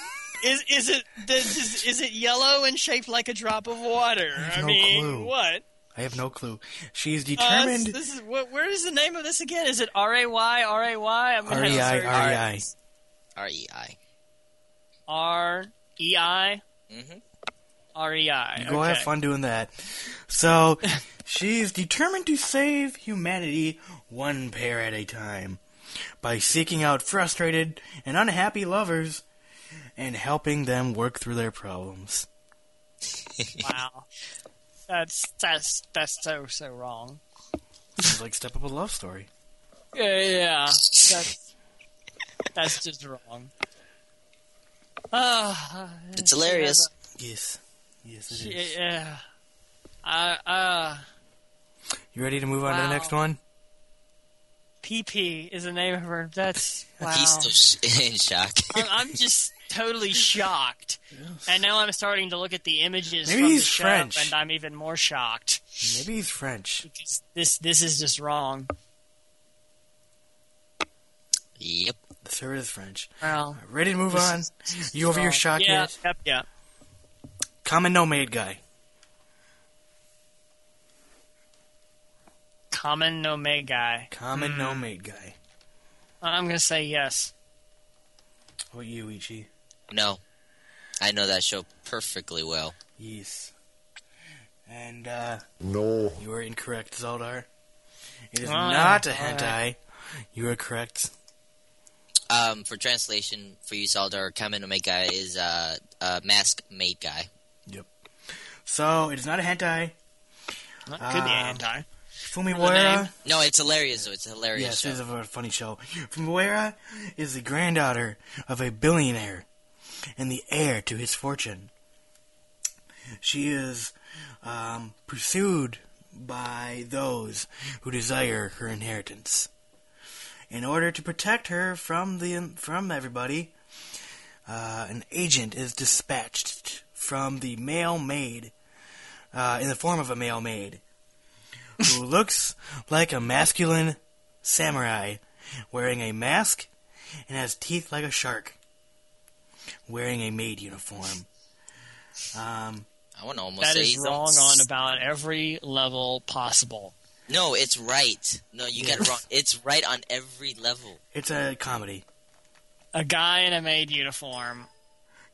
Is 0.44 0.62
is 0.70 0.88
it 0.90 1.02
does, 1.26 1.56
is, 1.56 1.84
is 1.84 2.00
it 2.02 2.12
yellow 2.12 2.64
and 2.64 2.78
shaped 2.78 3.08
like 3.08 3.26
a 3.28 3.32
drop 3.32 3.66
of 3.66 3.80
water? 3.80 4.30
I, 4.36 4.40
have 4.42 4.58
I 4.58 4.60
no 4.60 4.66
mean, 4.66 5.00
clue. 5.04 5.24
what? 5.24 5.62
I 5.96 6.02
have 6.02 6.14
no 6.14 6.28
clue. 6.28 6.60
She 6.92 7.14
is 7.14 7.22
Uh, 7.24 7.28
determined. 7.28 7.86
this 7.86 8.14
is 8.14 8.20
what, 8.22 8.52
where 8.52 8.68
is 8.68 8.84
the 8.84 8.90
name 8.90 9.16
of 9.16 9.24
this 9.24 9.40
again? 9.40 9.66
Is 9.66 9.80
it 9.80 9.88
R 9.94 10.14
A 10.14 10.26
Y 10.26 10.62
R 10.62 10.84
A 10.84 10.96
Y? 11.00 11.34
I'm 11.36 11.44
gonna 11.46 11.68
have 11.70 12.02
to 12.02 12.06
R 12.06 12.30
E 12.30 12.34
I 12.34 12.58
search. 12.58 12.76
R 13.36 13.48
E 13.48 13.48
I. 13.48 13.48
R 13.48 13.48
E 13.48 13.66
I. 13.72 13.96
R 15.08 15.64
E 15.98 16.16
I 16.18 16.62
Mhm. 16.92 17.22
R 17.96 18.14
E 18.14 18.30
I. 18.30 18.66
Go 18.68 18.82
have 18.82 18.98
fun 18.98 19.20
doing 19.20 19.40
that. 19.40 19.70
So, 20.28 20.78
she's 21.26 21.72
determined 21.72 22.26
to 22.26 22.36
save 22.36 22.96
humanity 22.96 23.78
one 24.08 24.50
pair 24.50 24.80
at 24.80 24.94
a 24.94 25.04
time 25.04 25.58
by 26.22 26.38
seeking 26.38 26.82
out 26.82 27.02
frustrated 27.02 27.80
and 28.06 28.16
unhappy 28.16 28.64
lovers 28.64 29.22
and 29.96 30.16
helping 30.16 30.64
them 30.64 30.94
work 30.94 31.18
through 31.18 31.34
their 31.34 31.50
problems. 31.50 32.26
Wow, 33.70 34.04
that's 34.88 35.22
that's 35.40 35.82
that's 35.92 36.16
so 36.22 36.46
so 36.46 36.68
wrong. 36.68 37.20
Sounds 38.00 38.22
like 38.22 38.32
Step 38.34 38.56
Up 38.56 38.62
a 38.62 38.66
Love 38.68 38.90
Story. 38.90 39.26
Yeah, 39.94 40.20
yeah, 40.22 40.64
that's 40.64 41.54
that's 42.54 42.82
just 42.82 43.04
wrong. 43.04 43.50
Ah, 45.12 45.90
It's 46.12 46.30
hilarious. 46.30 46.88
Yes. 47.18 47.58
Yes, 48.04 48.30
it 48.30 48.36
she 48.36 48.48
is. 48.50 48.76
Yeah. 48.76 49.16
Uh, 50.04 50.36
uh, 50.46 50.96
You 52.14 52.22
ready 52.22 52.40
to 52.40 52.46
move 52.46 52.64
on 52.64 52.76
to 52.76 52.82
the 52.82 52.88
next 52.88 53.12
one? 53.12 53.38
PP 54.82 55.48
is 55.50 55.64
the 55.64 55.72
name 55.72 55.94
of 55.94 56.02
her. 56.02 56.30
That's 56.34 56.86
wow. 57.00 57.10
He's 57.10 57.28
still 57.28 58.02
in 58.06 58.14
shock. 58.14 58.52
I'm, 58.76 58.84
I'm 58.90 59.08
just 59.14 59.52
totally 59.68 60.12
shocked, 60.12 60.98
and 61.48 61.60
now 61.62 61.78
I'm 61.80 61.90
starting 61.92 62.30
to 62.30 62.38
look 62.38 62.52
at 62.52 62.64
the 62.64 62.80
images 62.82 63.28
Maybe 63.28 63.40
from 63.42 63.50
he's 63.50 63.60
the 63.62 63.66
show, 63.66 63.82
French. 63.84 64.24
and 64.24 64.32
I'm 64.34 64.50
even 64.52 64.74
more 64.74 64.96
shocked 64.96 65.60
Maybe 65.98 66.14
he's 66.16 66.28
French. 66.30 66.82
because 66.84 67.22
this 67.34 67.58
this 67.58 67.82
is 67.82 67.98
just 67.98 68.20
wrong. 68.20 68.68
yep. 71.58 71.96
The 72.24 72.32
sir 72.32 72.54
is 72.54 72.68
French. 72.68 73.08
Well, 73.22 73.56
Ready 73.70 73.92
to 73.92 73.96
move 73.98 74.16
on? 74.16 74.40
is- 74.40 74.52
You 74.94 75.08
over 75.08 75.18
your 75.20 75.26
wrong. 75.26 75.32
shock 75.32 75.60
yeah, 75.62 75.80
yet? 75.82 75.98
Yep, 76.04 76.16
yeah. 76.24 76.42
Kamen 77.64 77.92
no 77.92 78.04
Maid 78.06 78.30
Guy. 78.30 78.58
Kamen 82.76 83.22
no 83.22 83.36
Maid 83.38 83.66
Guy. 83.66 84.08
Kamen 84.10 84.58
no 84.58 84.74
Maid 84.74 85.02
Guy. 85.02 85.34
I'm 86.22 86.46
gonna 86.46 86.58
say 86.58 86.84
yes. 86.84 87.32
What 88.72 88.82
about 88.82 88.86
you, 88.86 89.08
Ichi? 89.08 89.48
No, 89.92 90.18
I 91.00 91.12
know 91.12 91.26
that 91.26 91.42
show 91.42 91.64
perfectly 91.86 92.42
well. 92.42 92.74
Yes. 92.98 93.52
And, 94.68 95.06
uh, 95.08 95.38
No. 95.60 96.12
you 96.20 96.32
are 96.32 96.42
incorrect, 96.42 96.92
Zaldar. 97.00 97.44
It 98.32 98.40
is 98.40 98.48
Oh, 98.50 98.52
not 98.52 99.06
a 99.06 99.10
yeah. 99.10 99.16
hentai. 99.16 99.76
You 100.34 100.48
are 100.48 100.56
correct. 100.56 101.10
Um, 102.28 102.64
for 102.64 102.76
translation, 102.76 103.56
for 103.64 103.76
you, 103.76 103.86
Saldar, 103.86 104.32
Kamen 104.32 104.60
no 104.60 104.78
Guy 104.82 105.02
is 105.12 105.36
uh, 105.36 105.76
a 106.00 106.20
mask 106.24 106.62
maid 106.70 106.98
guy. 107.00 107.28
Yep. 107.68 107.86
So, 108.64 109.10
it 109.10 109.18
is 109.20 109.26
not 109.26 109.38
a 109.38 109.42
hentai. 109.42 109.92
That 110.88 111.12
could 111.12 111.24
be 111.24 111.30
a 111.30 111.34
anti. 111.34 111.82
Fumiwara. 112.36 113.08
No, 113.24 113.40
it's 113.40 113.56
hilarious 113.58 114.04
though. 114.04 114.12
It's 114.12 114.26
a 114.26 114.30
hilarious 114.30 114.66
Yes, 114.66 114.80
show. 114.80 114.88
it 114.88 114.92
is 114.92 115.00
a 115.00 115.24
funny 115.24 115.48
show. 115.48 115.78
Fumiwara 116.10 116.74
is 117.16 117.34
the 117.34 117.40
granddaughter 117.40 118.18
of 118.46 118.60
a 118.60 118.70
billionaire 118.70 119.46
and 120.18 120.30
the 120.30 120.44
heir 120.50 120.82
to 120.82 120.96
his 120.96 121.14
fortune. 121.14 121.70
She 123.20 123.48
is 123.48 123.92
um, 124.42 124.92
pursued 125.06 125.78
by 126.12 126.84
those 126.88 127.46
who 127.82 127.90
desire 127.90 128.50
her 128.58 128.68
inheritance. 128.68 129.48
In 130.50 130.64
order 130.64 130.92
to 130.92 131.02
protect 131.02 131.48
her 131.48 131.74
from 131.74 132.18
the 132.18 132.52
from 132.56 132.90
everybody, 132.90 133.52
uh, 134.46 134.86
an 134.90 135.04
agent 135.10 135.54
is 135.54 135.72
dispatched 135.74 136.84
from 136.92 137.38
the 137.40 137.56
male 137.56 137.98
maid 137.98 138.52
uh, 139.34 139.58
in 139.60 139.68
the 139.68 139.74
form 139.74 139.98
of 139.98 140.10
a 140.10 140.16
male 140.16 140.40
maid 140.40 140.80
who 141.78 142.04
looks 142.04 142.54
like 142.90 143.12
a 143.12 143.20
masculine 143.20 143.96
samurai 144.42 145.16
wearing 145.72 146.00
a 146.00 146.12
mask 146.12 146.68
and 147.28 147.36
has 147.36 147.54
teeth 147.54 147.92
like 147.92 148.04
a 148.04 148.10
shark 148.10 148.56
wearing 149.88 150.20
a 150.22 150.30
maid 150.30 150.60
uniform. 150.60 151.26
Um, 152.36 152.86
I 153.20 153.24
want 153.24 153.38
to 153.38 153.44
almost 153.44 153.62
That 153.62 153.74
say 153.74 153.82
is 153.82 153.98
wrong 153.98 154.14
almost- 154.36 154.60
on 154.60 154.64
about 154.66 154.98
every 154.98 155.58
level 155.62 156.20
possible. 156.26 156.94
No, 157.28 157.54
it's 157.54 157.76
right. 157.76 158.40
No, 158.52 158.66
you 158.66 158.84
got 158.84 159.00
it 159.00 159.08
wrong. 159.08 159.18
It's 159.30 159.64
right 159.64 159.84
on 159.84 160.00
every 160.08 160.54
level. 160.54 160.98
it's 161.12 161.30
a 161.30 161.56
comedy. 161.56 162.04
A 162.94 163.04
guy 163.04 163.40
in 163.40 163.52
a 163.52 163.60
maid 163.60 163.90
uniform. 163.90 164.68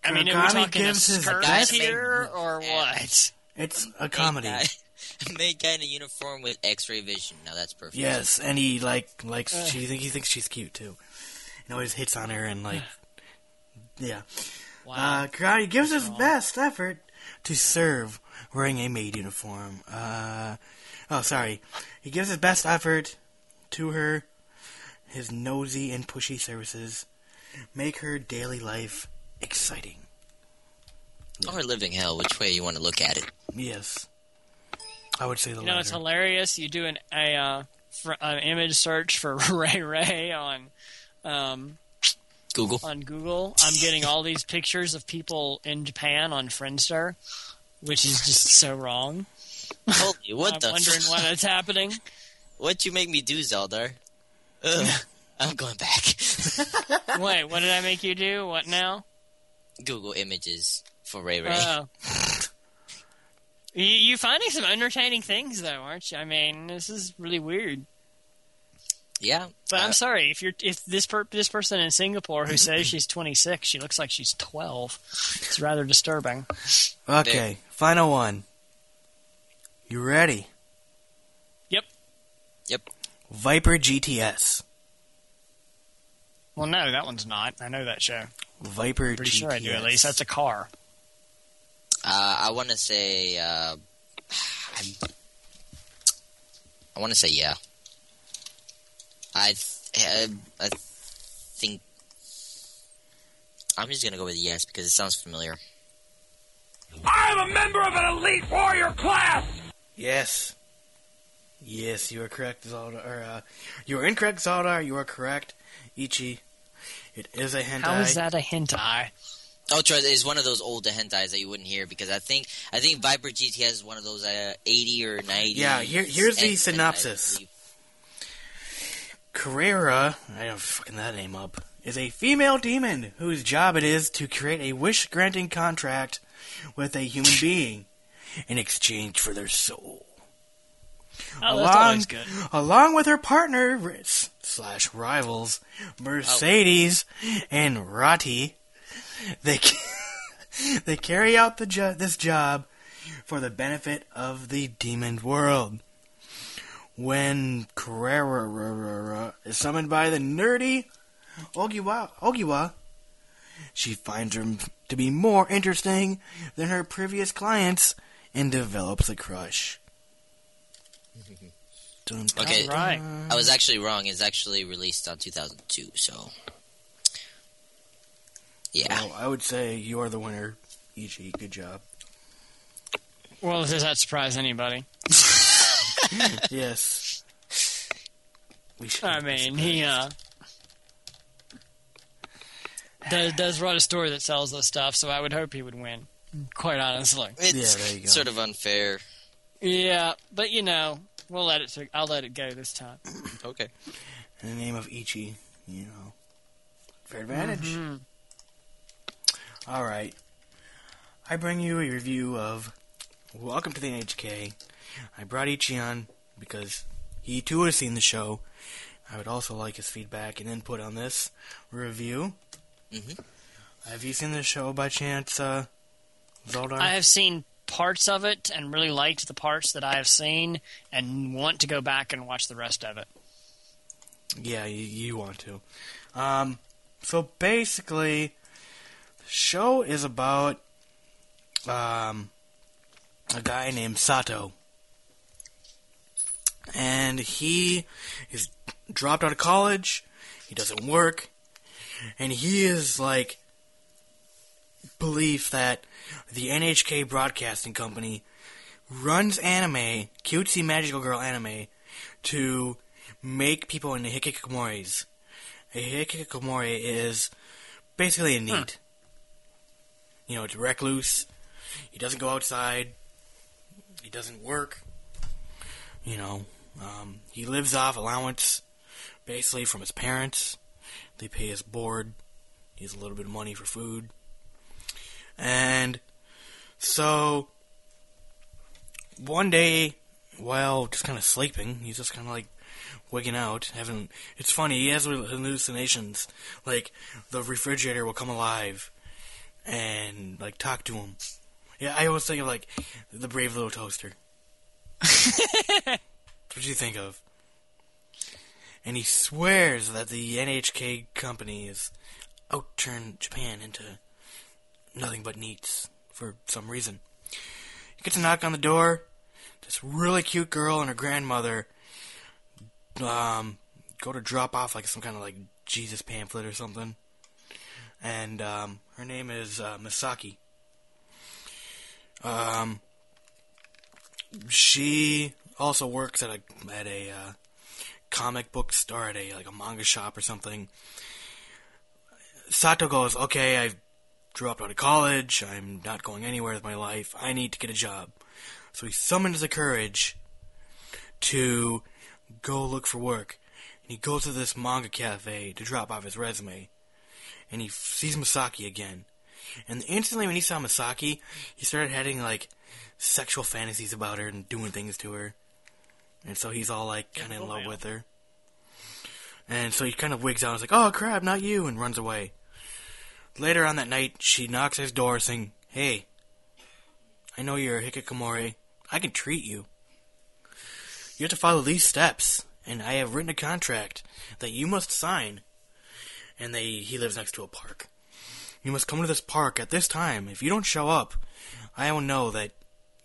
I 0.02 0.10
mean, 0.12 0.28
are 0.30 0.46
we 0.46 0.52
talking 0.52 0.64
a 0.64 0.68
gives 0.68 1.06
his 1.06 1.22
skirt 1.24 1.68
here 1.70 2.28
or 2.34 2.60
what? 2.60 3.32
It's 3.56 3.86
a 4.00 4.08
comedy. 4.08 4.48
Maid 5.38 5.58
guy, 5.58 5.68
maid 5.70 5.74
in 5.76 5.82
a 5.82 5.84
uniform 5.84 6.42
with 6.42 6.58
X-ray 6.62 7.00
vision. 7.00 7.36
Now 7.44 7.54
that's 7.54 7.72
perfect. 7.72 7.96
Yes, 7.96 8.38
and 8.38 8.58
he 8.58 8.80
like 8.80 9.08
likes 9.24 9.66
she 9.66 9.86
think 9.86 10.02
he 10.02 10.08
thinks 10.08 10.28
she's 10.28 10.48
cute 10.48 10.74
too. 10.74 10.96
And 11.64 11.74
always 11.74 11.94
hits 11.94 12.16
on 12.16 12.30
her 12.30 12.44
and 12.44 12.62
like 12.62 12.82
yeah. 13.98 14.22
Wow. 14.84 14.94
Uh, 14.94 15.26
Karate 15.28 15.70
gives 15.70 15.92
his 15.92 16.08
best 16.10 16.58
effort 16.58 16.98
to 17.44 17.54
serve 17.54 18.20
wearing 18.54 18.78
a 18.78 18.88
maid 18.88 19.16
uniform. 19.16 19.82
Uh, 19.90 20.56
oh, 21.10 21.22
sorry. 21.22 21.62
He 22.00 22.10
gives 22.10 22.28
his 22.28 22.38
best 22.38 22.66
effort 22.66 23.16
to 23.70 23.90
her. 23.90 24.24
His 25.06 25.30
nosy 25.30 25.92
and 25.92 26.08
pushy 26.08 26.40
services 26.40 27.06
make 27.74 27.98
her 27.98 28.18
daily 28.18 28.60
life 28.60 29.08
exciting. 29.40 29.98
Or 31.52 31.62
living 31.62 31.92
hell, 31.92 32.16
which 32.16 32.38
way 32.40 32.50
you 32.50 32.62
want 32.62 32.76
to 32.76 32.82
look 32.82 33.00
at 33.00 33.18
it. 33.18 33.30
Yes. 33.54 34.08
I 35.20 35.26
would 35.26 35.38
say 35.38 35.52
the 35.52 35.60
you 35.60 35.66
know, 35.66 35.78
it's 35.78 35.90
hilarious. 35.90 36.58
You 36.58 36.68
do 36.68 36.86
an 36.86 36.98
a 37.12 37.34
uh, 37.36 37.62
fr- 37.90 38.12
an 38.20 38.38
image 38.38 38.74
search 38.74 39.18
for 39.18 39.36
Rei 39.50 39.82
Rei 39.82 40.32
on 40.32 40.66
um, 41.24 41.78
Google. 42.54 42.80
on 42.82 43.00
Google. 43.00 43.54
I'm 43.62 43.74
getting 43.74 44.04
all 44.04 44.22
these 44.22 44.44
pictures 44.44 44.94
of 44.94 45.06
people 45.06 45.60
in 45.64 45.84
Japan 45.84 46.32
on 46.32 46.48
Friendster, 46.48 47.14
which 47.80 48.04
is 48.04 48.24
just 48.24 48.46
so 48.46 48.74
wrong. 48.74 49.26
Holy, 49.88 50.14
what 50.34 50.54
I'm 50.54 50.60
the? 50.60 50.70
wondering 50.72 50.96
f- 50.98 51.08
why 51.10 51.20
that's 51.20 51.42
happening. 51.42 51.92
What 52.58 52.84
you 52.84 52.92
make 52.92 53.08
me 53.08 53.20
do, 53.20 53.38
Zeldar? 53.40 53.90
Ugh, 54.64 55.00
I'm 55.40 55.54
going 55.56 55.76
back. 55.76 56.04
Wait, 57.18 57.44
what 57.44 57.60
did 57.60 57.70
I 57.70 57.80
make 57.80 58.02
you 58.02 58.14
do? 58.14 58.46
What 58.46 58.66
now? 58.66 59.04
Google 59.84 60.12
images 60.12 60.84
for 61.02 61.20
Rei 61.22 61.40
Rei. 61.40 61.50
Oh. 61.52 61.88
You, 63.74 63.84
you 63.84 64.16
finding 64.18 64.50
some 64.50 64.64
entertaining 64.64 65.22
things 65.22 65.62
though, 65.62 65.68
aren't 65.80 66.10
you? 66.12 66.18
I 66.18 66.24
mean, 66.24 66.66
this 66.66 66.90
is 66.90 67.14
really 67.18 67.38
weird. 67.38 67.86
yeah, 69.20 69.46
But 69.70 69.80
uh, 69.80 69.84
I'm 69.84 69.92
sorry 69.92 70.30
if 70.30 70.42
you're 70.42 70.52
if 70.62 70.84
this 70.84 71.06
per, 71.06 71.24
this 71.30 71.48
person 71.48 71.80
in 71.80 71.90
Singapore 71.90 72.46
who 72.46 72.56
says 72.56 72.86
she's 72.86 73.06
26, 73.06 73.66
she 73.66 73.78
looks 73.80 73.98
like 73.98 74.10
she's 74.10 74.34
12. 74.34 74.98
It's 75.42 75.60
rather 75.60 75.84
disturbing. 75.84 76.46
Okay, 77.08 77.58
final 77.70 78.10
one. 78.10 78.44
You 79.88 80.02
ready? 80.02 80.46
Yep. 81.70 81.84
Yep. 82.68 82.80
Viper 83.30 83.78
GTS. 83.78 84.62
Well, 86.54 86.66
no, 86.66 86.90
that 86.92 87.06
one's 87.06 87.26
not. 87.26 87.54
I 87.62 87.68
know 87.68 87.84
that 87.86 88.02
show. 88.02 88.24
Viper 88.60 89.16
Pretty 89.16 89.30
GTS. 89.30 89.38
sure 89.38 89.50
I 89.52 89.58
do 89.58 89.70
at 89.70 89.82
least. 89.82 90.02
That's 90.02 90.20
a 90.20 90.26
car. 90.26 90.68
Uh, 92.04 92.36
I 92.40 92.50
want 92.50 92.68
to 92.70 92.76
say. 92.76 93.38
Uh, 93.38 93.76
I, 94.74 94.82
I 96.96 97.00
want 97.00 97.12
to 97.12 97.18
say 97.18 97.28
yeah. 97.30 97.54
I 99.34 99.54
th- 99.54 100.30
I 100.60 100.68
think 100.68 101.80
I'm 103.78 103.88
just 103.88 104.04
gonna 104.04 104.16
go 104.16 104.24
with 104.24 104.36
yes 104.36 104.64
because 104.64 104.86
it 104.86 104.90
sounds 104.90 105.14
familiar. 105.14 105.56
I'm 107.04 107.50
a 107.50 107.52
member 107.52 107.82
of 107.82 107.94
an 107.94 108.18
elite 108.18 108.50
warrior 108.50 108.90
class! 108.90 109.44
Yes. 109.96 110.54
Yes, 111.64 112.10
you 112.10 112.22
are 112.22 112.28
correct, 112.28 112.66
Zaldar. 112.66 113.06
Or, 113.06 113.22
uh, 113.22 113.40
you 113.86 113.98
are 113.98 114.04
incorrect, 114.04 114.40
Zaldar. 114.40 114.84
You 114.84 114.96
are 114.96 115.04
correct, 115.04 115.54
Ichi. 115.96 116.40
It 117.14 117.28
is 117.32 117.54
a 117.54 117.62
hentai. 117.62 117.82
How 117.82 118.00
is 118.00 118.14
that 118.14 118.34
a 118.34 118.38
hentai? 118.38 119.10
Oh, 119.72 119.80
trust 119.82 120.04
it's 120.06 120.24
one 120.24 120.38
of 120.38 120.44
those 120.44 120.60
older 120.60 120.90
hentais 120.90 121.30
that 121.30 121.40
you 121.40 121.48
wouldn't 121.48 121.68
hear 121.68 121.86
because 121.86 122.10
I 122.10 122.18
think 122.18 122.46
I 122.72 122.78
think 122.80 123.00
Viper 123.00 123.28
GTS 123.28 123.70
is 123.72 123.84
one 123.84 123.96
of 123.96 124.04
those 124.04 124.24
uh, 124.24 124.52
eighty 124.66 125.04
or 125.06 125.22
ninety. 125.22 125.52
Yeah, 125.52 125.80
here- 125.80 126.02
here's 126.04 126.36
the 126.36 126.56
synopsis. 126.56 127.38
Carrera, 129.32 130.16
I 130.38 130.44
don't 130.46 130.60
fucking 130.60 130.96
that 130.96 131.14
name 131.14 131.34
up, 131.34 131.62
is 131.84 131.96
a 131.96 132.10
female 132.10 132.58
demon 132.58 133.12
whose 133.18 133.42
job 133.42 133.76
it 133.76 133.82
is 133.84 134.10
to 134.10 134.28
create 134.28 134.60
a 134.60 134.74
wish 134.74 135.06
granting 135.06 135.48
contract 135.48 136.20
with 136.76 136.94
a 136.94 137.00
human 137.00 137.32
being 137.40 137.86
in 138.48 138.58
exchange 138.58 139.18
for 139.18 139.32
their 139.32 139.48
soul. 139.48 140.04
Oh, 141.42 141.56
that's 141.56 141.74
along, 141.74 141.76
always 141.86 142.06
good. 142.06 142.26
along 142.52 142.94
with 142.94 143.06
her 143.06 143.18
partner 143.18 143.80
slash 144.42 144.92
rivals 144.94 145.60
Mercedes 146.00 147.04
and 147.50 147.92
Rati, 147.92 148.56
they 149.42 149.58
they 150.84 150.96
carry 150.96 151.36
out 151.36 151.56
the 151.58 151.66
jo- 151.66 151.94
this 151.94 152.16
job 152.16 152.66
for 153.24 153.40
the 153.40 153.50
benefit 153.50 154.04
of 154.14 154.48
the 154.48 154.68
demon 154.68 155.20
world. 155.22 155.78
When 156.96 157.66
Carrera 157.74 159.34
is 159.44 159.56
summoned 159.56 159.88
by 159.88 160.10
the 160.10 160.18
nerdy 160.18 160.84
Ogiwa, 161.54 162.10
Ogiwa, 162.20 162.72
she 163.72 163.94
finds 163.94 164.36
her 164.36 164.44
to 164.88 164.96
be 164.96 165.08
more 165.10 165.48
interesting 165.48 166.20
than 166.56 166.68
her 166.68 166.84
previous 166.84 167.32
clients 167.32 167.94
and 168.34 168.52
develops 168.52 169.08
a 169.08 169.16
crush. 169.16 169.80
Dun, 172.04 172.26
dun, 172.26 172.44
Okay. 172.44 172.66
dun. 172.66 172.74
Right. 172.76 173.00
I 173.30 173.34
was 173.36 173.48
actually 173.48 173.78
wrong. 173.78 174.06
It's 174.06 174.20
actually 174.20 174.64
released 174.64 175.08
on 175.08 175.18
2002. 175.18 175.92
So, 175.94 176.30
yeah. 178.72 178.86
Well, 179.04 179.12
I 179.16 179.26
would 179.28 179.42
say 179.42 179.76
you 179.76 180.00
are 180.00 180.08
the 180.08 180.18
winner, 180.18 180.56
Ichi. 180.96 181.32
Good 181.38 181.50
job. 181.50 181.80
Well, 183.40 183.62
does 183.64 183.82
that 183.82 183.98
surprise 183.98 184.36
anybody? 184.36 184.84
yes. 186.50 187.24
We 188.78 188.88
should. 188.88 189.04
I 189.04 189.20
mean, 189.20 189.56
he 189.56 189.82
uh 189.84 190.08
does 193.10 193.32
does 193.34 193.60
run 193.60 193.76
a 193.76 193.80
story 193.80 194.10
that 194.10 194.22
sells 194.22 194.50
this 194.52 194.66
stuff, 194.66 194.94
so 194.94 195.08
I 195.08 195.20
would 195.20 195.32
hope 195.32 195.52
he 195.52 195.62
would 195.62 195.74
win. 195.74 196.06
Quite 196.54 196.78
honestly. 196.80 197.28
It's 197.38 197.52
Yeah, 197.78 197.84
there 197.84 197.94
you 197.96 198.00
go. 198.04 198.08
sort 198.08 198.28
of 198.28 198.38
unfair. 198.38 198.98
Yeah, 199.60 200.14
but 200.32 200.50
you 200.50 200.62
know, 200.62 200.98
we'll 201.28 201.44
let 201.44 201.60
it. 201.60 201.76
I'll 201.92 202.06
let 202.06 202.24
it 202.24 202.34
go 202.34 202.50
this 202.50 202.72
time. 202.72 202.98
Okay. 203.44 203.68
In 204.42 204.48
the 204.48 204.54
name 204.64 204.74
of 204.74 204.88
Ichi, 204.90 205.34
you 205.68 205.84
know, 205.84 206.12
fair 207.04 207.20
advantage. 207.22 207.60
Mhm. 207.76 208.00
All 209.66 209.84
right. 209.84 210.14
I 211.30 211.36
bring 211.36 211.60
you 211.60 211.78
a 211.80 211.88
review 211.88 212.36
of 212.36 212.72
Welcome 213.34 213.72
to 213.72 213.80
the 213.80 213.90
NHK. 213.90 214.52
I 215.16 215.24
brought 215.24 215.48
Ichi 215.48 215.78
on 215.78 216.08
because 216.38 216.84
he 217.22 217.40
too 217.40 217.62
has 217.62 217.76
seen 217.76 217.94
the 217.94 218.00
show. 218.00 218.40
I 219.10 219.16
would 219.16 219.28
also 219.28 219.54
like 219.54 219.76
his 219.76 219.88
feedback 219.88 220.40
and 220.40 220.48
input 220.50 220.80
on 220.80 220.94
this 220.94 221.30
review. 221.70 222.34
Mhm. 222.92 223.18
Have 223.88 224.04
you 224.04 224.12
seen 224.12 224.32
the 224.32 224.42
show 224.42 224.72
by 224.72 224.88
chance, 224.88 225.40
uh, 225.40 225.66
Zoldar? 226.46 226.78
I 226.78 226.88
have 226.90 227.06
seen 227.06 227.44
parts 227.66 228.06
of 228.08 228.24
it 228.24 228.50
and 228.50 228.72
really 228.72 228.90
liked 228.90 229.26
the 229.26 229.34
parts 229.34 229.72
that 229.72 229.82
I 229.84 229.94
have 229.94 230.08
seen, 230.08 230.60
and 230.90 231.34
want 231.34 231.60
to 231.60 231.66
go 231.66 231.80
back 231.80 232.12
and 232.12 232.26
watch 232.26 232.48
the 232.48 232.56
rest 232.56 232.84
of 232.84 232.98
it. 232.98 233.08
Yeah, 234.40 234.66
you, 234.66 234.82
you 234.84 235.16
want 235.16 235.38
to. 235.40 235.60
Um, 236.14 236.58
so 237.02 237.30
basically, 237.38 238.26
the 238.26 238.41
show 239.32 239.80
is 239.80 240.04
about 240.04 240.60
um, 241.66 242.30
a 243.34 243.40
guy 243.42 243.70
named 243.70 243.96
Sato. 243.96 244.52
And 246.74 247.18
he 247.18 247.86
is 248.30 248.50
dropped 248.92 249.24
out 249.24 249.32
of 249.32 249.38
college. 249.38 250.04
He 250.46 250.54
doesn't 250.54 250.84
work. 250.84 251.30
And 252.18 252.30
he 252.30 252.64
is 252.64 253.00
like 253.00 253.38
belief 254.98 255.50
that 255.50 255.86
the 256.32 256.48
NHK 256.48 257.08
Broadcasting 257.08 257.72
Company 257.72 258.22
runs 258.90 259.38
anime, 259.38 260.10
cutesy 260.24 260.62
magical 260.62 261.00
girl 261.00 261.20
anime, 261.20 261.68
to 262.24 262.76
make 263.22 263.66
people 263.66 263.94
into 263.94 264.10
hikikomoris. 264.10 265.06
A 265.74 265.82
hikikomori 265.82 266.78
is 266.82 267.30
basically 267.96 268.36
a 268.36 268.40
NEET. 268.40 268.78
You 270.26 270.36
know, 270.36 270.44
it's 270.44 270.56
recluse. 270.56 271.26
He 271.90 271.98
doesn't 271.98 272.18
go 272.18 272.30
outside. 272.30 272.88
He 274.02 274.10
doesn't 274.10 274.42
work. 274.42 274.82
You 276.04 276.16
know, 276.16 276.44
um, 276.80 277.20
he 277.30 277.46
lives 277.46 277.74
off 277.74 277.96
allowance, 277.96 278.62
basically 279.24 279.64
from 279.64 279.80
his 279.80 279.92
parents. 279.92 280.56
They 281.18 281.28
pay 281.28 281.48
his 281.48 281.62
board. 281.62 282.14
He 282.74 282.84
has 282.84 282.94
a 282.94 282.98
little 282.98 283.16
bit 283.16 283.26
of 283.26 283.32
money 283.32 283.54
for 283.54 283.64
food. 283.64 284.08
And 285.38 286.00
so, 286.78 287.48
one 289.18 289.50
day, 289.50 289.94
while 290.38 290.86
just 290.86 291.04
kind 291.04 291.18
of 291.18 291.24
sleeping, 291.24 291.80
he's 291.82 291.96
just 291.96 292.12
kind 292.12 292.26
of 292.26 292.32
like 292.32 292.46
wigging 293.10 293.36
out, 293.36 293.70
having. 293.74 294.08
It's 294.36 294.52
funny. 294.52 294.78
He 294.78 294.88
has 294.88 295.04
hallucinations. 295.04 296.28
Like 296.66 296.92
the 297.30 297.42
refrigerator 297.42 298.04
will 298.04 298.12
come 298.12 298.28
alive, 298.28 298.90
and 299.66 300.40
like 300.40 300.58
talk 300.58 300.84
to 300.84 300.94
him. 300.94 301.16
Yeah, 301.78 301.94
I 301.98 302.06
always 302.06 302.24
think 302.24 302.40
of 302.40 302.46
like 302.46 302.66
the 303.12 303.28
brave 303.28 303.54
little 303.54 303.70
toaster. 303.70 304.12
what 305.00 306.00
do 306.54 306.68
you 306.68 306.74
think 306.74 306.96
of? 306.96 307.20
And 308.84 308.96
he 308.96 309.02
swears 309.02 309.90
that 309.90 310.08
the 310.08 310.36
NHK 310.36 311.06
company 311.14 311.66
has 311.68 311.90
outturned 312.52 313.20
Japan 313.20 313.60
into 313.62 313.82
nothing 314.94 315.22
but 315.22 315.36
NEETs 315.36 315.88
for 316.12 316.34
some 316.46 316.70
reason. 316.70 317.00
He 317.96 318.02
gets 318.02 318.16
a 318.16 318.20
knock 318.20 318.44
on 318.44 318.52
the 318.52 318.58
door. 318.58 319.04
This 319.62 319.82
really 319.82 320.22
cute 320.22 320.50
girl 320.50 320.80
and 320.80 320.88
her 320.88 320.94
grandmother 320.94 321.68
um, 323.00 323.58
go 324.00 324.12
to 324.12 324.20
drop 324.20 324.54
off 324.54 324.74
like 324.74 324.86
some 324.86 325.02
kind 325.02 325.16
of 325.16 325.22
like 325.22 325.36
Jesus 325.64 326.02
pamphlet 326.02 326.44
or 326.44 326.52
something. 326.52 326.96
And 328.02 328.42
um, 328.42 328.80
her 328.96 329.04
name 329.04 329.30
is 329.30 329.60
uh, 329.60 329.78
Misaki. 329.78 330.36
Um, 332.24 332.80
she 334.48 335.34
also 335.58 335.86
works 335.86 336.22
at 336.22 336.30
a 336.30 336.40
at 336.72 336.86
a 336.86 337.10
uh, 337.10 337.32
comic 338.10 338.52
book 338.52 338.72
store, 338.72 339.08
at 339.08 339.16
a 339.16 339.34
like 339.34 339.48
a 339.48 339.52
manga 339.52 339.84
shop 339.84 340.16
or 340.16 340.20
something. 340.20 340.68
Sato 342.48 342.88
goes, 342.88 343.16
"Okay, 343.16 343.58
I 343.58 343.70
dropped 344.34 344.60
out 344.60 344.70
of 344.70 344.76
college. 344.76 345.44
I'm 345.44 345.80
not 345.84 346.02
going 346.02 346.24
anywhere 346.24 346.54
with 346.54 346.64
my 346.64 346.74
life. 346.74 347.14
I 347.20 347.32
need 347.32 347.52
to 347.52 347.58
get 347.58 347.70
a 347.70 347.74
job." 347.74 348.10
So 348.72 348.86
he 348.86 348.92
summons 348.92 349.40
the 349.40 349.48
courage 349.48 350.16
to 351.20 351.82
go 352.40 352.64
look 352.64 352.86
for 352.86 352.98
work. 352.98 353.38
And 353.82 353.92
he 353.92 353.96
goes 353.96 354.24
to 354.24 354.32
this 354.32 354.56
manga 354.56 354.88
cafe 354.88 355.52
to 355.52 355.64
drop 355.64 355.90
off 355.90 356.04
his 356.04 356.16
resume. 356.16 356.68
And 357.52 357.60
he 357.60 357.68
sees 357.68 358.16
Misaki 358.16 358.66
again. 358.66 359.04
And 359.68 359.84
instantly 359.86 360.26
when 360.26 360.34
he 360.34 360.40
saw 360.40 360.58
Misaki, 360.58 361.20
he 361.54 361.64
started 361.64 361.90
having 361.92 362.22
like 362.22 362.48
sexual 362.98 363.44
fantasies 363.44 363.92
about 363.92 364.18
her 364.18 364.28
and 364.28 364.48
doing 364.48 364.72
things 364.72 364.96
to 364.98 365.12
her. 365.12 365.34
And 366.26 366.36
so 366.36 366.50
he's 366.50 366.70
all 366.70 366.86
like 366.86 367.12
kind 367.14 367.32
of 367.32 367.42
in 367.42 367.48
love 367.48 367.66
with 367.66 367.84
her. 367.84 368.04
And 369.48 369.74
so 369.74 369.84
he 369.84 369.92
kind 369.92 370.12
of 370.12 370.22
wigs 370.22 370.42
out 370.42 370.50
and 370.50 370.56
is 370.56 370.62
like, 370.62 370.72
oh 370.72 370.90
crap, 370.92 371.22
not 371.22 371.42
you, 371.42 371.66
and 371.66 371.78
runs 371.78 371.98
away. 371.98 372.32
Later 373.38 373.66
on 373.66 373.76
that 373.76 373.88
night, 373.88 374.16
she 374.20 374.46
knocks 374.46 374.78
at 374.78 374.82
his 374.82 374.92
door 374.92 375.18
saying, 375.18 375.52
hey, 375.68 376.06
I 377.36 377.42
know 377.42 377.56
you're 377.56 377.78
a 377.78 377.82
hikikomori. 377.82 378.54
I 378.90 378.98
can 378.98 379.10
treat 379.10 379.44
you. 379.44 379.66
You 381.16 381.24
have 381.24 381.30
to 381.30 381.36
follow 381.36 381.60
these 381.60 381.84
steps, 381.84 382.44
and 382.66 382.82
I 382.82 382.94
have 382.94 383.14
written 383.14 383.30
a 383.30 383.34
contract 383.34 384.02
that 384.38 384.52
you 384.52 384.66
must 384.66 384.90
sign. 384.90 385.40
And 386.38 386.54
they 386.54 386.64
he 386.64 386.98
lives 386.98 387.16
next 387.16 387.32
to 387.32 387.42
a 387.42 387.48
park. 387.48 387.88
You 388.62 388.72
must 388.72 388.86
come 388.86 389.00
to 389.00 389.06
this 389.06 389.20
park 389.20 389.58
at 389.58 389.70
this 389.70 389.88
time. 389.88 390.28
If 390.28 390.42
you 390.42 390.48
don't 390.48 390.66
show 390.66 390.88
up, 390.88 391.14
I 391.76 391.90
will 391.92 392.00
know 392.00 392.30
that 392.30 392.52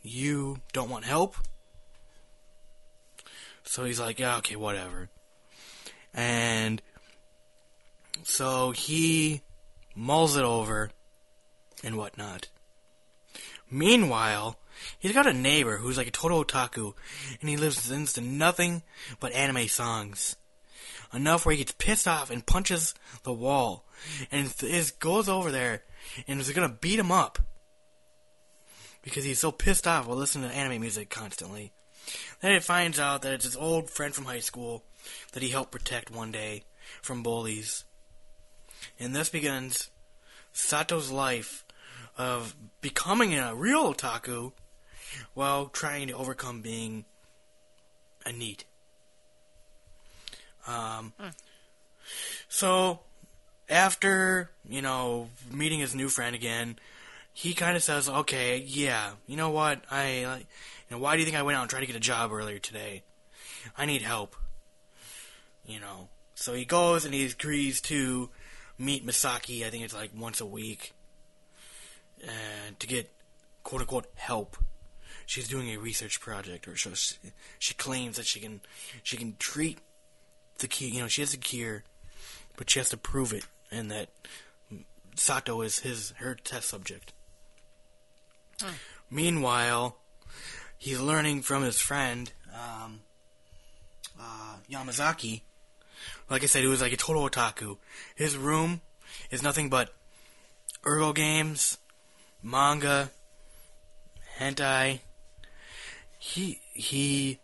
you 0.03 0.59
don't 0.73 0.89
want 0.89 1.05
help. 1.05 1.35
So 3.63 3.83
he's 3.83 3.99
like, 3.99 4.19
yeah, 4.19 4.37
okay, 4.37 4.55
whatever. 4.55 5.09
And 6.13 6.81
so 8.23 8.71
he 8.71 9.41
mulls 9.95 10.37
it 10.37 10.43
over 10.43 10.91
and 11.83 11.97
whatnot. 11.97 12.47
Meanwhile, 13.69 14.57
he's 14.97 15.13
got 15.13 15.27
a 15.27 15.33
neighbor 15.33 15.77
who's 15.77 15.97
like 15.97 16.07
a 16.07 16.11
total 16.11 16.43
otaku, 16.43 16.93
and 17.41 17.49
he 17.49 17.57
listens 17.57 18.13
to 18.13 18.21
nothing 18.21 18.83
but 19.19 19.33
anime 19.33 19.67
songs. 19.67 20.37
Enough 21.13 21.45
where 21.45 21.53
he 21.53 21.59
gets 21.59 21.71
pissed 21.71 22.07
off 22.07 22.29
and 22.29 22.45
punches 22.45 22.93
the 23.23 23.33
wall, 23.33 23.85
and 24.31 24.53
is 24.61 24.91
goes 24.91 25.29
over 25.29 25.51
there 25.51 25.83
and 26.27 26.39
is 26.39 26.51
gonna 26.51 26.69
beat 26.69 26.99
him 26.99 27.11
up 27.11 27.39
because 29.01 29.23
he's 29.23 29.39
so 29.39 29.51
pissed 29.51 29.87
off 29.87 30.05
while 30.05 30.17
listening 30.17 30.49
to 30.49 30.55
anime 30.55 30.81
music 30.81 31.09
constantly. 31.09 31.71
Then 32.41 32.51
it 32.51 32.63
finds 32.63 32.99
out 32.99 33.21
that 33.21 33.33
it's 33.33 33.45
his 33.45 33.55
old 33.55 33.89
friend 33.89 34.13
from 34.13 34.25
high 34.25 34.39
school 34.39 34.83
that 35.31 35.43
he 35.43 35.49
helped 35.49 35.71
protect 35.71 36.11
one 36.11 36.31
day 36.31 36.63
from 37.01 37.23
bullies. 37.23 37.85
And 38.99 39.15
thus 39.15 39.29
begins 39.29 39.89
Sato's 40.53 41.11
life 41.11 41.65
of 42.17 42.55
becoming 42.81 43.33
a 43.33 43.55
real 43.55 43.93
otaku 43.93 44.51
while 45.33 45.67
trying 45.67 46.07
to 46.07 46.15
overcome 46.15 46.61
being 46.61 47.05
a 48.25 48.31
NEET. 48.31 48.65
Um, 50.67 51.13
So, 52.49 52.99
after, 53.69 54.49
you 54.67 54.81
know, 54.81 55.29
meeting 55.51 55.79
his 55.79 55.93
new 55.93 56.09
friend 56.09 56.35
again, 56.35 56.79
he 57.33 57.53
kind 57.53 57.75
of 57.75 57.83
says, 57.83 58.09
okay, 58.09 58.57
yeah, 58.57 59.11
you 59.27 59.35
know 59.35 59.49
what, 59.49 59.81
I, 59.91 60.25
like, 60.25 60.47
you 60.89 60.95
know, 60.95 60.99
why 60.99 61.13
do 61.13 61.19
you 61.19 61.25
think 61.25 61.37
I 61.37 61.43
went 61.43 61.57
out 61.57 61.61
and 61.61 61.69
tried 61.69 61.81
to 61.81 61.85
get 61.85 61.95
a 61.95 61.99
job 61.99 62.31
earlier 62.31 62.59
today? 62.59 63.03
I 63.77 63.85
need 63.85 64.01
help. 64.01 64.35
You 65.65 65.81
know, 65.81 66.07
so 66.33 66.53
he 66.53 66.63
goes 66.63 67.03
and 67.03 67.13
he 67.13 67.25
agrees 67.25 67.81
to 67.81 68.29
meet 68.77 69.05
Misaki, 69.05 69.65
I 69.65 69.69
think 69.69 69.83
it's 69.83 69.93
like 69.93 70.11
once 70.17 70.39
a 70.39 70.45
week, 70.45 70.93
and 72.21 72.79
to 72.79 72.87
get 72.87 73.11
quote 73.63 73.81
unquote 73.81 74.05
help. 74.15 74.55
She's 75.25 75.49
doing 75.49 75.67
a 75.69 75.77
research 75.77 76.21
project, 76.21 76.69
or 76.69 76.77
so 76.77 76.93
she, 76.93 77.15
she 77.59 77.73
claims 77.73 78.15
that 78.15 78.25
she 78.25 78.39
can 78.39 78.61
she 79.03 79.17
can 79.17 79.35
treat 79.39 79.79
the 80.59 80.67
key. 80.67 80.89
You 80.89 81.01
know, 81.01 81.07
she 81.07 81.21
has 81.21 81.33
a 81.33 81.37
cure, 81.37 81.83
but 82.55 82.69
she 82.69 82.79
has 82.79 82.89
to 82.89 82.97
prove 82.97 83.33
it, 83.33 83.45
and 83.71 83.91
that 83.91 84.09
Sato 85.15 85.61
is 85.61 85.79
his 85.79 86.13
her 86.17 86.35
test 86.35 86.69
subject. 86.69 87.13
Meanwhile, 89.09 89.97
he's 90.77 90.99
learning 90.99 91.41
from 91.41 91.63
his 91.63 91.79
friend 91.79 92.31
um, 92.53 93.01
uh, 94.19 94.55
Yamazaki. 94.69 95.41
Like 96.29 96.43
I 96.43 96.47
said, 96.47 96.61
he 96.61 96.67
was 96.67 96.81
like 96.81 96.93
a 96.93 96.97
total 96.97 97.29
otaku. 97.29 97.77
His 98.15 98.35
room 98.35 98.81
is 99.31 99.43
nothing 99.43 99.69
but 99.69 99.93
eroge 100.83 101.15
games, 101.15 101.77
manga, 102.43 103.11
hentai. 104.39 104.99
He 106.19 106.61
he 106.73 107.39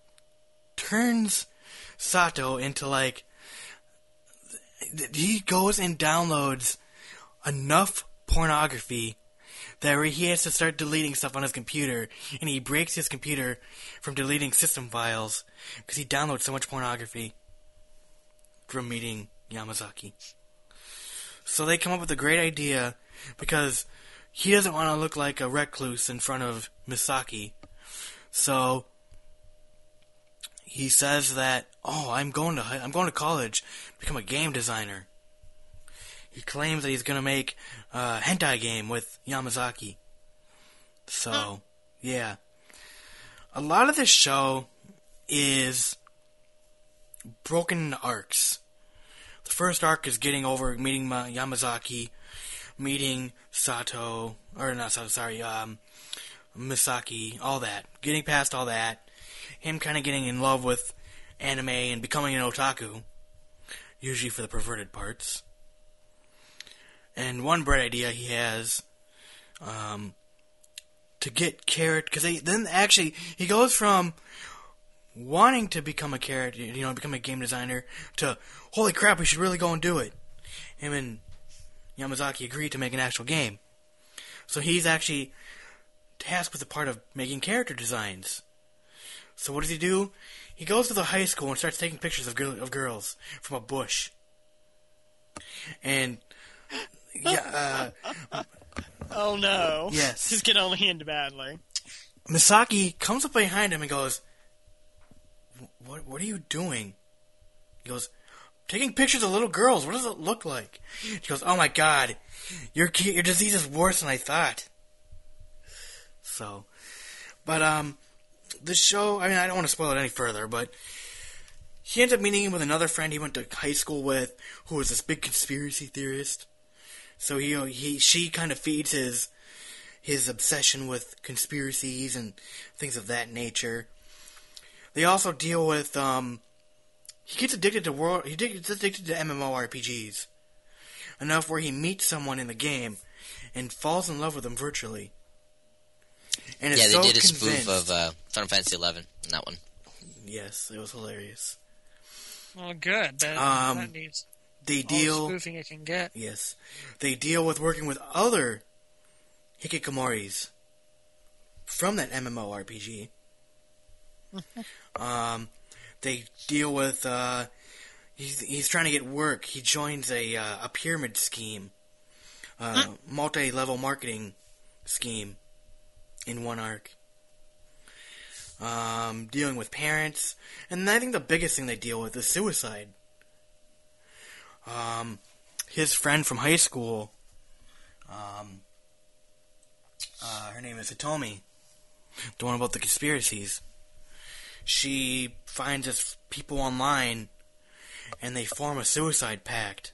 turns 0.75 1.45
Sato 2.03 2.57
into 2.57 2.87
like 2.87 3.23
he 5.13 5.39
goes 5.39 5.79
and 5.79 5.97
downloads 5.97 6.77
enough 7.45 8.05
pornography 8.27 9.15
that 9.79 10.03
he 10.05 10.25
has 10.25 10.43
to 10.43 10.51
start 10.51 10.77
deleting 10.77 11.15
stuff 11.15 11.35
on 11.35 11.43
his 11.43 11.51
computer, 11.51 12.09
and 12.39 12.49
he 12.49 12.59
breaks 12.59 12.95
his 12.95 13.07
computer 13.07 13.57
from 14.01 14.15
deleting 14.15 14.51
system 14.51 14.89
files 14.89 15.43
because 15.77 15.97
he 15.97 16.05
downloads 16.05 16.41
so 16.41 16.51
much 16.51 16.69
pornography 16.69 17.33
from 18.67 18.89
meeting 18.89 19.29
Yamazaki. 19.49 20.13
So 21.45 21.65
they 21.65 21.77
come 21.77 21.93
up 21.93 22.01
with 22.01 22.11
a 22.11 22.15
great 22.15 22.39
idea 22.39 22.95
because 23.37 23.85
he 24.31 24.51
doesn't 24.51 24.73
want 24.73 24.89
to 24.89 24.99
look 24.99 25.15
like 25.15 25.39
a 25.39 25.49
recluse 25.49 26.09
in 26.09 26.19
front 26.19 26.43
of 26.43 26.69
Misaki. 26.87 27.53
So 28.31 28.85
he 30.63 30.89
says 30.89 31.35
that, 31.35 31.67
"Oh, 31.83 32.11
I'm 32.11 32.31
going 32.31 32.55
to 32.55 32.63
I'm 32.63 32.91
going 32.91 33.07
to 33.07 33.11
college, 33.11 33.63
become 33.99 34.17
a 34.17 34.21
game 34.21 34.51
designer." 34.51 35.07
He 36.31 36.41
claims 36.41 36.81
that 36.83 36.89
he's 36.89 37.03
going 37.03 37.17
to 37.17 37.21
make 37.21 37.55
a 37.93 38.19
hentai 38.19 38.59
game 38.59 38.89
with 38.89 39.19
Yamazaki. 39.27 39.97
So, 41.05 41.61
yeah. 42.01 42.37
A 43.53 43.61
lot 43.61 43.87
of 43.87 43.95
this 43.95 44.09
show 44.09 44.65
is 45.29 45.95
broken 47.43 47.77
into 47.85 47.99
arcs. 48.01 48.59
The 49.43 49.51
first 49.51 49.83
arc 49.83 50.07
is 50.07 50.17
getting 50.17 50.43
over 50.43 50.75
meeting 50.75 51.07
Ma- 51.07 51.25
Yamazaki, 51.25 52.09
meeting 52.79 53.31
Sato, 53.51 54.35
or 54.57 54.73
not 54.73 54.91
Sato, 54.91 55.09
sorry, 55.09 55.41
um, 55.43 55.77
Misaki, 56.57 57.37
all 57.41 57.59
that. 57.59 57.85
Getting 58.01 58.23
past 58.23 58.55
all 58.55 58.65
that. 58.65 59.07
Him 59.63 59.79
kind 59.79 59.97
of 59.97 60.03
getting 60.03 60.25
in 60.25 60.41
love 60.41 60.65
with 60.65 60.93
anime 61.39 61.69
and 61.69 62.01
becoming 62.01 62.35
an 62.35 62.41
otaku. 62.41 63.03
Usually 64.01 64.29
for 64.29 64.41
the 64.41 64.49
perverted 64.49 64.91
parts. 64.91 65.41
And 67.15 67.45
one 67.45 67.63
bright 67.63 67.79
idea 67.79 68.09
he 68.09 68.33
has, 68.33 68.83
um, 69.61 70.15
to 71.21 71.29
get 71.29 71.65
carrot, 71.65 72.11
because 72.11 72.41
then 72.41 72.67
actually, 72.69 73.13
he 73.37 73.45
goes 73.45 73.73
from 73.73 74.13
wanting 75.15 75.69
to 75.69 75.81
become 75.81 76.13
a 76.13 76.19
carrot, 76.19 76.57
you 76.57 76.81
know, 76.81 76.93
become 76.93 77.13
a 77.13 77.19
game 77.19 77.39
designer, 77.39 77.85
to, 78.17 78.37
holy 78.71 78.91
crap, 78.91 79.17
we 79.17 79.23
should 79.23 79.39
really 79.39 79.57
go 79.57 79.71
and 79.71 79.81
do 79.81 79.97
it. 79.97 80.11
Him 80.75 80.91
and 80.91 81.19
Yamazaki 81.97 82.43
agreed 82.43 82.73
to 82.73 82.77
make 82.77 82.93
an 82.93 82.99
actual 82.99 83.23
game. 83.23 83.59
So 84.45 84.59
he's 84.59 84.85
actually 84.85 85.31
tasked 86.19 86.51
with 86.51 86.59
the 86.59 86.65
part 86.65 86.89
of 86.89 86.99
making 87.15 87.39
character 87.39 87.73
designs. 87.73 88.41
So 89.35 89.53
what 89.53 89.61
does 89.61 89.69
he 89.69 89.77
do? 89.77 90.11
He 90.55 90.65
goes 90.65 90.87
to 90.87 90.93
the 90.93 91.05
high 91.05 91.25
school 91.25 91.49
and 91.49 91.57
starts 91.57 91.77
taking 91.77 91.97
pictures 91.97 92.27
of, 92.27 92.35
girl- 92.35 92.61
of 92.61 92.71
girls 92.71 93.15
from 93.41 93.57
a 93.57 93.61
bush. 93.61 94.11
And 95.83 96.17
yeah, 97.15 97.91
uh, 98.31 98.43
Oh 99.15 99.35
no. 99.35 99.89
Yes. 99.91 100.29
This 100.29 100.41
can 100.41 100.57
only 100.57 100.87
end 100.87 101.05
badly. 101.05 101.59
Misaki 102.29 102.97
comes 102.99 103.25
up 103.25 103.33
behind 103.33 103.73
him 103.73 103.81
and 103.81 103.89
goes, 103.89 104.21
"What? 105.85 106.05
What 106.07 106.21
are 106.21 106.25
you 106.25 106.39
doing?" 106.39 106.93
He 107.83 107.89
goes, 107.89 108.09
"Taking 108.67 108.93
pictures 108.93 109.23
of 109.23 109.31
little 109.31 109.49
girls. 109.49 109.85
What 109.85 109.91
does 109.91 110.05
it 110.05 110.19
look 110.19 110.45
like?" 110.45 110.79
She 111.01 111.19
goes, 111.27 111.43
"Oh 111.45 111.57
my 111.57 111.67
god, 111.67 112.15
your 112.73 112.89
your 113.01 113.23
disease 113.23 113.53
is 113.53 113.67
worse 113.67 113.99
than 113.99 114.09
I 114.09 114.17
thought." 114.17 114.67
So, 116.21 116.65
but 117.45 117.61
um, 117.61 117.97
the 118.63 118.75
show. 118.75 119.19
I 119.19 119.27
mean, 119.27 119.37
I 119.37 119.47
don't 119.47 119.55
want 119.55 119.67
to 119.67 119.71
spoil 119.71 119.91
it 119.91 119.97
any 119.97 120.09
further, 120.09 120.47
but 120.47 120.73
he 121.81 122.01
ends 122.01 122.13
up 122.13 122.21
meeting 122.21 122.51
with 122.51 122.61
another 122.61 122.87
friend 122.87 123.11
he 123.11 123.19
went 123.19 123.33
to 123.33 123.45
high 123.51 123.73
school 123.73 124.03
with, 124.03 124.35
who 124.67 124.75
was 124.75 124.89
this 124.89 125.01
big 125.01 125.21
conspiracy 125.21 125.85
theorist. 125.85 126.45
So 127.17 127.37
he 127.37 127.55
he 127.71 127.99
she 127.99 128.29
kind 128.29 128.51
of 128.51 128.59
feeds 128.59 128.91
his 128.91 129.29
his 130.01 130.27
obsession 130.27 130.87
with 130.87 131.21
conspiracies 131.21 132.15
and 132.15 132.33
things 132.77 132.97
of 132.97 133.07
that 133.07 133.31
nature. 133.31 133.87
They 134.93 135.05
also 135.05 135.31
deal 135.31 135.65
with 135.65 135.95
um, 135.95 136.41
he 137.23 137.39
gets 137.39 137.53
addicted 137.53 137.83
to 137.85 137.91
world 137.91 138.25
he 138.25 138.35
gets 138.35 138.69
addicted 138.69 139.05
to 139.07 139.13
MMORPGs 139.13 140.27
enough 141.21 141.49
where 141.49 141.61
he 141.61 141.71
meets 141.71 142.05
someone 142.05 142.39
in 142.39 142.47
the 142.47 142.53
game 142.53 142.97
and 143.55 143.71
falls 143.71 144.09
in 144.09 144.19
love 144.19 144.35
with 144.35 144.43
them 144.43 144.55
virtually. 144.55 145.11
And 146.61 146.73
is 146.73 146.79
yeah, 146.79 146.87
they 146.87 146.91
so 146.93 147.01
did 147.03 147.17
a 147.17 147.19
convinced, 147.19 147.63
spoof 147.63 147.69
of 147.69 147.89
uh, 147.89 148.11
Final 148.29 148.47
Fantasy 148.47 148.77
XI 148.77 148.83
in 148.99 149.29
that 149.31 149.45
one. 149.45 149.57
yes, 150.25 150.71
it 150.73 150.79
was 150.79 150.91
hilarious. 150.91 151.57
Well, 152.55 152.73
good. 152.73 153.19
That, 153.19 153.37
Um, 153.37 153.77
that 153.77 153.91
needs 153.93 154.25
They 154.65 154.77
all 154.77 154.81
the 154.81 154.87
deal 154.87 155.27
spoofing 155.29 155.55
it 155.55 155.67
can 155.67 155.83
get. 155.83 156.11
Yes. 156.13 156.55
They 156.99 157.15
deal 157.15 157.45
with 157.45 157.59
working 157.59 157.85
with 157.85 157.97
other 158.13 158.61
hikikomoris 159.61 160.49
from 161.65 161.95
that 161.95 162.11
MMORPG. 162.11 163.09
um, 164.95 165.49
they 166.01 166.25
deal 166.47 166.73
with, 166.73 167.05
uh, 167.05 167.45
he's, 168.15 168.39
he's 168.41 168.67
trying 168.67 168.85
to 168.85 168.91
get 168.91 169.05
work. 169.05 169.45
He 169.45 169.61
joins 169.61 170.11
a, 170.11 170.35
uh, 170.35 170.57
a 170.63 170.69
pyramid 170.69 171.17
scheme, 171.17 171.71
uh, 172.59 172.85
multi 173.07 173.51
level 173.51 173.77
marketing 173.77 174.33
scheme 174.85 175.37
in 176.25 176.43
one 176.43 176.59
arc. 176.59 176.91
Um, 178.61 179.27
dealing 179.31 179.55
with 179.55 179.71
parents. 179.71 180.35
And 180.69 180.89
I 180.89 180.99
think 180.99 181.11
the 181.11 181.19
biggest 181.19 181.55
thing 181.55 181.65
they 181.65 181.75
deal 181.75 182.01
with 182.01 182.15
is 182.15 182.25
suicide. 182.25 182.89
Um, 184.65 185.19
his 185.69 185.93
friend 185.93 186.25
from 186.25 186.37
high 186.37 186.55
school, 186.55 187.11
um, 188.09 188.61
uh, 190.23 190.51
her 190.51 190.61
name 190.61 190.77
is 190.77 190.91
Hitomi, 190.91 191.41
the 192.37 192.45
one 192.45 192.55
about 192.55 192.71
the 192.71 192.79
conspiracies. 192.79 193.61
She 194.63 195.35
finds 195.45 195.87
us 195.87 196.17
people 196.29 196.59
online, 196.59 197.27
and 198.21 198.35
they 198.35 198.45
form 198.45 198.77
a 198.77 198.85
suicide 198.85 199.43
pact. 199.43 199.93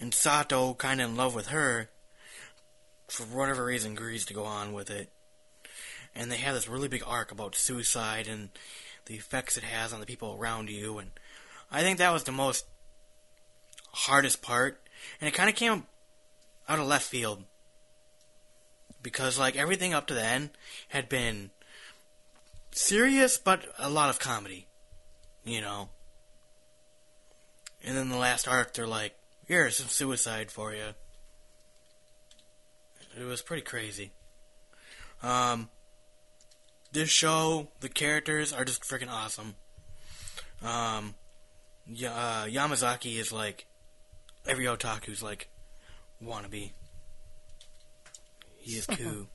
And 0.00 0.14
Sato, 0.14 0.74
kind 0.74 1.00
of 1.00 1.10
in 1.10 1.16
love 1.16 1.34
with 1.34 1.48
her, 1.48 1.90
for 3.08 3.24
whatever 3.24 3.64
reason, 3.64 3.92
agrees 3.92 4.24
to 4.26 4.34
go 4.34 4.44
on 4.44 4.72
with 4.72 4.90
it. 4.90 5.10
And 6.14 6.30
they 6.30 6.36
have 6.36 6.54
this 6.54 6.68
really 6.68 6.88
big 6.88 7.02
arc 7.06 7.30
about 7.30 7.54
suicide 7.54 8.26
and 8.26 8.50
the 9.06 9.14
effects 9.14 9.56
it 9.56 9.64
has 9.64 9.92
on 9.92 10.00
the 10.00 10.06
people 10.06 10.36
around 10.38 10.70
you. 10.70 10.98
And 10.98 11.10
I 11.70 11.82
think 11.82 11.98
that 11.98 12.12
was 12.12 12.24
the 12.24 12.32
most 12.32 12.66
hardest 13.92 14.42
part, 14.42 14.80
and 15.20 15.28
it 15.28 15.34
kind 15.34 15.48
of 15.48 15.56
came 15.56 15.86
out 16.68 16.78
of 16.78 16.86
left 16.86 17.06
field 17.06 17.44
because 19.02 19.38
like 19.38 19.56
everything 19.56 19.94
up 19.94 20.06
to 20.06 20.14
then 20.14 20.50
had 20.88 21.08
been 21.08 21.50
serious, 22.72 23.38
but 23.38 23.64
a 23.78 23.88
lot 23.88 24.10
of 24.10 24.18
comedy, 24.18 24.66
you 25.44 25.60
know. 25.60 25.88
And 27.84 27.96
then 27.96 28.08
the 28.08 28.16
last 28.16 28.48
arc, 28.48 28.74
they're 28.74 28.86
like, 28.86 29.14
"Here's 29.46 29.76
some 29.76 29.88
suicide 29.88 30.50
for 30.50 30.74
you." 30.74 30.94
It 33.18 33.24
was 33.24 33.42
pretty 33.42 33.62
crazy. 33.62 34.12
Um, 35.22 35.70
this 36.92 37.08
show, 37.08 37.68
the 37.80 37.88
characters 37.88 38.52
are 38.52 38.64
just 38.64 38.82
freaking 38.82 39.10
awesome. 39.10 39.54
Um, 40.62 41.14
Ya 41.86 42.10
uh, 42.10 42.46
Yamazaki 42.46 43.18
is 43.18 43.32
like 43.32 43.66
every 44.46 44.66
otaku's 44.66 45.22
like 45.22 45.48
wannabe. 46.22 46.72
He 48.58 48.72
is 48.72 48.86
cool. 48.86 49.28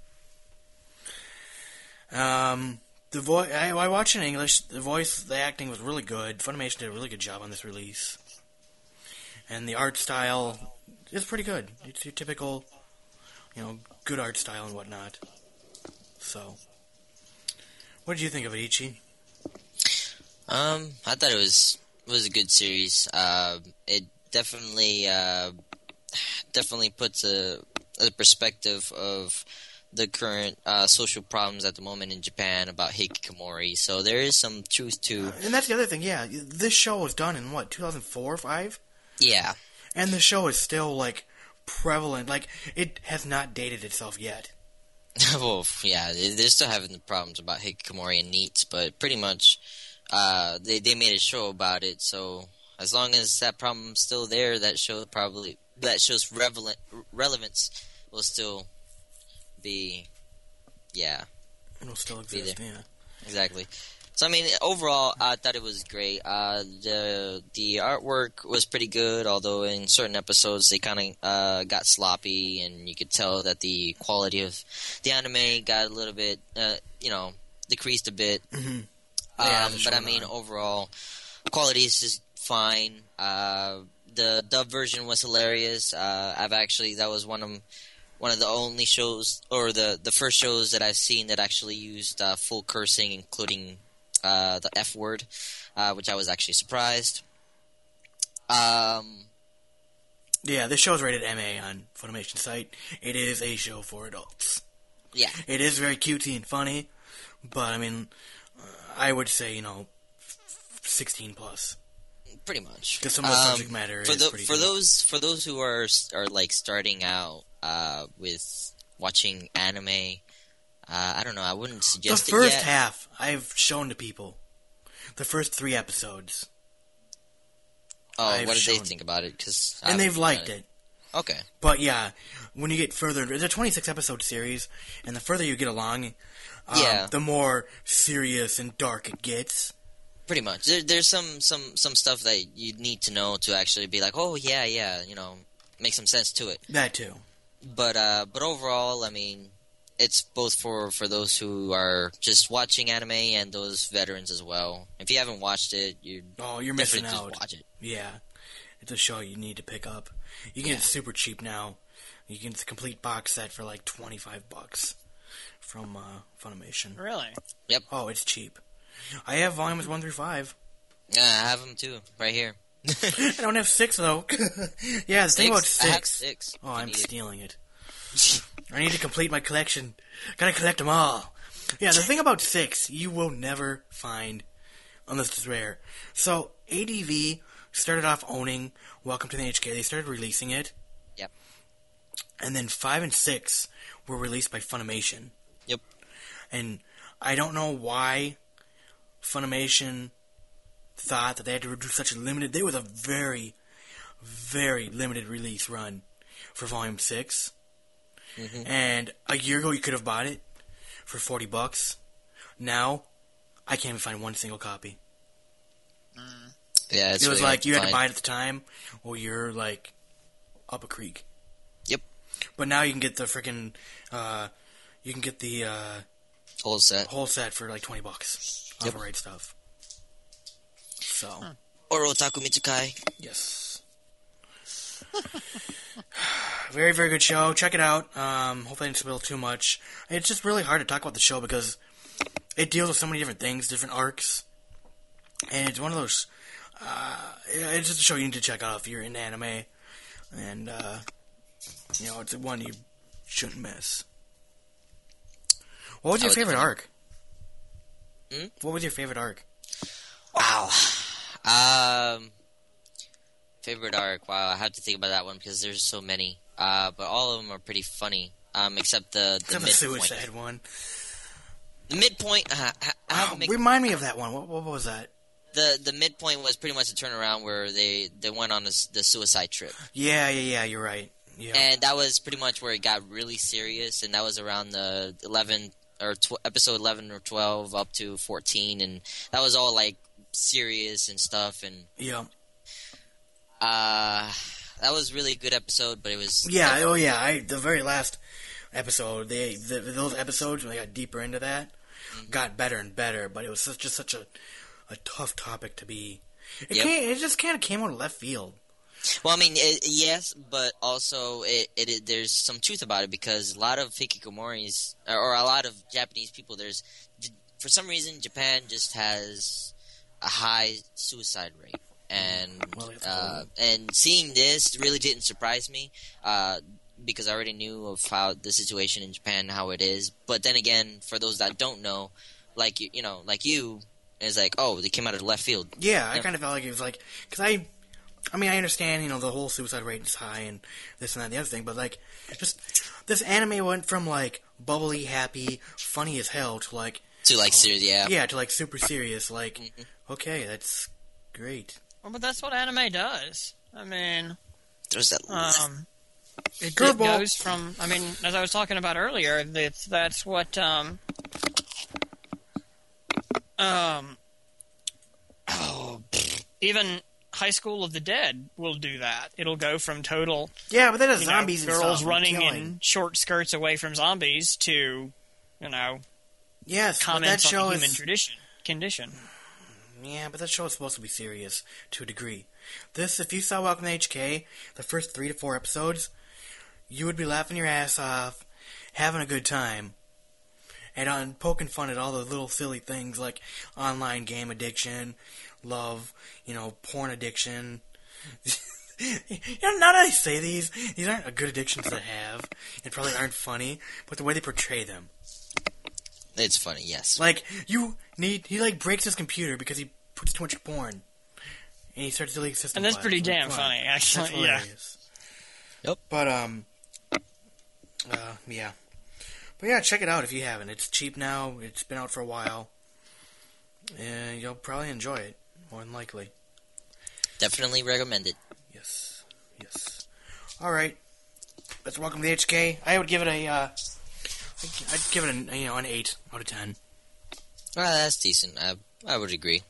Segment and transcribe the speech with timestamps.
[2.19, 2.79] um,
[3.11, 4.61] the voice I, I watched in English.
[4.61, 6.39] The voice, the acting was really good.
[6.39, 8.17] Funimation did a really good job on this release,
[9.49, 10.75] and the art style
[11.11, 11.71] is pretty good.
[11.86, 12.65] It's your typical,
[13.56, 15.20] you know, good art style and whatnot.
[16.20, 16.56] So,
[18.06, 19.02] what did you think of it, Ichi?
[20.47, 21.78] Um, I thought it was
[22.08, 23.08] was a good series.
[23.14, 25.52] Uh, it definitely uh,
[26.52, 27.60] definitely puts a,
[28.06, 29.45] a perspective of
[29.93, 33.78] the current uh, social problems at the moment in Japan about hikikomori.
[33.78, 36.02] So there is some truth to And that's the other thing.
[36.02, 38.80] Yeah, this show was done in what 2004, or five.
[39.20, 39.54] yeah.
[39.93, 41.26] And the show is still like
[41.66, 42.30] prevalent.
[42.30, 44.51] Like it has not dated itself yet.
[45.36, 49.59] well, yeah, they- they're still having the problems about hikikomori and NEETs, but pretty much
[50.12, 52.01] uh, they they made a show about it.
[52.01, 52.45] So
[52.80, 56.78] as long as that problem's still there, that show probably that show's relevant
[57.12, 57.70] relevance
[58.12, 58.68] will still
[59.62, 60.07] be,
[60.93, 61.24] yeah,
[61.82, 62.59] It'll still exist.
[62.59, 62.78] Yeah.
[63.24, 63.66] exactly.
[64.14, 66.22] So I mean, overall, I thought it was great.
[66.24, 71.64] Uh, the the artwork was pretty good, although in certain episodes they kind of uh,
[71.64, 74.64] got sloppy, and you could tell that the quality of
[75.03, 77.32] the anime got a little bit, uh, you know,
[77.68, 78.43] decreased a bit.
[78.51, 78.86] Mhm.
[79.39, 80.30] Yeah, Um, but I mean, line.
[80.30, 80.89] overall,
[81.49, 83.01] quality is just fine.
[83.18, 83.80] Uh,
[84.14, 85.93] the dub version was hilarious.
[85.95, 87.59] Uh, I've actually that was one of
[88.20, 91.76] one of the only shows or the the first shows that I've seen that actually
[91.76, 93.80] used uh, full cursing, including
[94.24, 95.24] uh, the F word,
[95.76, 97.22] uh, which I was actually surprised.
[98.49, 99.26] Um,
[100.43, 102.74] Yeah, this show is rated MA on Funimation site.
[103.01, 104.63] It is a show for adults.
[105.13, 106.89] yeah, It is very cutesy and funny,
[107.43, 108.07] but I mean,
[108.59, 108.63] uh,
[108.97, 109.86] I would say you know,
[110.19, 111.78] f- sixteen plus.
[112.45, 112.99] pretty much.
[112.99, 115.45] Because some of the Um, subject matter for is the, pretty for those for those
[115.45, 120.17] who are are like starting out uh, with watching anime.
[120.91, 121.41] Uh, I don't know.
[121.41, 124.37] I wouldn't The suggest it first half I've shown to people.
[125.15, 126.47] The first three episodes,
[128.17, 129.37] Oh, I've what did they think about it?
[129.37, 130.65] Because and they've liked it.
[131.13, 131.37] Okay.
[131.59, 132.11] But yeah,
[132.53, 134.67] when you get further, it's a 26 episode series,
[135.05, 136.13] and the further you get along,
[136.67, 137.07] um, Yeah.
[137.09, 139.73] the more serious and dark it gets.
[140.27, 140.65] Pretty much.
[140.65, 144.13] There, there's some, some, some stuff that you need to know to actually be like,
[144.15, 145.37] oh yeah, yeah, you know,
[145.79, 146.59] make some sense to it.
[146.69, 147.15] That too.
[147.63, 149.49] But uh, but overall, I mean,
[150.02, 154.88] it's both for for those who are just watching anime and those veterans as well.
[154.99, 157.30] If you haven't watched it, you Oh, you're missing definitely out.
[157.32, 157.66] just watch it.
[157.80, 158.10] Yeah,
[158.82, 160.10] it's a show you need to pick up.
[160.54, 161.76] You can get it super cheap now.
[162.28, 164.95] You can get the complete box set for like 25 bucks
[165.60, 166.97] from uh, Funimation.
[166.97, 167.28] Really?
[167.68, 167.84] Yep.
[167.91, 168.58] Oh, it's cheap.
[169.28, 170.56] I have volumes one through five.
[171.10, 172.54] Yeah, I have them too, right here.
[172.88, 174.26] I don't have six though.
[175.08, 176.10] yeah, the thing about I have six.
[176.10, 176.56] six.
[176.64, 176.99] Oh, I'm need it.
[176.99, 177.58] stealing it.
[178.74, 179.95] I need to complete my collection.
[180.38, 181.34] Gotta collect them all.
[181.80, 184.43] Yeah, the thing about six, you will never find
[185.07, 185.80] unless it's rare.
[186.14, 187.39] So ADV
[187.72, 188.72] started off owning
[189.03, 189.74] Welcome to the NHK.
[189.74, 190.74] They started releasing it.
[191.18, 191.32] Yep.
[192.39, 193.68] And then five and six
[194.07, 195.30] were released by Funimation.
[195.66, 195.80] Yep.
[196.51, 196.80] And
[197.22, 198.38] I don't know why
[199.24, 200.12] Funimation
[200.97, 202.53] thought that they had to do such a limited.
[202.53, 203.55] They was a very,
[204.22, 206.03] very limited release run
[206.53, 207.53] for Volume 6
[208.38, 208.67] Mhm.
[208.67, 210.41] And a year ago, you could have bought it
[211.05, 211.97] for forty bucks.
[212.59, 213.03] Now,
[213.67, 214.97] I can't even find one single copy.
[216.89, 218.63] Yeah, it's it was really like you had to buy it at the time,
[219.03, 219.93] or you're like
[220.69, 221.23] up a creek.
[221.86, 222.01] Yep.
[222.57, 223.73] But now you can get the freaking,
[224.11, 224.49] uh,
[225.03, 226.01] you can get the uh,
[226.63, 227.07] whole set.
[227.07, 228.73] whole set for like twenty bucks.
[228.82, 228.93] All Yep.
[228.95, 229.55] the right stuff.
[230.99, 231.43] So
[231.89, 232.93] Or Otaku Mitsukai.
[233.19, 233.61] yes,
[236.72, 237.53] very very good show.
[237.53, 238.16] Check it out.
[238.16, 239.80] Um, hopefully I didn't spill too much.
[240.09, 241.78] It's just really hard to talk about the show because
[242.57, 244.43] it deals with so many different things, different arcs,
[245.51, 246.28] and it's one of those.
[246.84, 249.64] Uh, it's just a show you need to check out if you're into anime,
[250.36, 250.97] and uh,
[251.99, 252.72] you know it's one you
[253.28, 254.03] shouldn't miss.
[256.01, 256.89] What was your favorite arc?
[258.34, 258.47] Hmm?
[258.62, 259.45] What was your favorite arc?
[260.36, 260.70] Wow.
[261.45, 262.32] Um,
[263.62, 264.27] favorite arc.
[264.27, 266.40] Wow, I have to think about that one because there's so many.
[266.57, 268.34] Uh, but all of them are pretty funny.
[268.53, 269.73] Um, except the the the midpoint.
[270.03, 270.60] suicide one.
[271.90, 272.48] The midpoint.
[272.52, 272.72] Uh,
[273.14, 274.31] Oh, make- remind me of that one.
[274.34, 275.07] What, what was that?
[275.53, 279.03] the the midpoint was pretty much a turnaround where they they went on this, the
[279.03, 280.64] suicide trip, Yeah, yeah, yeah.
[280.64, 281.11] You're right.
[281.38, 281.53] Yeah.
[281.57, 285.14] and that was pretty much where it got really serious, and that was around the
[285.26, 289.98] eleven or tw- episode eleven or twelve up to fourteen, and that was all like
[290.31, 292.23] serious and stuff, and yeah.
[293.61, 294.31] Uh
[294.81, 296.79] that was really a good episode, but it was Yeah.
[296.83, 297.15] Oh, yeah.
[297.19, 298.17] I the very last
[298.73, 301.71] episode, they the, those episodes when they got deeper into that
[302.15, 302.31] Mm-hmm.
[302.31, 303.29] got better and better.
[303.29, 304.25] But it was such, just such a
[304.89, 306.21] a tough topic to be.
[306.69, 306.85] It Yep.
[306.85, 308.53] came, It just kind of came out of left field.
[309.23, 313.09] Well, I mean, it, yes, but also it, it, it there's some truth about it
[313.11, 316.83] because a lot of hikikomoris or, or a lot of Japanese people, there's
[317.59, 319.73] for some reason Japan just has
[320.21, 321.75] a high suicide rate,
[322.11, 322.51] and
[323.07, 325.91] uh, and seeing this really didn't surprise me.
[326.23, 326.57] Uh,
[327.03, 330.11] because I already knew of how the situation in Japan, how it is.
[330.27, 332.11] But then again, for those that don't know,
[332.55, 333.79] like you, you know, like you,
[334.19, 335.67] it's like, oh, they came out of left field.
[335.79, 337.65] Yeah, I kind of felt like it was like because I,
[338.31, 340.59] I mean, I understand you know the whole suicide rate is high and
[340.99, 341.97] this and that and the other thing, but like
[342.38, 342.59] just
[343.07, 347.83] this anime went from like bubbly, happy, funny as hell to like To like, serious,
[347.83, 349.31] yeah, yeah to like super serious.
[349.31, 350.13] Like Mm-hmm.
[350.13, 350.88] okay, that's
[351.33, 351.79] great.
[352.03, 353.53] Well, but that's what anime does.
[353.76, 354.38] I mean,
[354.90, 355.22] There's that.
[355.30, 355.86] um,
[356.60, 357.76] It, it goes from.
[357.80, 360.99] I mean, as I was talking about earlier, that's that's what um
[363.60, 364.18] um
[365.48, 366.02] oh
[366.60, 367.02] even
[367.34, 369.30] High School of the Dead will do that.
[369.38, 372.56] It'll go from total Yeah, but that has you know, zombies and girls running killing.
[372.64, 375.11] in short skirts away from zombies to
[375.61, 375.99] you know
[376.65, 379.11] Yes, but that comments show on the human is tradition condition.
[380.03, 382.45] Yeah, but that show is supposed to be serious to a degree.
[382.94, 384.45] This, if you saw Welcome to NHK,
[384.76, 386.10] the first three to four episodes,
[386.90, 388.44] you would be laughing your ass off,
[388.94, 389.94] having a good time,
[390.95, 393.41] and on poking fun at all the little silly things like
[393.78, 395.14] online game addiction,
[395.64, 396.14] love,
[396.45, 397.82] you know, porn addiction.
[398.98, 402.49] you know, now that I say these, these aren't good addictions to have,
[402.84, 405.10] and probably aren't funny, but the way they portray them.
[406.38, 407.20] It's funny, yes.
[407.20, 411.02] Like you need, he like breaks his computer because he puts too much porn,
[411.95, 412.80] and he starts deleting system.
[412.80, 413.03] And that's files.
[413.03, 413.58] pretty damn fun.
[413.58, 414.38] funny, actually, That's yeah.
[414.38, 414.98] hilarious.
[415.84, 415.98] Yep.
[416.10, 416.66] But um,
[417.12, 418.18] uh,
[418.48, 418.72] yeah,
[419.60, 420.70] but yeah, check it out if you haven't.
[420.70, 421.56] It's cheap now.
[421.62, 422.70] It's been out for a while,
[423.99, 425.38] and you'll probably enjoy it
[425.72, 426.30] more than likely.
[427.40, 428.36] Definitely recommend it.
[428.74, 429.24] Yes,
[429.62, 430.08] yes.
[430.62, 430.95] All right,
[431.84, 432.78] let's welcome the NHK.
[432.86, 433.68] I would give it a, uh,
[434.63, 436.75] I'd give it a you know an eight out of ten.
[437.75, 438.57] Well, that's decent.
[438.59, 438.75] I
[439.07, 439.63] I would agree.